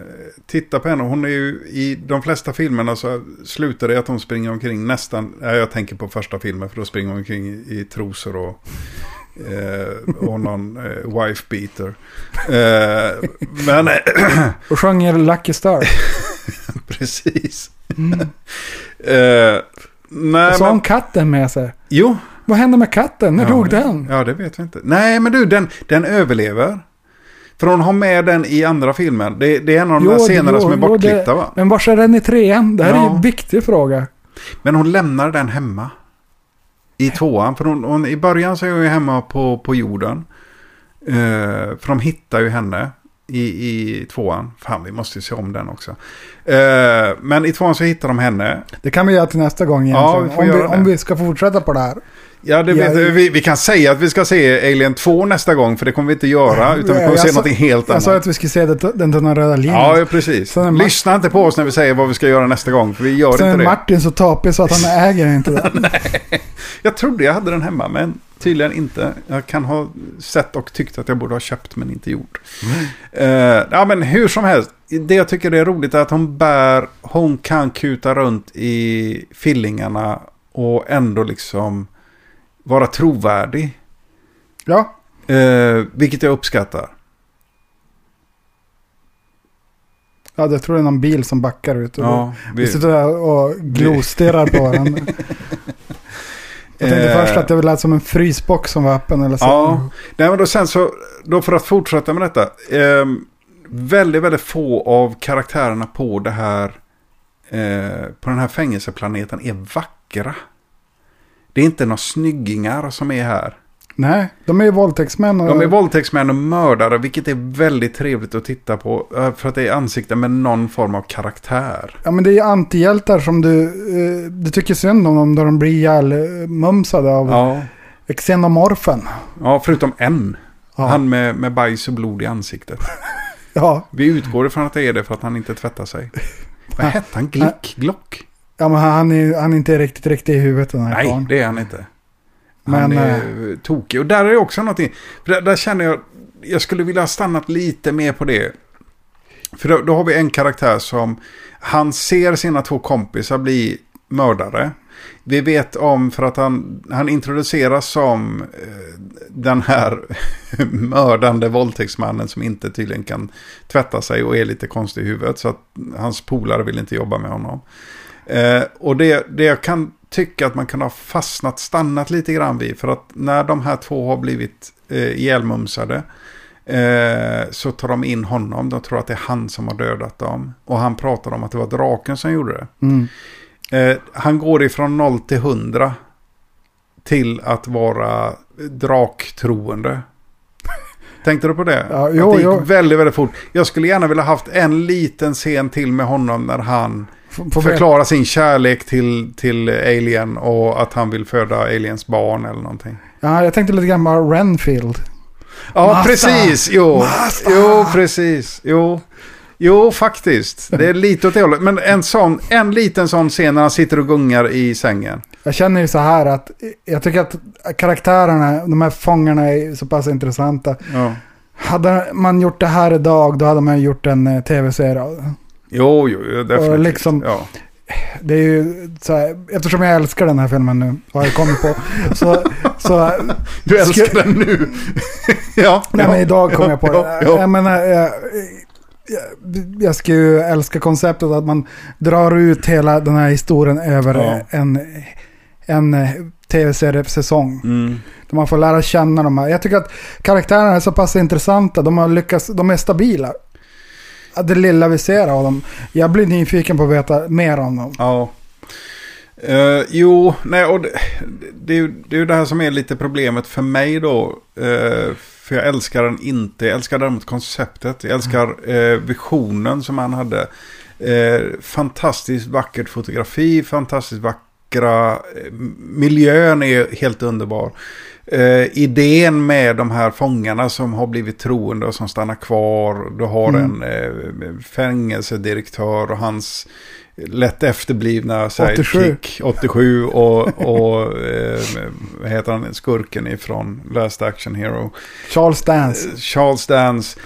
tittar 0.48 0.80
på 0.80 0.90
henne. 0.90 1.04
Hon 1.04 1.26
är 1.26 1.30
ju 1.30 1.62
i 1.70 1.96
de 2.08 2.22
flesta 2.22 2.54
filmerna 2.54 2.96
så 2.96 3.22
slutar 3.46 3.88
det 3.88 4.00
att 4.00 4.08
hon 4.08 4.20
springer 4.20 4.52
omkring 4.52 4.88
nästan, 4.88 5.34
ja, 5.42 5.52
jag 5.56 5.72
tänker 5.72 5.96
på 5.96 6.08
första 6.08 6.40
filmen 6.40 6.70
för 6.70 6.76
då 6.76 6.86
springer 6.86 7.10
hon 7.10 7.18
omkring 7.18 7.48
i, 7.48 7.66
i 7.80 7.86
trosor 7.86 8.36
och, 8.36 8.64
eh, 9.48 10.14
och 10.28 10.40
någon 10.40 10.78
eh, 10.78 11.24
wife 11.26 11.44
beater. 11.50 11.94
Eh, 12.48 13.30
men 13.66 13.90
Och 14.70 14.80
sjunger 14.80 15.14
Lucky 15.18 15.54
Star. 15.54 15.84
precis. 16.88 17.72
Mm. 17.98 18.20
Eh, 18.20 19.62
nej, 20.10 20.52
Och 20.52 20.56
så 20.58 20.64
har 20.64 20.72
hon 20.72 20.82
katten 20.82 21.30
med 21.30 21.52
sig. 21.52 21.74
jo, 21.90 22.18
Vad 22.46 22.58
hände 22.58 22.78
med 22.78 22.92
katten? 22.94 23.36
När 23.36 23.44
Ja, 23.44 23.50
dog 23.50 23.70
den? 23.70 24.08
Ja, 24.10 24.24
det 24.24 24.34
vet 24.34 24.60
vi 24.60 24.64
inte. 24.64 24.80
Nej, 24.84 25.20
men 25.20 25.32
du, 25.32 25.46
den, 25.46 25.70
den 25.88 26.06
överlever. 26.06 26.80
För 27.60 27.68
hon 27.68 27.82
har 27.82 27.94
med 27.94 28.26
den 28.26 28.46
i 28.46 28.64
andra 28.64 28.94
filmen. 28.94 29.40
Det, 29.40 29.60
det 29.60 29.78
är 29.78 29.82
en 29.82 29.92
av 29.92 30.00
de 30.02 30.06
Jo, 30.06 30.12
där 30.12 30.20
scenerna 30.20 30.52
jo, 30.54 30.62
som 30.62 30.72
är 30.72 30.78
bortklippta 30.78 31.34
va? 31.36 31.52
Men 31.56 31.70
var 31.70 31.90
är 31.90 31.96
den 31.96 32.16
i 32.16 32.22
trean? 32.22 32.78
Det 32.78 32.84
här 32.84 32.92
är 32.92 32.96
Ja. 32.96 33.16
en 33.16 33.22
viktig 33.22 33.64
fråga. 33.64 34.08
Men 34.62 34.76
hon 34.76 34.92
lämnar 34.92 35.32
den 35.32 35.50
hemma. 35.50 35.90
I 37.02 37.10
tvåan. 37.10 37.56
För 37.56 37.66
hon, 37.66 37.84
hon, 37.84 38.06
i 38.06 38.16
början 38.16 38.58
så 38.58 38.66
är 38.66 38.72
hon 38.72 38.82
ju 38.82 38.88
hemma 38.88 39.22
på, 39.22 39.58
på 39.58 39.76
jorden. 39.76 40.26
Eh, 41.08 41.78
för 41.80 41.88
de 41.88 42.00
hittar 42.00 42.40
ju 42.40 42.50
henne 42.50 42.90
i, 43.28 43.40
i 43.42 44.06
tvåan. 44.06 44.52
Fan, 44.60 44.84
vi 44.84 44.92
måste 44.92 45.18
ju 45.18 45.22
se 45.22 45.36
om 45.36 45.54
den 45.54 45.70
också. 45.70 45.92
Eh, 46.46 47.18
men 47.22 47.46
i 47.46 47.52
tvåan 47.52 47.76
så 47.76 47.84
hittar 47.84 48.08
de 48.08 48.20
henne. 48.20 48.62
Det 48.82 48.92
kan 48.92 49.08
vi 49.08 49.14
göra 49.14 49.26
till 49.26 49.40
nästa 49.40 49.66
gång 49.66 49.88
Ja, 49.88 50.20
egentligen. 50.20 50.30
vi 50.30 50.36
får 50.36 50.42
om, 50.42 50.68
vi, 50.68 50.76
det. 50.76 50.78
om 50.78 50.84
vi 50.84 50.98
ska 50.98 51.18
fortsätta 51.18 51.62
på 51.62 51.74
det 51.74 51.80
här. 51.80 51.98
Ja, 52.42 52.64
det 52.64 52.72
Ja, 52.72 52.90
vet, 52.90 52.98
i- 52.98 53.12
vi, 53.12 53.30
vi 53.30 53.42
kan 53.42 53.58
säga 53.58 53.92
att 53.92 54.00
vi 54.00 54.10
ska 54.10 54.26
se 54.26 54.72
Alien 54.72 54.94
2 54.94 55.26
nästa 55.26 55.56
gång. 55.56 55.78
För 55.78 55.86
det 55.86 55.92
kommer 55.92 56.08
vi 56.08 56.14
inte 56.14 56.28
göra. 56.28 56.76
Utan 56.76 56.96
vi 56.96 57.02
kommer 57.02 57.02
Jag 57.04 57.20
se 57.20 57.28
sa- 57.28 57.34
någonting 57.34 57.56
helt 57.56 57.88
Jag 57.88 57.94
annat. 57.94 58.04
sa 58.04 58.16
att 58.16 58.28
vi 58.28 58.34
skulle 58.34 58.50
se 58.50 58.66
det, 58.66 58.92
den 58.96 59.12
tunna 59.12 59.36
röda 59.36 59.56
linjen. 59.56 59.76
Ja, 59.76 60.06
precis. 60.10 60.52
Sen 60.52 60.66
är 60.76 60.84
Lyssna 60.84 61.16
inte 61.16 61.30
på 61.30 61.44
oss 61.44 61.58
när 61.58 61.64
vi 61.64 61.72
säger 61.72 61.94
vad 61.94 62.08
vi 62.08 62.14
ska 62.14 62.28
göra 62.28 62.48
nästa 62.48 62.72
gång. 62.72 62.94
För 62.96 63.04
vi 63.04 63.16
gör 63.16 63.32
Sen 63.38 63.48
är 63.48 63.52
inte 63.52 63.64
det. 63.64 63.70
Martin 63.70 64.02
så 64.02 64.12
tapig 64.12 64.56
så 64.56 64.64
att 64.64 64.72
han 64.82 65.00
äger 65.10 65.36
inte 65.36 65.52
det. 65.52 65.90
Jag 66.82 66.98
trodde 66.98 67.24
jag 67.24 67.34
hade 67.34 67.52
den 67.52 67.62
hemma, 67.62 67.88
men 67.88 68.14
tydligen 68.40 68.74
inte. 68.74 69.14
Jag 69.28 69.46
kan 69.46 69.66
ha 69.66 69.88
sett 70.20 70.56
och 70.56 70.74
tyckt 70.74 70.98
att 70.98 71.08
jag 71.08 71.18
borde 71.18 71.36
ha 71.36 71.40
köpt, 71.40 71.76
men 71.76 71.92
inte 71.92 72.12
gjort. 72.12 72.40
Eh, 73.12 73.28
ja, 73.72 73.86
men 73.88 74.02
hur 74.04 74.28
som 74.28 74.44
helst. 74.44 74.70
Det 75.08 75.16
jag 75.16 75.28
tycker 75.28 75.52
är 75.52 75.66
roligt 75.66 75.94
är 75.94 76.00
att 76.00 76.10
hon 76.10 76.38
bär, 76.38 76.88
hon 77.02 77.38
kan 77.38 77.70
kuta 77.70 78.16
runt 78.16 78.52
i 78.56 79.26
fillingarna 79.36 80.20
och 80.52 80.86
ändå 80.90 81.24
liksom 81.24 81.88
vara 82.64 82.88
trovärdig. 82.88 83.80
Ja, 84.66 84.96
Eh, 85.28 85.84
vilket 85.94 86.24
jag 86.24 86.32
uppskattar. 86.32 86.90
ja 90.36 90.48
det 90.48 90.60
tror 90.60 90.78
jag 90.78 90.80
är 90.82 90.84
någon 90.92 91.02
bil 91.02 91.24
som 91.24 91.42
backar 91.42 91.76
ut. 91.76 91.98
Och 91.98 92.06
Ja, 92.06 92.34
vi 92.56 92.62
vi, 92.62 92.68
sitter 92.72 92.88
där 92.88 93.18
och 93.18 93.56
glostirrar 93.56 94.48
på 94.48 94.64
varandra. 94.64 95.02
Jag 96.82 96.90
tänkte 96.90 97.14
Eh, 97.14 97.26
först 97.26 97.38
att 97.38 97.48
det 97.48 97.62
lät 97.62 97.80
som 97.80 97.94
en 97.94 98.02
frysbox 98.02 98.72
som 98.72 98.84
var 98.84 98.96
öppen 98.96 99.22
eller 99.24 99.38
så. 99.38 99.46
Ja, 99.46 99.90
nej, 100.18 100.30
men 100.30 100.38
då 100.38 100.46
sen 100.46 100.68
så, 100.68 100.92
då 101.24 101.42
för 101.42 101.54
att 101.54 101.66
fortsätta 101.66 102.14
med 102.14 102.22
detta. 102.22 102.50
ehm, 102.72 103.26
väldigt, 103.70 104.24
väldigt 104.24 104.42
få 104.42 104.84
av 104.90 105.16
karaktärerna 105.20 105.86
på 105.86 106.20
det 106.20 106.32
här, 106.32 106.64
eh, 107.50 108.06
på 108.22 108.30
den 108.30 108.40
här 108.40 108.48
fängelseplaneten 108.48 109.42
är 109.42 109.54
vackra. 109.54 110.36
Det 111.54 111.62
är 111.62 111.66
inte 111.66 111.86
några 111.86 111.98
snyggingar 111.98 112.90
som 112.90 113.12
är 113.12 113.24
här. 113.24 113.54
Nej, 113.96 114.28
de 114.46 114.62
är 114.62 114.72
våldtäktsmän. 114.72 115.42
Och, 115.42 115.48
De 115.48 115.62
är 115.62 115.66
våldtäktsmän 115.66 116.30
och 116.30 116.36
mördare, 116.36 116.98
vilket 116.98 117.28
är 117.28 117.36
väldigt 117.58 117.96
trevligt 117.96 118.36
att 118.36 118.46
titta 118.46 118.78
på. 118.78 119.08
eh, 119.18 119.34
För 119.34 119.50
att 119.50 119.56
det 119.56 119.68
är 119.68 119.74
ansikten 119.74 120.20
med 120.20 120.32
någon 120.32 120.70
form 120.70 120.96
av 120.96 121.02
karaktär. 121.02 121.96
Ja 122.04 122.12
men 122.12 122.24
det 122.24 122.30
är 122.30 122.34
ju 122.34 122.40
antihjältar 122.40 123.20
som 123.20 123.42
du, 123.42 123.64
eh, 123.64 124.32
du 124.32 124.52
tycker 124.52 124.74
synd 124.74 125.08
om 125.08 125.16
dem 125.16 125.36
då 125.36 125.44
de 125.44 125.60
blir 125.60 125.72
ihjälmumsade 125.72 127.10
av 127.12 127.30
Ja, 127.30 127.62
xenomorfen. 128.14 129.02
ja 129.42 129.62
förutom 129.66 129.92
en. 129.98 130.38
Ja. 130.76 130.88
Han 130.88 131.10
med, 131.10 131.36
med 131.36 131.54
bajs 131.54 131.88
och 131.88 131.94
blod 131.94 132.22
i 132.22 132.26
ansiktet. 132.26 132.80
Ja. 133.54 133.88
Vi 133.92 134.06
utgår 134.06 134.48
ifrån 134.48 134.66
att 134.66 134.74
det 134.74 134.82
är 134.88 134.94
det 134.94 135.04
för 135.04 135.14
att 135.14 135.22
han 135.22 135.36
inte 135.38 135.56
tvättar 135.56 135.86
sig. 135.86 136.12
Vad 136.78 136.86
hette 136.88 137.08
han? 137.12 137.28
Glick? 137.30 137.76
Glock? 137.78 138.24
Ja, 138.60 138.70
men 138.70 138.80
han 138.80 139.12
är, 139.12 139.42
han 139.42 139.54
är 139.54 139.58
inte 139.58 139.78
riktigt 139.78 140.06
riktig 140.06 140.36
i 140.36 140.40
huvudet 140.40 140.70
den 140.70 140.82
här 140.82 140.94
Nej, 140.96 141.06
karln. 141.06 141.26
det 141.30 141.40
är 141.40 141.46
han 141.46 141.58
inte. 141.58 141.86
Han 142.64 142.90
Men, 142.90 142.98
är 142.98 143.56
tokig. 143.56 144.00
Och 144.00 144.06
där 144.06 144.26
är 144.26 144.36
också 144.36 144.62
någonting. 144.62 144.94
För 145.26 145.32
där, 145.32 145.42
där 145.42 145.56
känner 145.56 145.86
jag, 145.86 146.00
jag 146.42 146.62
skulle 146.62 146.84
vilja 146.84 147.02
ha 147.02 147.08
stannat 147.08 147.50
lite 147.50 147.92
mer 147.92 148.14
på 148.14 148.26
det. 148.26 148.52
För 149.58 149.70
då, 149.70 149.82
då 149.82 149.96
har 149.96 150.04
vi 150.04 150.14
en 150.14 150.30
karaktär 150.30 150.80
som, 150.80 151.20
han 151.60 151.94
ser 151.94 152.36
sina 152.36 152.62
två 152.62 152.80
kompisar 152.80 153.38
bli 153.38 153.78
mördare. 154.08 154.72
Vi 155.24 155.42
vet 155.42 155.76
om 155.76 156.12
för 156.12 156.24
att 156.24 156.38
han, 156.38 156.84
han 156.92 157.10
introduceras 157.10 157.86
som 157.86 158.42
eh, 158.42 159.00
den 159.30 159.62
här 159.62 160.00
mördande 160.72 161.50
våldtäktsmannen 161.50 162.28
som 162.28 162.44
inte 162.44 162.72
tydligen 162.72 163.04
kan 163.04 163.32
tvätta 163.68 164.02
sig 164.02 164.24
och 164.24 164.38
är 164.38 164.46
lite 164.46 164.68
konstig 164.68 165.02
i 165.02 165.06
huvudet. 165.06 165.40
Så 165.40 165.50
att 165.50 165.60
hans 165.98 166.22
polare 166.22 166.64
vill 166.64 166.80
inte 166.80 166.96
jobba 166.96 167.18
med 167.18 167.32
honom. 167.32 167.62
Eh, 168.30 168.64
och 168.80 168.98
det, 168.98 169.26
det 169.30 169.44
jag 169.44 169.64
kan 169.64 169.92
tycka 170.10 170.48
att 170.48 170.56
man 170.56 170.66
kan 170.66 170.82
ha 170.82 170.90
fastnat, 170.90 171.60
stannat 171.60 172.10
lite 172.10 172.34
grann 172.34 172.58
vid. 172.58 172.80
För 172.80 172.88
att 172.88 173.04
när 173.14 173.44
de 173.44 173.62
här 173.62 173.76
två 173.76 174.10
har 174.10 174.18
blivit 174.18 174.74
eh, 174.90 174.98
ihjälmumsade. 174.98 176.04
Eh, 176.66 177.50
så 177.52 177.72
tar 177.72 177.88
de 177.88 178.04
in 178.04 178.24
honom. 178.24 178.70
De 178.70 178.82
tror 178.82 179.00
att 179.00 179.08
det 179.08 179.14
är 179.14 179.22
han 179.28 179.50
som 179.50 179.68
har 179.68 179.76
dödat 179.76 180.20
dem. 180.20 180.54
Och 180.66 180.78
han 180.78 180.96
pratar 180.96 181.32
om 181.34 181.44
att 181.44 181.52
det 181.52 181.58
var 181.58 181.68
draken 181.68 182.18
som 182.18 182.32
gjorde 182.32 182.54
det. 182.54 182.86
Mm. 182.86 183.08
Eh, 183.72 183.98
han 184.14 184.40
går 184.40 184.64
ifrån 184.64 184.98
0 184.98 185.20
till 185.20 185.38
100 185.38 185.94
till 187.04 187.42
att 187.44 187.68
vara 187.68 188.34
draktroende. 188.70 190.02
Tänkte 191.24 191.48
du 191.48 191.54
på 191.54 191.64
det? 191.64 191.86
Ja, 191.90 192.08
att 192.08 192.16
jo, 192.16 192.32
det 192.32 192.38
gick 192.38 192.46
jo. 192.46 192.60
väldigt, 192.60 193.00
väldigt 193.00 193.16
fort. 193.16 193.32
Jag 193.52 193.68
skulle 193.68 193.88
gärna 193.88 194.08
vilja 194.08 194.24
haft 194.24 194.48
en 194.48 194.86
liten 194.86 195.34
scen 195.34 195.70
till 195.70 195.92
med 195.92 196.06
honom 196.06 196.46
när 196.46 196.60
han 196.60 197.08
F- 197.48 197.54
får 197.54 197.62
förklarar 197.62 198.04
sin 198.04 198.26
kärlek 198.26 198.86
till, 198.86 199.34
till 199.38 199.70
Alien 199.70 200.38
och 200.38 200.82
att 200.82 200.94
han 200.94 201.10
vill 201.10 201.26
föda 201.26 201.56
Aliens 201.56 202.08
barn 202.08 202.46
eller 202.46 202.62
någonting. 202.62 202.98
Ja, 203.20 203.44
jag 203.44 203.54
tänkte 203.54 203.74
lite 203.74 203.88
grann 203.88 204.06
på 204.06 204.12
Renfield. 204.32 204.98
Ja, 205.74 205.88
Massa. 205.88 206.04
precis. 206.10 206.70
Jo. 206.72 206.98
Massa. 206.98 207.50
jo, 207.54 207.86
precis. 207.94 208.62
Jo. 208.64 209.02
Jo, 209.58 209.92
faktiskt. 209.92 210.68
Det 210.78 210.86
är 210.90 210.94
lite 210.94 211.28
åt 211.28 211.34
det 211.34 211.42
hållet. 211.42 211.62
Men 211.62 211.80
en, 211.80 212.04
sån, 212.04 212.40
en 212.50 212.72
liten 212.72 213.08
sån 213.08 213.30
scen 213.30 213.56
när 213.56 213.62
han 213.62 213.72
sitter 213.72 214.00
och 214.00 214.08
gungar 214.08 214.50
i 214.52 214.76
sängen. 214.76 215.22
Jag 215.44 215.54
känner 215.54 215.82
ju 215.82 215.88
så 215.88 215.98
här 216.00 216.26
att 216.26 216.52
jag 216.86 217.04
tycker 217.04 217.20
att 217.20 217.36
karaktärerna, 217.78 218.66
de 218.66 218.82
här 218.82 218.90
fångarna 218.90 219.50
är 219.50 219.76
så 219.76 219.86
pass 219.86 220.08
intressanta. 220.08 220.76
Ja. 220.94 221.14
Hade 221.56 222.08
man 222.14 222.42
gjort 222.42 222.60
det 222.60 222.68
här 222.68 222.94
idag, 222.94 223.38
då 223.38 223.46
hade 223.46 223.62
man 223.62 223.82
gjort 223.82 224.06
en 224.06 224.28
eh, 224.28 224.44
tv-serie. 224.44 225.02
Jo, 225.70 226.10
jo, 226.10 226.20
definitivt. 226.44 226.70
Och 226.72 226.80
liksom- 226.80 227.24
ja. 227.26 227.48
Det 228.22 228.34
är 228.34 228.38
ju 228.38 228.90
så 229.02 229.16
här, 229.16 229.46
eftersom 229.52 229.82
jag 229.82 229.96
älskar 229.96 230.26
den 230.26 230.40
här 230.40 230.48
filmen 230.48 230.80
nu, 230.80 230.96
har 231.14 231.24
jag 231.24 231.34
kommit 231.34 231.62
på. 231.62 231.76
Så, 232.16 232.44
så 232.78 233.12
Du 233.64 233.78
älskar 233.80 234.24
den 234.24 234.34
nu. 234.34 234.70
ja. 235.56 235.84
Nej 235.92 236.06
ja, 236.06 236.12
men 236.12 236.22
idag 236.22 236.54
kom 236.54 236.70
jag 236.70 236.82
på 236.82 236.88
ja, 236.88 237.02
det. 237.04 237.26
ja. 237.26 237.40
Jag 237.40 237.50
menar, 237.50 237.78
jag, 237.78 238.10
jag, 239.08 239.22
jag 239.80 239.96
ska 239.96 240.12
ju 240.12 240.40
älska 240.40 240.80
konceptet 240.80 241.30
att 241.30 241.46
man 241.46 241.68
drar 241.98 242.38
ut 242.38 242.66
hela 242.66 243.00
den 243.00 243.16
här 243.16 243.30
historien 243.30 243.78
över 243.80 244.16
Ja. 244.16 244.40
en, 244.58 244.80
en 245.66 245.96
tv-seriesäsong. 246.52 247.62
Mm. 247.64 248.00
Där 248.30 248.36
man 248.36 248.48
får 248.48 248.58
lära 248.58 248.82
känna 248.82 249.24
de 249.24 249.38
här. 249.38 249.48
Jag 249.48 249.62
tycker 249.62 249.78
att 249.78 249.92
karaktärerna 250.22 250.76
är 250.76 250.80
så 250.80 250.92
pass 250.92 251.16
intressanta. 251.16 251.82
De 251.82 251.98
har 251.98 252.08
lyckats, 252.08 252.48
de 252.48 252.70
är 252.70 252.78
stabila. 252.78 253.34
Det 254.44 254.56
lilla 254.56 254.88
vi 254.88 254.98
ser 254.98 255.28
av 255.28 255.44
dem. 255.44 255.62
Jag 255.92 256.12
blir 256.12 256.26
nyfiken 256.26 256.78
på 256.78 256.84
att 256.84 256.90
veta 256.90 257.28
mer 257.28 257.60
om 257.60 257.76
dem. 257.76 257.94
Ja. 257.98 258.30
Uh, 259.50 259.86
jo, 259.90 260.34
nej, 260.44 260.66
och 260.66 260.82
det, 260.82 261.00
det, 261.66 261.74
är 261.74 261.78
ju, 261.78 261.88
det 261.88 262.16
är 262.16 262.20
ju 262.20 262.26
det 262.26 262.36
här 262.36 262.46
som 262.46 262.62
är 262.62 262.72
lite 262.72 262.96
problemet 262.96 263.48
för 263.48 263.62
mig 263.62 264.00
då. 264.00 264.40
Uh, 264.58 265.14
för 265.16 265.56
jag 265.56 265.68
älskar 265.68 266.04
den 266.04 266.22
inte. 266.22 266.66
Jag 266.66 266.76
älskar 266.76 267.00
däremot 267.00 267.26
konceptet. 267.26 268.04
Jag 268.04 268.14
älskar 268.14 268.70
uh, 268.70 269.00
visionen 269.00 269.84
som 269.84 269.98
han 269.98 270.14
hade. 270.14 270.48
Fantastiskt 271.62 272.48
vackert 272.48 272.90
fotografi, 272.90 273.64
fantastiskt 273.64 274.22
vackra... 274.22 275.18
Miljön 275.78 276.64
är 276.64 276.96
helt 276.96 277.24
underbar. 277.24 277.72
Eh, 278.32 278.78
idén 278.78 279.46
med 279.46 279.76
de 279.76 279.92
här 279.92 280.12
fångarna 280.12 280.70
som 280.70 280.94
har 280.94 281.08
blivit 281.08 281.40
troende 281.40 281.86
och 281.86 281.96
som 281.96 282.08
stannar 282.10 282.36
kvar. 282.36 283.18
Du 283.18 283.24
har 283.26 283.50
Mm. 283.50 283.84
en 283.84 283.84
eh, 284.44 284.62
fängelsedirektör 284.64 286.12
och 286.12 286.18
hans 286.18 286.68
lätt 287.16 287.64
efterblivna 287.64 288.46
87. 288.46 288.84
sidekick 288.84 289.42
87 289.44 290.06
och, 290.06 290.42
och 290.48 291.18
eh, 291.28 291.60
vad 292.22 292.30
heter 292.32 292.52
han, 292.52 292.74
skurken 292.74 293.28
ifrån 293.28 293.82
Last 293.94 294.22
Action 294.22 294.56
Hero. 294.56 294.92
Charles 295.30 295.62
Dance. 295.62 296.10
Eh, 296.10 296.16
Charles 296.16 296.68
Dance. 296.68 297.20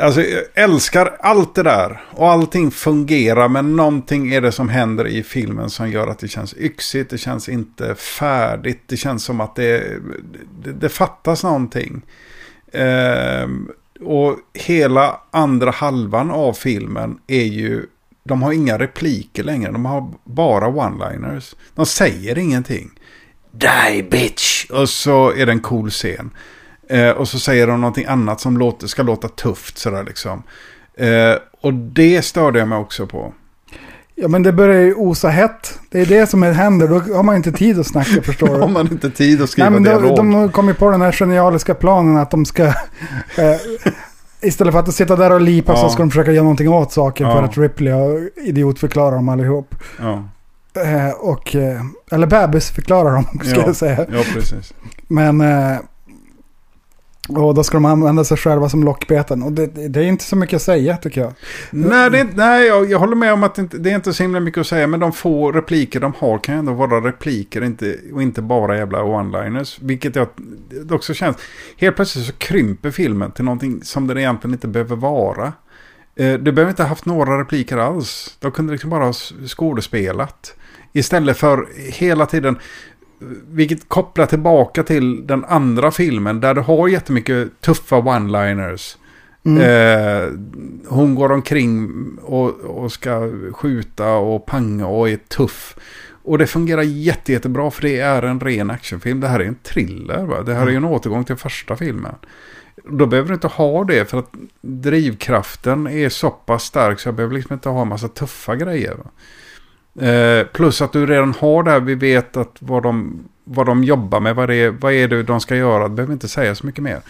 Alltså 0.00 0.22
jag 0.22 0.42
älskar 0.54 1.16
allt 1.20 1.54
det 1.54 1.62
där. 1.62 2.00
Och 2.10 2.30
allting 2.30 2.70
fungerar. 2.70 3.48
Men 3.48 3.76
någonting 3.76 4.32
är 4.32 4.40
det 4.40 4.52
som 4.52 4.68
händer 4.68 5.06
i 5.06 5.22
filmen 5.22 5.70
som 5.70 5.90
gör 5.90 6.06
att 6.06 6.18
det 6.18 6.28
känns 6.28 6.54
yxigt. 6.54 7.10
Det 7.10 7.18
känns 7.18 7.48
inte 7.48 7.94
färdigt. 7.94 8.82
Det 8.86 8.96
känns 8.96 9.24
som 9.24 9.40
att 9.40 9.56
det, 9.56 9.98
det, 10.62 10.72
det 10.72 10.88
fattas 10.88 11.44
någonting. 11.44 12.02
Eh, 12.72 13.48
och 14.00 14.36
hela 14.54 15.20
andra 15.30 15.70
halvan 15.70 16.30
av 16.30 16.52
filmen 16.52 17.18
är 17.26 17.44
ju... 17.44 17.86
De 18.22 18.42
har 18.42 18.52
inga 18.52 18.78
repliker 18.78 19.44
längre. 19.44 19.72
De 19.72 19.84
har 19.84 20.12
bara 20.24 20.66
one-liners. 20.66 21.54
De 21.74 21.86
säger 21.86 22.38
ingenting. 22.38 22.90
Die 23.52 24.02
bitch! 24.10 24.70
Och 24.70 24.88
så 24.88 25.32
är 25.32 25.46
det 25.46 25.52
en 25.52 25.60
cool 25.60 25.90
scen. 25.90 26.30
Eh, 26.90 27.10
och 27.10 27.28
så 27.28 27.38
säger 27.38 27.66
de 27.66 27.80
någonting 27.80 28.04
annat 28.06 28.40
som 28.40 28.56
låter, 28.58 28.86
ska 28.86 29.02
låta 29.02 29.28
tufft 29.28 29.78
sådär 29.78 30.04
liksom. 30.04 30.42
Eh, 30.98 31.08
och 31.62 31.74
det 31.74 32.22
störde 32.22 32.58
jag 32.58 32.68
mig 32.68 32.78
också 32.78 33.06
på. 33.06 33.32
Ja 34.14 34.28
men 34.28 34.42
det 34.42 34.52
börjar 34.52 34.80
ju 34.82 34.94
osa 34.94 35.28
hett. 35.28 35.78
Det 35.90 36.00
är 36.00 36.06
det 36.06 36.26
som 36.26 36.42
händer. 36.42 36.88
Då 36.88 37.14
har 37.14 37.22
man 37.22 37.36
inte 37.36 37.52
tid 37.52 37.80
att 37.80 37.86
snacka 37.86 38.22
förstår 38.22 38.46
du. 38.54 38.60
Har 38.60 38.68
man 38.68 38.88
inte 38.92 39.10
tid 39.10 39.42
att 39.42 39.50
skriva 39.50 39.70
Nej, 39.70 39.80
men 39.80 39.82
dialog. 40.00 40.16
de, 40.16 40.30
de 40.32 40.48
kom 40.52 40.68
ju 40.68 40.74
på 40.74 40.90
den 40.90 41.00
här 41.00 41.12
genialiska 41.12 41.74
planen 41.74 42.16
att 42.16 42.30
de 42.30 42.44
ska... 42.44 42.64
Eh, 42.64 42.72
istället 44.40 44.72
för 44.74 44.80
att 44.80 44.94
sitta 44.94 45.16
där 45.16 45.30
och 45.32 45.40
lipa 45.40 45.76
så 45.76 45.84
Ja. 45.84 45.88
ska 45.90 46.02
de 46.02 46.10
försöka 46.10 46.32
göra 46.32 46.42
någonting 46.42 46.68
åt 46.68 46.92
saken 46.92 47.26
Ja. 47.26 47.32
för 47.36 47.42
att 47.42 47.58
Ripley 47.58 47.92
har 47.92 48.30
idiotförklarar 48.36 49.12
dem 49.16 49.28
allihop. 49.28 49.74
Ja, 49.98 50.24
Eh, 50.74 51.10
och, 51.10 51.56
eh, 51.56 51.80
eller 52.10 52.26
bebis 52.26 52.70
förklarar 52.70 53.12
dem, 53.12 53.24
ska 53.44 53.56
Ja. 53.60 53.62
jag 53.66 53.76
säga. 53.76 54.06
ja, 54.12 54.22
precis. 54.34 54.72
Men... 55.08 55.40
Och 57.36 57.54
då 57.54 57.64
ska 57.64 57.76
de 57.76 57.84
använda 57.84 58.24
sig 58.24 58.36
själva 58.36 58.68
som 58.68 58.84
lockbeten. 58.84 59.42
Och 59.42 59.52
det, 59.52 59.66
det 59.66 60.00
är 60.00 60.04
inte 60.04 60.24
så 60.24 60.36
mycket 60.36 60.56
att 60.56 60.62
säga 60.62 60.96
tycker 60.96 61.20
jag. 61.20 61.32
Mm. 61.72 61.88
Nej, 61.88 62.10
det 62.10 62.18
är, 62.18 62.26
nej 62.34 62.66
jag, 62.66 62.90
jag 62.90 62.98
håller 62.98 63.16
med 63.16 63.32
om 63.32 63.42
att 63.42 63.54
det 63.54 63.62
inte, 63.62 63.78
det 63.78 63.90
är 63.90 63.94
inte 63.94 64.12
så 64.12 64.22
himla 64.22 64.40
mycket 64.40 64.60
att 64.60 64.66
säga. 64.66 64.86
Men 64.86 65.00
de 65.00 65.12
få 65.12 65.52
repliker 65.52 66.00
de 66.00 66.12
har 66.18 66.38
kan 66.38 66.54
ju 66.54 66.58
ändå 66.58 66.72
vara 66.72 67.00
repliker 67.00 67.64
inte, 67.64 67.96
och 68.12 68.22
inte 68.22 68.42
bara 68.42 68.76
jävla 68.76 68.98
one-liners. 68.98 69.78
Vilket 69.82 70.16
jag 70.16 70.26
det 70.86 70.94
också 70.94 71.14
känns. 71.14 71.36
Helt 71.76 71.96
plötsligt 71.96 72.26
så 72.26 72.32
krymper 72.32 72.90
filmen 72.90 73.30
till 73.30 73.44
någonting 73.44 73.80
som 73.82 74.06
den 74.06 74.18
egentligen 74.18 74.54
inte 74.54 74.68
behöver 74.68 74.96
vara. 74.96 75.52
Eh, 76.16 76.32
Du 76.34 76.52
behöver 76.52 76.70
inte 76.70 76.82
ha 76.82 76.88
haft 76.88 77.06
några 77.06 77.40
repliker 77.40 77.76
alls. 77.76 78.36
De 78.40 78.52
kunde 78.52 78.72
liksom 78.72 78.90
bara 78.90 79.04
ha 79.04 79.12
skådespelat. 79.46 80.54
Istället 80.92 81.36
för 81.36 81.68
hela 81.76 82.26
tiden, 82.26 82.58
vilket 83.48 83.88
kopplar 83.88 84.26
tillbaka 84.26 84.82
till 84.82 85.26
den 85.26 85.44
andra 85.44 85.90
filmen 85.90 86.40
där 86.40 86.54
du 86.54 86.60
har 86.60 86.88
jättemycket 86.88 87.60
tuffa 87.60 87.96
one-liners. 87.96 88.96
Mm. 89.44 89.62
Eh, 89.62 90.28
hon 90.88 91.14
går 91.14 91.32
omkring 91.32 91.90
och, 92.22 92.60
och 92.60 92.92
ska 92.92 93.30
skjuta 93.52 94.12
och 94.12 94.46
panga 94.46 94.86
och 94.86 95.08
är 95.08 95.16
tuff. 95.16 95.76
Och 96.22 96.38
det 96.38 96.46
fungerar 96.46 96.82
jätte, 96.82 97.32
jättebra 97.32 97.70
för 97.70 97.82
det 97.82 98.00
är 98.00 98.22
en 98.22 98.40
ren 98.40 98.70
actionfilm. 98.70 99.20
Det 99.20 99.28
här 99.28 99.40
är 99.40 99.44
en 99.44 99.58
thriller. 99.62 100.24
Va? 100.24 100.42
Det 100.42 100.54
här 100.54 100.66
är 100.66 100.70
ju 100.70 100.76
en 100.76 100.84
återgång 100.84 101.24
till 101.24 101.36
första 101.36 101.76
filmen. 101.76 102.14
Då 102.84 103.06
behöver 103.06 103.28
du 103.28 103.34
inte 103.34 103.46
ha 103.46 103.84
det 103.84 104.10
för 104.10 104.18
att 104.18 104.30
drivkraften 104.60 105.86
är 105.86 106.08
så 106.08 106.30
pass 106.30 106.64
stark 106.64 107.00
så 107.00 107.08
jag 107.08 107.14
behöver 107.14 107.34
liksom 107.34 107.54
inte 107.54 107.68
ha 107.68 107.82
en 107.82 107.88
massa 107.88 108.08
tuffa 108.08 108.56
grejer. 108.56 108.94
Va? 108.94 109.10
Eh, 110.00 110.46
plus 110.46 110.82
att 110.82 110.92
du 110.92 111.06
redan 111.06 111.34
har 111.38 111.62
det 111.62 111.70
här, 111.70 111.80
vi 111.80 111.94
vet 111.94 112.36
att 112.36 112.56
vad 112.58 112.82
de, 112.82 113.22
vad 113.44 113.66
de 113.66 113.84
jobbar 113.84 114.20
med, 114.20 114.36
vad, 114.36 114.48
det 114.48 114.54
är, 114.56 114.70
vad 114.70 114.92
är 114.92 115.08
det 115.08 115.22
de 115.22 115.40
ska 115.40 115.56
göra, 115.56 115.88
det 115.88 115.94
behöver 115.94 116.12
inte 116.12 116.28
säga 116.28 116.54
så 116.54 116.66
mycket 116.66 116.82
mer. 116.84 117.00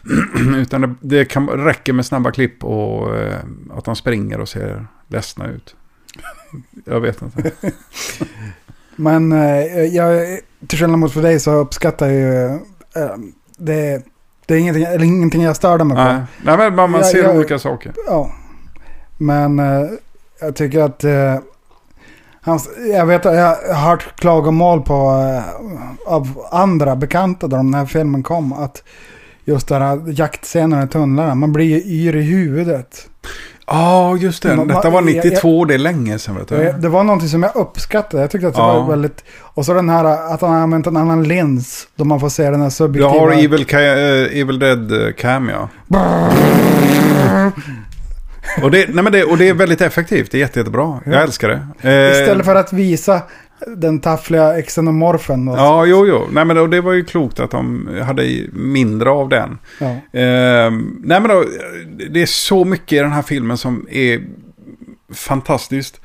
Utan 0.56 0.80
det, 0.80 0.94
det 1.00 1.24
kan, 1.24 1.48
räcker 1.48 1.92
med 1.92 2.06
snabba 2.06 2.30
klipp 2.30 2.64
och 2.64 3.16
eh, 3.16 3.36
att 3.76 3.84
de 3.84 3.96
springer 3.96 4.40
och 4.40 4.48
ser 4.48 4.86
ledsna 5.08 5.46
ut. 5.48 5.76
Jag 6.84 7.00
vet 7.00 7.22
inte. 7.22 7.50
Men 8.96 9.32
eh, 9.32 9.84
jag, 9.84 10.38
till 10.66 10.78
skillnad 10.78 10.98
mot 10.98 11.12
för 11.12 11.22
dig 11.22 11.40
så 11.40 11.52
uppskattar 11.52 12.06
jag 12.10 12.14
ju... 12.16 12.44
Eh, 13.02 13.16
det, 13.58 14.02
det 14.46 14.54
är 14.54 14.58
ingenting, 14.58 14.84
eller 14.84 15.04
ingenting 15.04 15.42
jag 15.42 15.56
störde 15.56 15.84
mig 15.84 15.96
på. 15.96 16.02
Nej, 16.04 16.22
Nej 16.42 16.56
men 16.56 16.74
man, 16.74 16.90
man 16.90 17.04
ser 17.04 17.22
jag- 17.22 17.36
olika 17.36 17.58
saker. 17.58 17.92
Ja. 18.06 18.32
Men 19.18 19.58
eh, 19.58 19.86
jag 20.40 20.56
tycker 20.56 20.80
att... 20.80 21.04
Eh, 22.44 22.50
hans, 22.50 22.68
jag 22.92 23.06
vet 23.06 23.24
jag 23.24 23.32
har 23.74 23.74
hört 23.74 24.20
klagomål 24.20 24.82
på 24.82 24.94
eh, 24.94 26.12
av 26.14 26.28
andra 26.50 26.96
bekanta 26.96 27.46
då 27.46 27.56
den 27.56 27.74
här 27.74 27.86
filmen 27.86 28.22
kom. 28.22 28.52
Att 28.52 28.82
just 29.44 29.68
den 29.68 29.82
här 29.82 30.00
jaktscenen 30.06 30.84
i 30.84 30.88
tunnlarna, 30.88 31.34
man 31.34 31.52
blir 31.52 31.66
ju 31.66 32.08
yr 32.08 32.16
i 32.16 32.22
huvudet. 32.22 33.06
Ja, 33.66 34.16
just 34.16 34.42
det. 34.42 34.56
Man- 34.56 34.68
Detta 34.68 34.90
var 34.90 35.02
man- 35.02 35.14
jag- 35.14 35.24
92, 35.24 35.64
det 35.64 35.74
är 35.74 35.78
länge 35.78 36.18
sedan 36.18 36.36
vet 36.36 36.48
du. 36.48 36.56
Det, 36.56 36.72
det 36.72 36.88
var 36.88 37.04
någonting 37.04 37.28
som 37.28 37.42
jag 37.42 37.56
uppskattade. 37.56 38.22
Jag 38.22 38.30
tyckte 38.30 38.48
att 38.48 38.54
det 38.54 38.60
Ja. 38.60 38.80
var 38.80 38.90
väldigt... 38.90 39.24
Och 39.40 39.66
så 39.66 39.74
den 39.74 39.88
här 39.88 40.04
att 40.04 40.40
han 40.40 40.50
har 40.50 40.58
använt 40.60 40.86
en 40.86 40.96
annan 40.96 41.22
lins. 41.24 41.88
Då 41.96 42.04
man 42.04 42.20
får 42.20 42.28
se 42.28 42.50
den 42.50 42.60
här 42.60 42.66
Du 42.68 42.70
subjektiva... 42.70 43.10
har 43.20 43.32
Evil, 43.32 43.66
eh, 43.72 44.40
Evil 44.40 44.58
Dead 44.58 44.92
eh, 45.06 45.12
Cam 45.12 45.48
ja. 45.48 45.68
Och 48.62 48.70
det, 48.70 48.94
nej 48.94 49.04
men 49.04 49.12
det, 49.12 49.24
och 49.24 49.38
det 49.38 49.48
är 49.48 49.54
väldigt 49.54 49.80
effektivt, 49.80 50.30
det 50.30 50.38
är 50.38 50.40
jätte, 50.40 50.58
jättebra. 50.58 51.00
Jag 51.06 51.22
älskar 51.22 51.48
det. 51.48 51.88
Eh, 51.90 52.20
Istället 52.20 52.46
för 52.46 52.54
att 52.54 52.72
visa 52.72 53.22
den 53.76 54.00
taffliga 54.00 54.62
xenomorfen. 54.62 55.48
Och, 55.48 55.58
Ja, 55.58 55.86
jo, 55.86 56.06
jo. 56.06 56.28
Nej, 56.32 56.44
men 56.44 56.56
då, 56.56 56.66
det 56.66 56.80
var 56.80 56.92
ju 56.92 57.04
klokt 57.04 57.40
att 57.40 57.50
de 57.50 57.88
hade 58.02 58.22
mindre 58.52 59.10
av 59.10 59.28
den. 59.28 59.58
ja. 59.78 59.86
Eh, 60.20 60.70
nej, 61.00 61.20
men 61.20 61.28
då, 61.28 61.44
det 62.10 62.22
är 62.22 62.26
så 62.26 62.64
mycket 62.64 62.92
i 62.92 62.96
den 62.98 63.12
här 63.12 63.22
filmen 63.22 63.58
som 63.58 63.86
är 63.90 64.20
fantastiskt. 65.14 66.00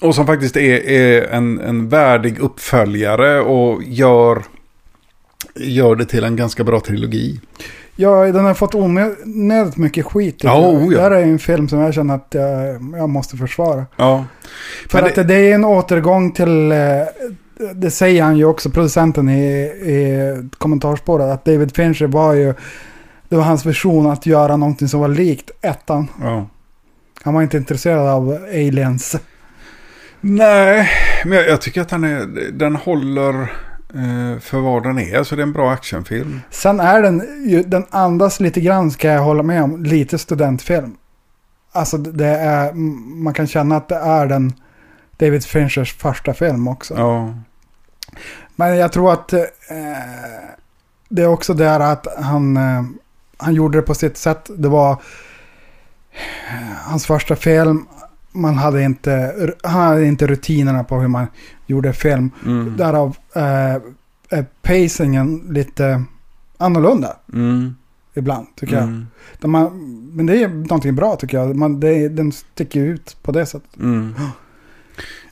Och 0.00 0.14
som 0.14 0.26
faktiskt 0.26 0.56
är, 0.56 0.88
är 0.90 1.22
en, 1.22 1.60
en 1.60 1.88
värdig 1.88 2.38
uppföljare 2.38 3.40
och 3.40 3.82
gör, 3.82 4.42
gör 5.54 5.96
det 5.96 6.04
till 6.04 6.24
en 6.24 6.36
ganska 6.36 6.64
bra 6.64 6.80
trilogi. 6.80 7.40
Ja, 7.96 8.32
den 8.32 8.44
har 8.44 8.54
fått 8.54 8.74
onödigt 8.74 9.76
mycket 9.76 10.06
skit. 10.06 10.44
Ja, 10.44 10.68
oh 10.68 10.92
ja. 10.92 10.98
Det 10.98 11.02
här 11.02 11.10
är 11.10 11.22
en 11.22 11.38
film 11.38 11.68
som 11.68 11.78
jag 11.78 11.94
känner 11.94 12.14
att 12.14 12.28
jag, 12.30 12.74
jag 12.96 13.08
måste 13.08 13.36
försvara. 13.36 13.86
Ja. 13.96 14.24
För 14.88 14.98
Men 14.98 15.08
att 15.08 15.14
det, 15.14 15.24
det 15.24 15.34
är 15.34 15.54
en 15.54 15.64
återgång 15.64 16.32
till, 16.32 16.72
eh, 16.72 16.78
det 17.74 17.90
säger 17.90 18.22
han 18.22 18.36
ju 18.36 18.44
också, 18.44 18.70
producenten 18.70 19.28
i, 19.28 19.44
i 19.64 20.48
kommentarsspåret, 20.58 21.26
att 21.26 21.44
David 21.44 21.76
Fincher 21.76 22.06
var 22.06 22.32
ju 22.32 22.54
det 23.28 23.36
var 23.36 23.44
hans 23.44 23.66
vision 23.66 24.06
att 24.06 24.26
göra 24.26 24.56
någonting 24.56 24.88
som 24.88 25.00
var 25.00 25.08
likt 25.08 25.50
ettan. 25.60 26.08
Ja. 26.20 26.46
Han 27.22 27.34
var 27.34 27.42
inte 27.42 27.56
intresserad 27.56 28.08
av 28.08 28.38
aliens. 28.48 29.16
Nej, 30.20 30.88
men 31.24 31.38
jag, 31.38 31.48
jag 31.48 31.60
tycker 31.60 31.80
att 31.80 31.88
den, 31.88 32.04
är, 32.04 32.50
den 32.52 32.76
håller 32.76 33.52
för 34.40 34.58
vad 34.58 34.82
den 34.82 34.98
är. 34.98 35.24
Så 35.24 35.36
det 35.36 35.42
är 35.42 35.46
en 35.46 35.52
bra 35.52 35.70
actionfilm. 35.72 36.40
Sen 36.50 36.80
är 36.80 37.02
den, 37.02 37.22
den 37.70 37.86
andas 37.90 38.40
lite 38.40 38.60
grann 38.60 38.90
ska 38.90 39.08
jag 39.08 39.22
hålla 39.22 39.42
med 39.42 39.62
om, 39.62 39.82
lite 39.82 40.18
studentfilm. 40.18 40.96
Alltså 41.72 41.98
det 41.98 42.26
är, 42.26 42.72
man 43.22 43.34
kan 43.34 43.46
känna 43.46 43.76
att 43.76 43.88
det 43.88 43.96
är 43.96 44.26
den 44.26 44.52
David 45.16 45.44
Finchers 45.44 45.96
första 45.96 46.34
film 46.34 46.68
också. 46.68 46.94
Ja. 46.94 47.34
Men 48.56 48.76
jag 48.76 48.92
tror 48.92 49.12
att 49.12 49.32
eh, 49.32 49.40
det 51.08 51.22
är 51.22 51.26
också 51.26 51.54
det 51.54 51.68
här 51.68 51.80
att 51.80 52.06
han, 52.18 52.56
eh, 52.56 52.82
han 53.36 53.54
gjorde 53.54 53.78
det 53.78 53.82
på 53.82 53.94
sitt 53.94 54.16
sätt. 54.16 54.50
Det 54.56 54.68
var 54.68 54.92
eh, 54.92 56.76
hans 56.84 57.06
första 57.06 57.36
film. 57.36 57.86
Man 58.34 58.54
hade 58.54 58.82
inte, 58.82 59.34
han 59.62 59.82
hade 59.82 60.06
inte 60.06 60.26
rutinerna 60.26 60.84
på 60.84 61.00
hur 61.00 61.08
man 61.08 61.26
gjorde 61.66 61.92
film. 61.92 62.30
Mm. 62.46 62.76
Därav 62.76 63.16
eh, 63.34 63.74
är 64.28 64.46
pacingen 64.62 65.46
lite 65.50 66.04
annorlunda 66.58 67.16
Mm. 67.32 67.74
ibland 68.14 68.46
tycker 68.56 68.74
jag. 68.74 68.82
Mm. 68.82 69.06
De 69.40 69.50
man, 69.50 69.70
men 70.12 70.26
det 70.26 70.42
är 70.42 70.48
någonting 70.48 70.94
bra 70.94 71.16
tycker 71.16 71.38
jag. 71.38 71.56
Man, 71.56 71.80
det, 71.80 72.08
den 72.08 72.32
sticker 72.32 72.80
ut 72.80 73.16
på 73.22 73.32
det 73.32 73.46
sättet. 73.46 73.76
Mm. 73.76 74.14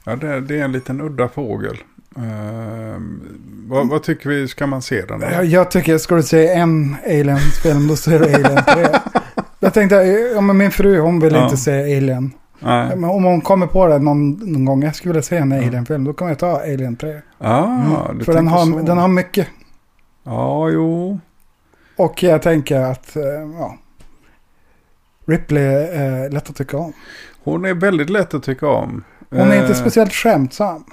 Ja, 0.04 0.16
det, 0.16 0.40
det 0.40 0.60
är 0.60 0.64
en 0.64 0.72
liten 0.72 1.00
udda 1.00 1.28
fågel. 1.28 1.76
Ehm, 2.16 3.20
vad, 3.68 3.88
vad 3.88 4.02
tycker 4.02 4.30
vi, 4.30 4.48
ska 4.48 4.66
man 4.66 4.82
se 4.82 5.02
den? 5.04 5.20
då? 5.20 5.26
Jag, 5.26 5.44
jag 5.44 5.70
tycker, 5.70 5.98
ska 5.98 6.14
du 6.14 6.22
se 6.22 6.48
en 6.48 6.96
Aliens-film, 7.06 7.86
då 7.88 7.96
ser 7.96 8.18
du 8.18 8.24
Alien 8.34 8.64
3. 8.64 8.86
Jag 9.60 9.74
tänkte, 9.74 9.96
ja, 10.34 10.40
men 10.40 10.56
min 10.56 10.70
fru 10.70 10.98
hon 11.00 11.20
vill 11.20 11.32
Ja. 11.34 11.44
inte 11.44 11.56
se 11.56 11.96
Alien. 11.96 12.30
Nej. 12.64 12.96
Men 12.96 13.10
om 13.10 13.24
hon 13.24 13.40
kommer 13.40 13.66
på 13.66 13.86
det 13.86 13.98
någon, 13.98 14.30
någon 14.30 14.64
gång, 14.64 14.82
jag 14.82 14.94
skulle 14.96 15.12
vilja 15.12 15.22
se 15.22 15.36
en 15.36 15.52
Alien-film, 15.52 16.04
då 16.04 16.12
kommer 16.12 16.30
jag 16.30 16.38
ta 16.38 16.60
Alien 16.60 16.96
3. 16.96 17.20
Ah, 17.38 17.66
du 17.66 18.10
Mm. 18.10 18.24
För 18.24 18.32
den 18.32 18.48
så. 18.48 18.54
har, 18.54 18.82
den 18.82 18.98
har 18.98 19.08
mycket. 19.08 19.46
Ja, 20.24 20.68
jo. 20.70 21.18
Och 21.96 22.22
jag 22.22 22.42
tänker 22.42 22.80
att, 22.80 23.16
eh, 23.16 23.22
ja. 23.58 23.76
Ripley 25.26 25.64
är 25.86 26.30
lätt 26.30 26.50
att 26.50 26.56
tycka 26.56 26.76
om. 26.76 26.92
Hon 27.44 27.64
är 27.64 27.74
väldigt 27.74 28.10
lätt 28.10 28.34
att 28.34 28.42
tycka 28.42 28.68
om. 28.68 29.04
Hon 29.30 29.40
är 29.40 29.54
inte 29.56 29.66
Eh, 29.72 29.80
speciellt 29.80 30.12
skämtsam. 30.12 30.84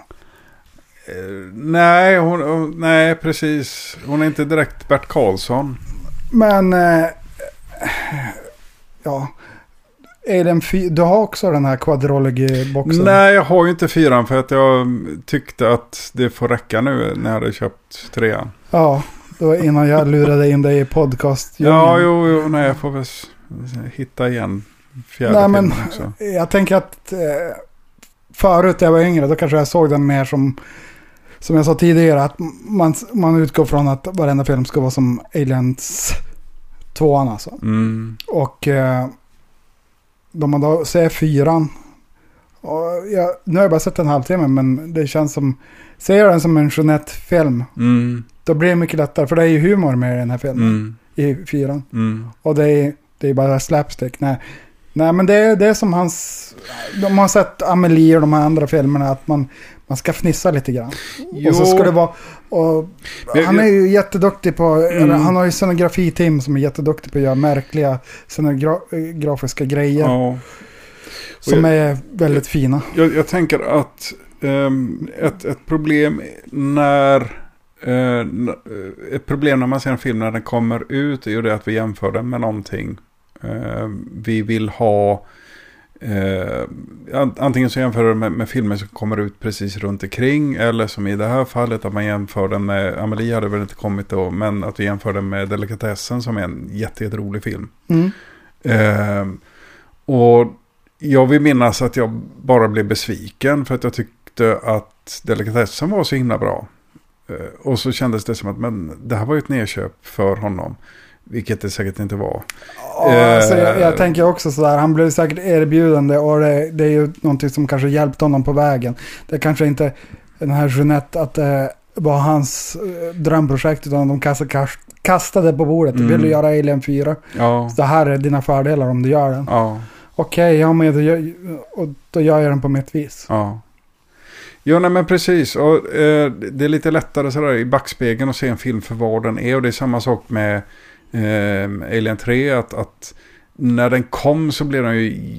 eh, 1.07 1.53
nej, 1.53 2.17
hon- 2.17 2.74
nej, 2.80 3.15
precis. 3.15 3.97
Hon 4.05 4.22
är 4.22 4.26
inte 4.26 4.45
direkt 4.45 4.88
Bert 4.88 5.07
Karlsson. 5.07 5.78
Men, 6.32 6.74
eh, 6.74 7.05
ja. 9.03 9.28
Alien 10.30 10.61
4, 10.61 10.89
du 10.89 11.01
har 11.01 11.17
också 11.17 11.51
den 11.51 11.65
här 11.65 11.77
quadrology-boxen. 11.77 13.05
Nej, 13.05 13.34
jag 13.34 13.43
har 13.43 13.65
ju 13.65 13.71
inte 13.71 13.88
fyran 13.88 14.27
för 14.27 14.39
att 14.39 14.51
jag 14.51 14.88
tyckte 15.25 15.73
att 15.73 16.11
det 16.13 16.30
får 16.30 16.47
räcka 16.47 16.82
nu 16.82 17.13
när 17.15 17.30
jag 17.34 17.39
hade 17.39 17.53
köpt 17.53 18.11
trean. 18.13 18.51
Ja, 18.69 19.03
det 19.39 19.45
var 19.45 19.63
innan 19.63 19.88
jag 19.88 20.07
lurade 20.07 20.49
in 20.49 20.61
dig 20.61 20.80
i 20.80 20.86
podcast. 20.86 21.53
Ja, 21.57 21.99
jo, 21.99 22.27
jo, 22.27 22.47
nej, 22.47 22.67
jag 22.67 22.77
får 22.77 22.91
väl 22.91 23.05
hitta 23.95 24.30
igen 24.30 24.63
fjärde 25.07 25.39
Nej, 25.39 25.47
men 25.47 25.73
också. 25.88 26.13
jag 26.17 26.49
tänker 26.49 26.75
att 26.75 27.13
eh, 27.13 27.19
förut 28.34 28.80
när 28.80 28.88
jag 28.88 28.91
var 28.91 29.01
yngre, 29.01 29.27
då 29.27 29.36
kanske 29.36 29.57
jag 29.57 29.67
såg 29.67 29.89
den 29.89 30.05
mer 30.05 30.25
som, 30.25 30.57
som 31.39 31.55
jag 31.55 31.65
sa 31.65 31.75
tidigare, 31.75 32.23
att 32.23 32.36
man, 32.61 32.93
man 33.13 33.41
utgår 33.41 33.65
från 33.65 33.88
att 33.88 34.07
varenda 34.11 34.45
film 34.45 34.65
ska 34.65 34.80
vara 34.80 34.91
som 34.91 35.21
Aliens 35.36 36.11
2 36.93 37.17
alltså. 37.17 37.57
Mm. 37.61 38.17
Och 38.27 38.67
eh, 38.67 39.07
då 40.32 40.47
man 40.47 40.61
då 40.61 40.86
ser 40.86 41.09
fyran, 41.09 41.69
jag, 43.13 43.30
nu 43.43 43.55
har 43.55 43.61
jag 43.61 43.71
bara 43.71 43.80
sett 43.80 43.99
en 43.99 44.07
halvtimme, 44.07 44.47
men 44.47 44.93
det 44.93 45.07
känns 45.07 45.34
som, 45.34 45.57
ser 45.97 46.17
jag 46.17 46.30
den 46.32 46.41
som 46.41 46.57
en 46.57 46.69
Jeanette-film, 46.69 47.63
Mm. 47.77 48.23
då 48.43 48.53
blir 48.53 48.69
det 48.69 48.75
mycket 48.75 48.97
lättare, 48.97 49.27
för 49.27 49.36
det 49.36 49.41
är 49.43 49.47
ju 49.47 49.59
humor 49.59 49.95
med 49.95 50.15
i 50.15 50.19
den 50.19 50.32
här 50.32 50.38
filmen, 50.38 50.67
Mm. 50.67 50.95
i 51.41 51.45
fyran. 51.45 51.84
Mm. 51.93 52.27
Och 52.41 52.55
det 52.55 52.69
är, 52.69 52.93
det 53.17 53.30
är 53.30 53.34
bara 53.34 53.59
slapstick. 53.59 54.19
Nej, 54.19 54.38
Nej 54.93 55.13
men 55.13 55.25
det 55.25 55.34
är, 55.36 55.55
det 55.55 55.65
är 55.65 55.73
som 55.73 55.93
hans... 55.93 56.45
De 57.01 57.17
har 57.17 57.27
sett 57.27 57.61
Amelie 57.61 58.15
och 58.15 58.21
de 58.21 58.34
här 58.34 58.41
andra 58.45 58.67
filmerna. 58.67 59.09
Att 59.09 59.27
man, 59.27 59.47
man 59.89 59.97
ska 59.97 60.13
fnissa 60.13 60.51
lite 60.51 60.71
grann. 60.71 60.87
Och 61.47 61.55
så 61.55 61.63
Jo. 61.63 61.65
ska 61.65 61.83
det 61.83 61.91
vara... 61.91 62.09
Och 62.49 62.89
Men 63.35 63.45
han 63.45 63.59
är 63.59 63.63
jag- 63.63 63.71
ju 63.73 63.89
jätteduktig 63.89 64.55
på... 64.55 64.63
Mm. 64.63 65.09
Han 65.09 65.35
har 65.35 65.45
ju 65.45 65.51
scenografi-team 65.51 66.41
som 66.41 66.55
är 66.55 66.59
jätteduktig 66.61 67.11
på 67.11 67.17
att 67.17 67.23
göra 67.23 67.35
märkliga 67.35 67.99
scenografiska 68.27 69.65
grejer. 69.65 69.99
Ja. 70.05 70.37
Som 71.39 71.63
jag- 71.65 71.73
är 71.75 71.97
väldigt 72.11 72.47
fina. 72.47 72.81
Jag, 72.95 73.15
jag 73.15 73.27
tänker 73.27 73.59
att 73.79 74.13
ehm, 74.41 75.07
ett, 75.19 75.45
ett 75.45 75.65
problem 75.65 76.21
när 76.45 77.21
eh, 77.81 78.25
ett 79.11 79.25
problem 79.25 79.59
när 79.59 79.67
man 79.67 79.79
ser 79.81 79.91
en 79.91 79.97
film 79.97 80.19
när 80.19 80.31
den 80.31 80.41
kommer 80.41 80.91
ut 80.91 81.27
är 81.27 81.31
ju 81.31 81.41
det 81.41 81.53
att 81.53 81.67
vi 81.67 81.73
jämför 81.73 82.11
den 82.11 82.29
med 82.29 82.41
någonting. 82.41 82.97
Eh, 83.43 83.89
vi 84.13 84.41
vill 84.41 84.69
ha 84.69 85.25
eh, 85.99 86.63
an- 87.13 87.35
antingen 87.37 87.69
så 87.69 87.79
jämför 87.79 88.03
den 88.03 88.19
med, 88.19 88.31
med 88.31 88.49
filmer 88.49 88.75
som 88.75 88.87
kommer 88.87 89.17
ut 89.17 89.39
precis 89.39 89.77
runt 89.77 90.03
omkring 90.03 90.55
eller 90.55 90.87
som 90.87 91.07
i 91.07 91.15
det 91.15 91.27
här 91.27 91.45
fallet 91.45 91.85
att 91.85 91.93
man 91.93 92.05
jämför 92.05 92.47
den 92.47 92.65
med 92.65 92.97
Amelie 92.97 93.33
hade 93.35 93.47
väl 93.47 93.61
inte 93.61 93.75
kommit 93.75 94.09
då 94.09 94.31
men 94.31 94.63
att 94.63 94.79
vi 94.79 94.83
jämför 94.83 95.13
den 95.13 95.29
med 95.29 95.49
Delikatessen 95.49 96.21
som 96.21 96.37
är 96.37 96.41
en 96.41 96.69
jätte, 96.71 97.03
jätterolig 97.03 97.43
film. 97.43 97.69
Mm. 97.87 98.11
Ehm, 98.63 99.39
och 100.05 100.47
jag 100.97 101.27
vill 101.27 101.41
minnas 101.41 101.81
att 101.81 101.95
jag 101.95 102.09
bara 102.41 102.67
blev 102.67 102.85
besviken 102.85 103.65
för 103.65 103.75
att 103.75 103.83
jag 103.83 103.93
tyckte 103.93 104.59
att 104.63 105.21
delikatessen 105.23 105.89
var 105.89 106.03
så 106.03 106.15
himla 106.15 106.37
bra. 106.37 106.67
Eh, 107.27 107.35
och 107.61 107.79
så 107.79 107.91
kändes 107.91 108.25
det 108.25 108.35
som 108.35 108.49
att 108.49 108.57
men, 108.57 108.91
det 109.03 109.15
här 109.15 109.25
var 109.25 109.35
ju 109.35 109.39
ett 109.39 109.49
nedköp 109.49 109.93
för 110.01 110.35
honom. 110.35 110.75
Vilket 111.32 111.61
det 111.61 111.69
säkert 111.69 111.99
inte 111.99 112.15
var. 112.15 112.43
Ja, 112.95 113.36
alltså, 113.36 113.57
jag, 113.57 113.75
Eh. 113.75 113.82
jag 113.82 113.97
tänker 113.97 114.23
också 114.23 114.51
sådär, 114.51 114.77
han 114.77 114.93
blev 114.93 115.09
säkert 115.09 115.39
erbjudande 115.39 116.17
och 116.17 116.39
det, 116.39 116.71
det 116.71 116.84
är 116.84 116.89
ju 116.89 117.11
någonting 117.21 117.49
som 117.49 117.67
kanske 117.67 117.88
hjälpte 117.89 118.25
honom 118.25 118.43
på 118.43 118.51
vägen. 118.51 118.95
Det 119.27 119.38
kanske 119.39 119.65
inte 119.65 119.91
den 120.39 120.51
här 120.51 120.67
Jeanette 120.77 121.21
att 121.21 121.34
det 121.34 121.73
var 121.93 122.17
hans 122.17 122.75
eh, 122.75 123.15
drömprojekt 123.15 123.88
utan 123.88 124.07
de 124.07 124.19
kastade, 124.19 124.49
kast, 124.49 124.80
kastade 125.01 125.53
på 125.53 125.65
bordet. 125.65 125.95
Mm. 125.95 126.07
Vill 126.07 126.21
du 126.21 126.27
göra 126.30 126.47
Alien 126.47 126.82
4? 126.82 127.15
Ja, 127.38 127.69
Så 127.69 127.82
det 127.82 127.88
här 127.88 128.05
är 128.05 128.17
dina 128.17 128.41
fördelar 128.41 128.89
om 128.89 129.01
du 129.03 129.09
gör 129.09 129.32
den. 129.32 129.45
ja, 129.49 129.80
Okej, 130.15 130.55
ja 130.59 130.73
men 130.73 130.93
då 130.93 131.01
gör, 131.01 131.34
och 131.73 131.88
då 132.11 132.21
gör 132.21 132.39
jag 132.39 132.51
den 132.51 132.61
på 132.61 132.69
mitt 132.69 132.95
vis. 132.95 133.25
ja. 133.30 133.59
Jo, 134.63 134.80
nej 134.80 134.91
men 134.91 135.05
precis. 135.05 135.55
Och, 135.55 135.93
eh, 135.95 136.32
det 136.32 136.65
är 136.65 136.69
lite 136.69 136.91
lättare 136.91 137.32
sådär 137.32 137.53
i 137.53 137.65
backspegeln 137.65 138.30
att 138.30 138.36
se 138.36 138.47
en 138.47 138.57
film 138.57 138.82
för 138.82 138.95
vad 138.95 139.23
den 139.23 139.39
är. 139.39 139.55
Och 139.55 139.61
det 139.61 139.67
är 139.67 139.71
samma 139.71 140.01
sak 140.01 140.23
med 140.27 140.61
eh, 141.12 141.97
Alien 141.97 142.18
3. 142.18 142.51
Att, 142.51 142.74
att 142.74 143.14
när 143.55 143.89
den 143.89 144.03
kom 144.03 144.51
så 144.51 144.64
blev 144.64 144.84
den 144.84 144.95
ju 144.95 145.38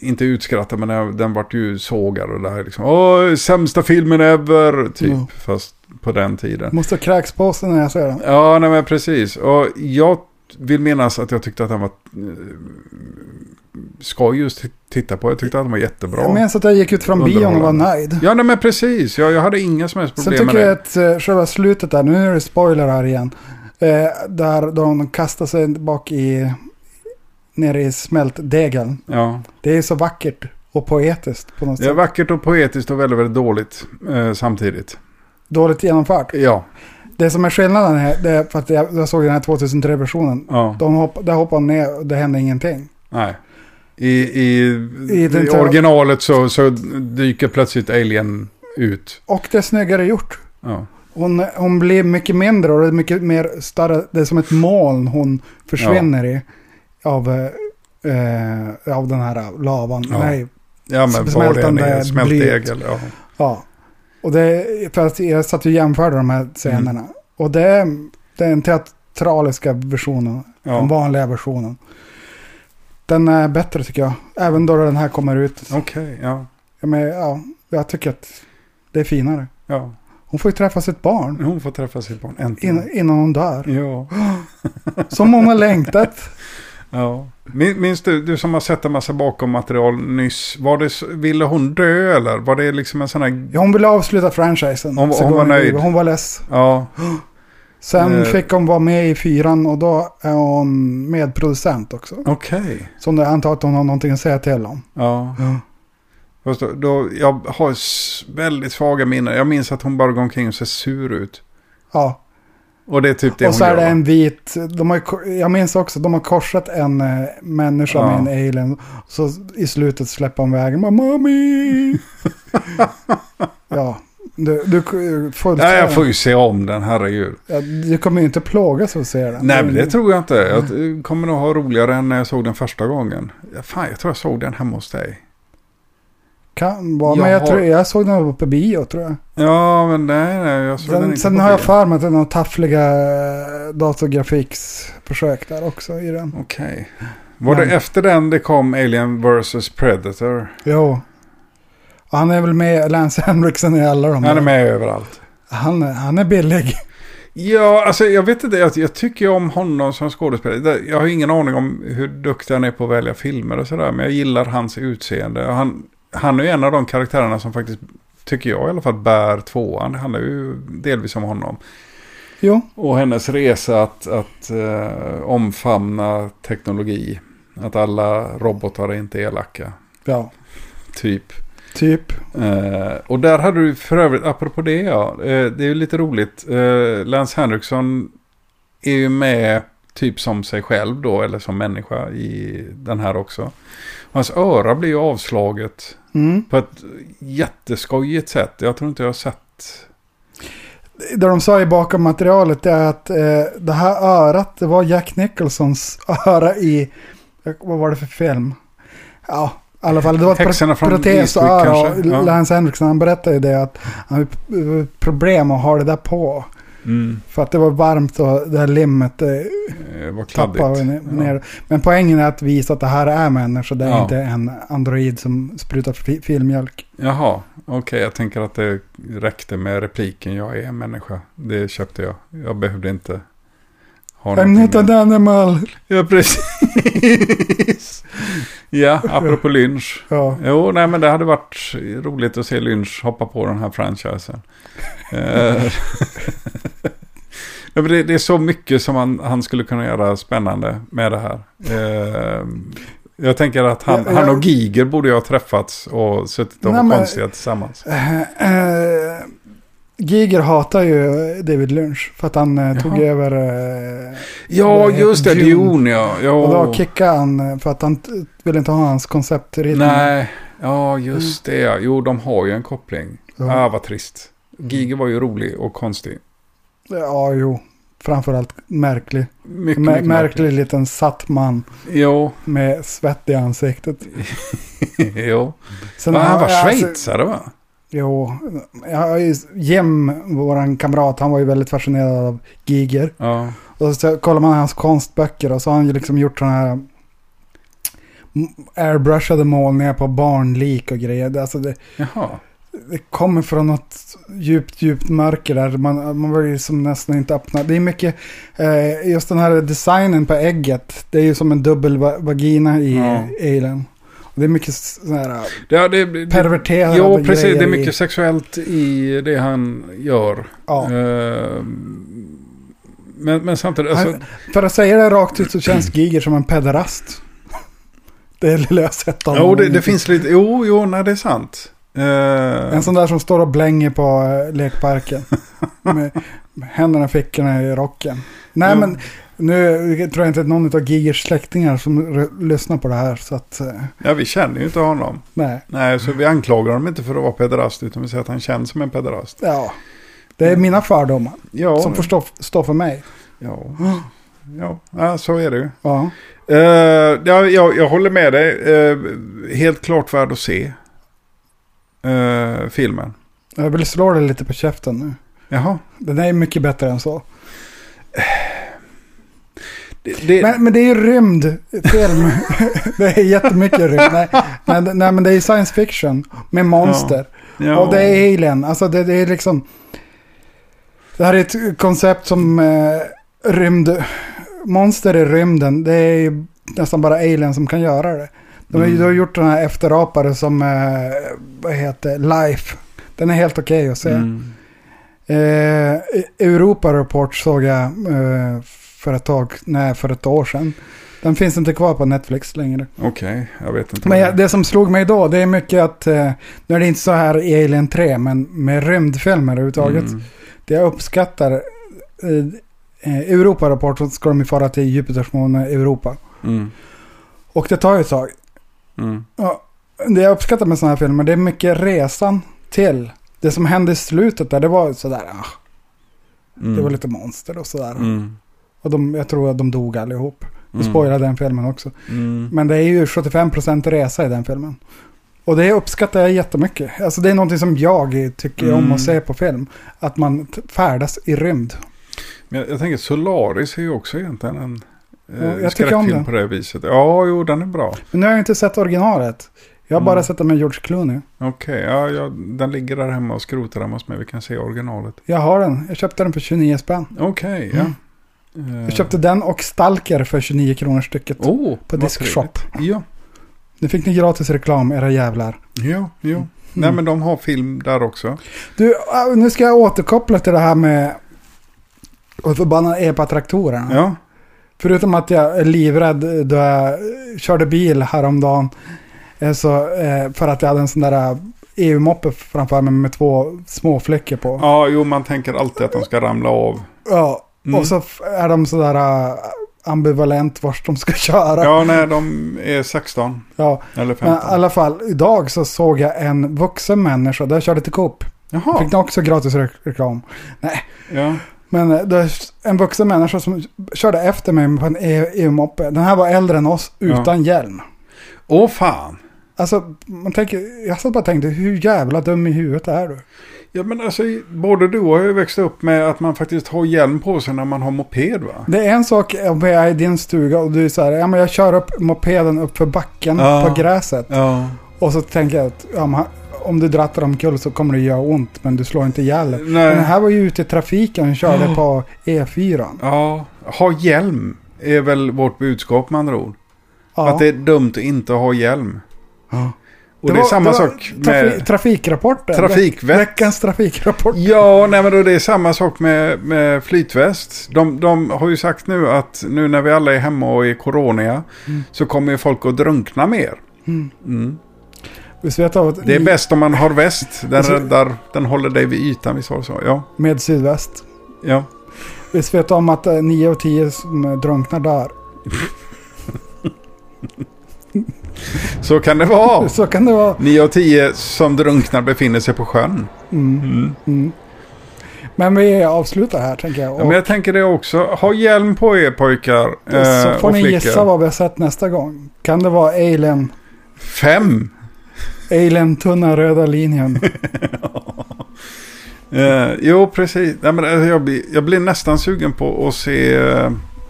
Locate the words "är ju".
166.40-166.50, 185.64-185.74, 188.82-189.08, 311.18-311.34, 370.80-370.94, 385.94-386.44, 432.76-433.06, 443.78-443.90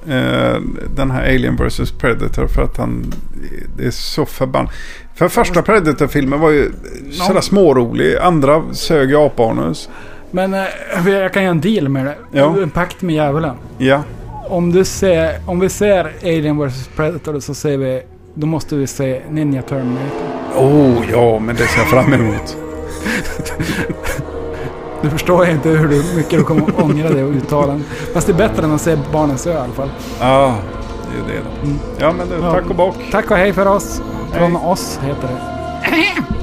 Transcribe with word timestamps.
eh, 0.09 0.61
den 0.97 1.11
här 1.11 1.23
Alien 1.23 1.57
vs 1.57 1.93
Predator. 1.93 2.47
För 2.47 2.63
att 2.63 2.77
han 2.77 3.13
det 3.77 3.87
är 3.87 3.91
så 3.91 4.27
förbannat. 4.27 4.73
För 5.15 5.29
första 5.29 5.63
Predator-filmen 5.63 6.41
var 6.41 6.51
ju 6.51 6.73
sådär 7.13 7.41
smårolig. 7.41 8.17
Andra 8.17 8.63
sög 8.73 9.11
i 9.11 9.15
apanus. 9.15 9.89
Men 10.31 10.55
eh, 10.55 10.65
jag 11.07 11.33
kan 11.33 11.43
göra 11.43 11.51
en 11.51 11.61
deal 11.61 11.89
med 11.89 12.07
det. 12.07 12.17
Ja. 12.33 12.57
En 12.63 12.71
pakt 12.71 13.03
med 13.03 13.15
djävulen. 13.15 13.57
Ja. 13.79 14.03
Om, 14.49 14.73
du 14.73 14.85
ser, 14.85 15.39
om 15.47 15.61
vi 15.61 15.69
ser 15.69 16.13
Alien 16.23 16.59
vs 16.59 16.89
Predator 16.97 17.41
så 17.41 17.55
ser 17.55 17.77
vi... 17.77 18.03
Då 18.41 18.47
måste 18.47 18.77
vi 18.77 18.87
se 18.87 19.21
Ninja 19.31 19.63
Terminator. 19.63 20.21
Oh, 20.57 21.11
ja, 21.11 21.39
men 21.39 21.57
det 21.57 21.67
ser 21.67 21.81
jag 21.81 21.89
fram 21.89 22.13
emot. 22.13 22.57
Du 25.03 25.11
förstår 25.11 25.49
inte 25.49 25.69
hur 25.69 25.89
du, 25.89 26.17
mycket 26.17 26.39
du 26.39 26.45
kommer 26.45 26.83
ångra 26.83 27.09
det 27.09 27.25
och 27.25 27.31
uttala 27.33 27.67
den. 27.67 27.85
Fast 28.15 28.27
det 28.27 28.33
är 28.33 28.37
bättre 28.37 28.65
än 28.65 28.75
att 28.75 28.81
se 28.81 28.97
Barnens 29.13 29.47
Ö 29.47 29.53
i 29.53 29.57
alla 29.57 29.73
fall. 29.73 29.91
Ja, 30.21 30.55
det 31.11 31.33
är 31.33 31.35
ju 31.35 31.43
det. 31.43 31.49
då. 31.65 31.71
Ja, 31.99 32.13
men 32.13 32.29
du, 32.29 32.41
tack 32.41 32.71
och 32.71 32.77
bock. 32.77 32.97
Tack 33.11 33.31
och 33.31 33.37
hej 33.37 33.53
för 33.53 33.67
oss. 33.67 34.03
Från 34.33 34.57
Hej. 34.57 34.71
oss 34.71 35.01
heter 35.03 35.29
det. 35.29 36.35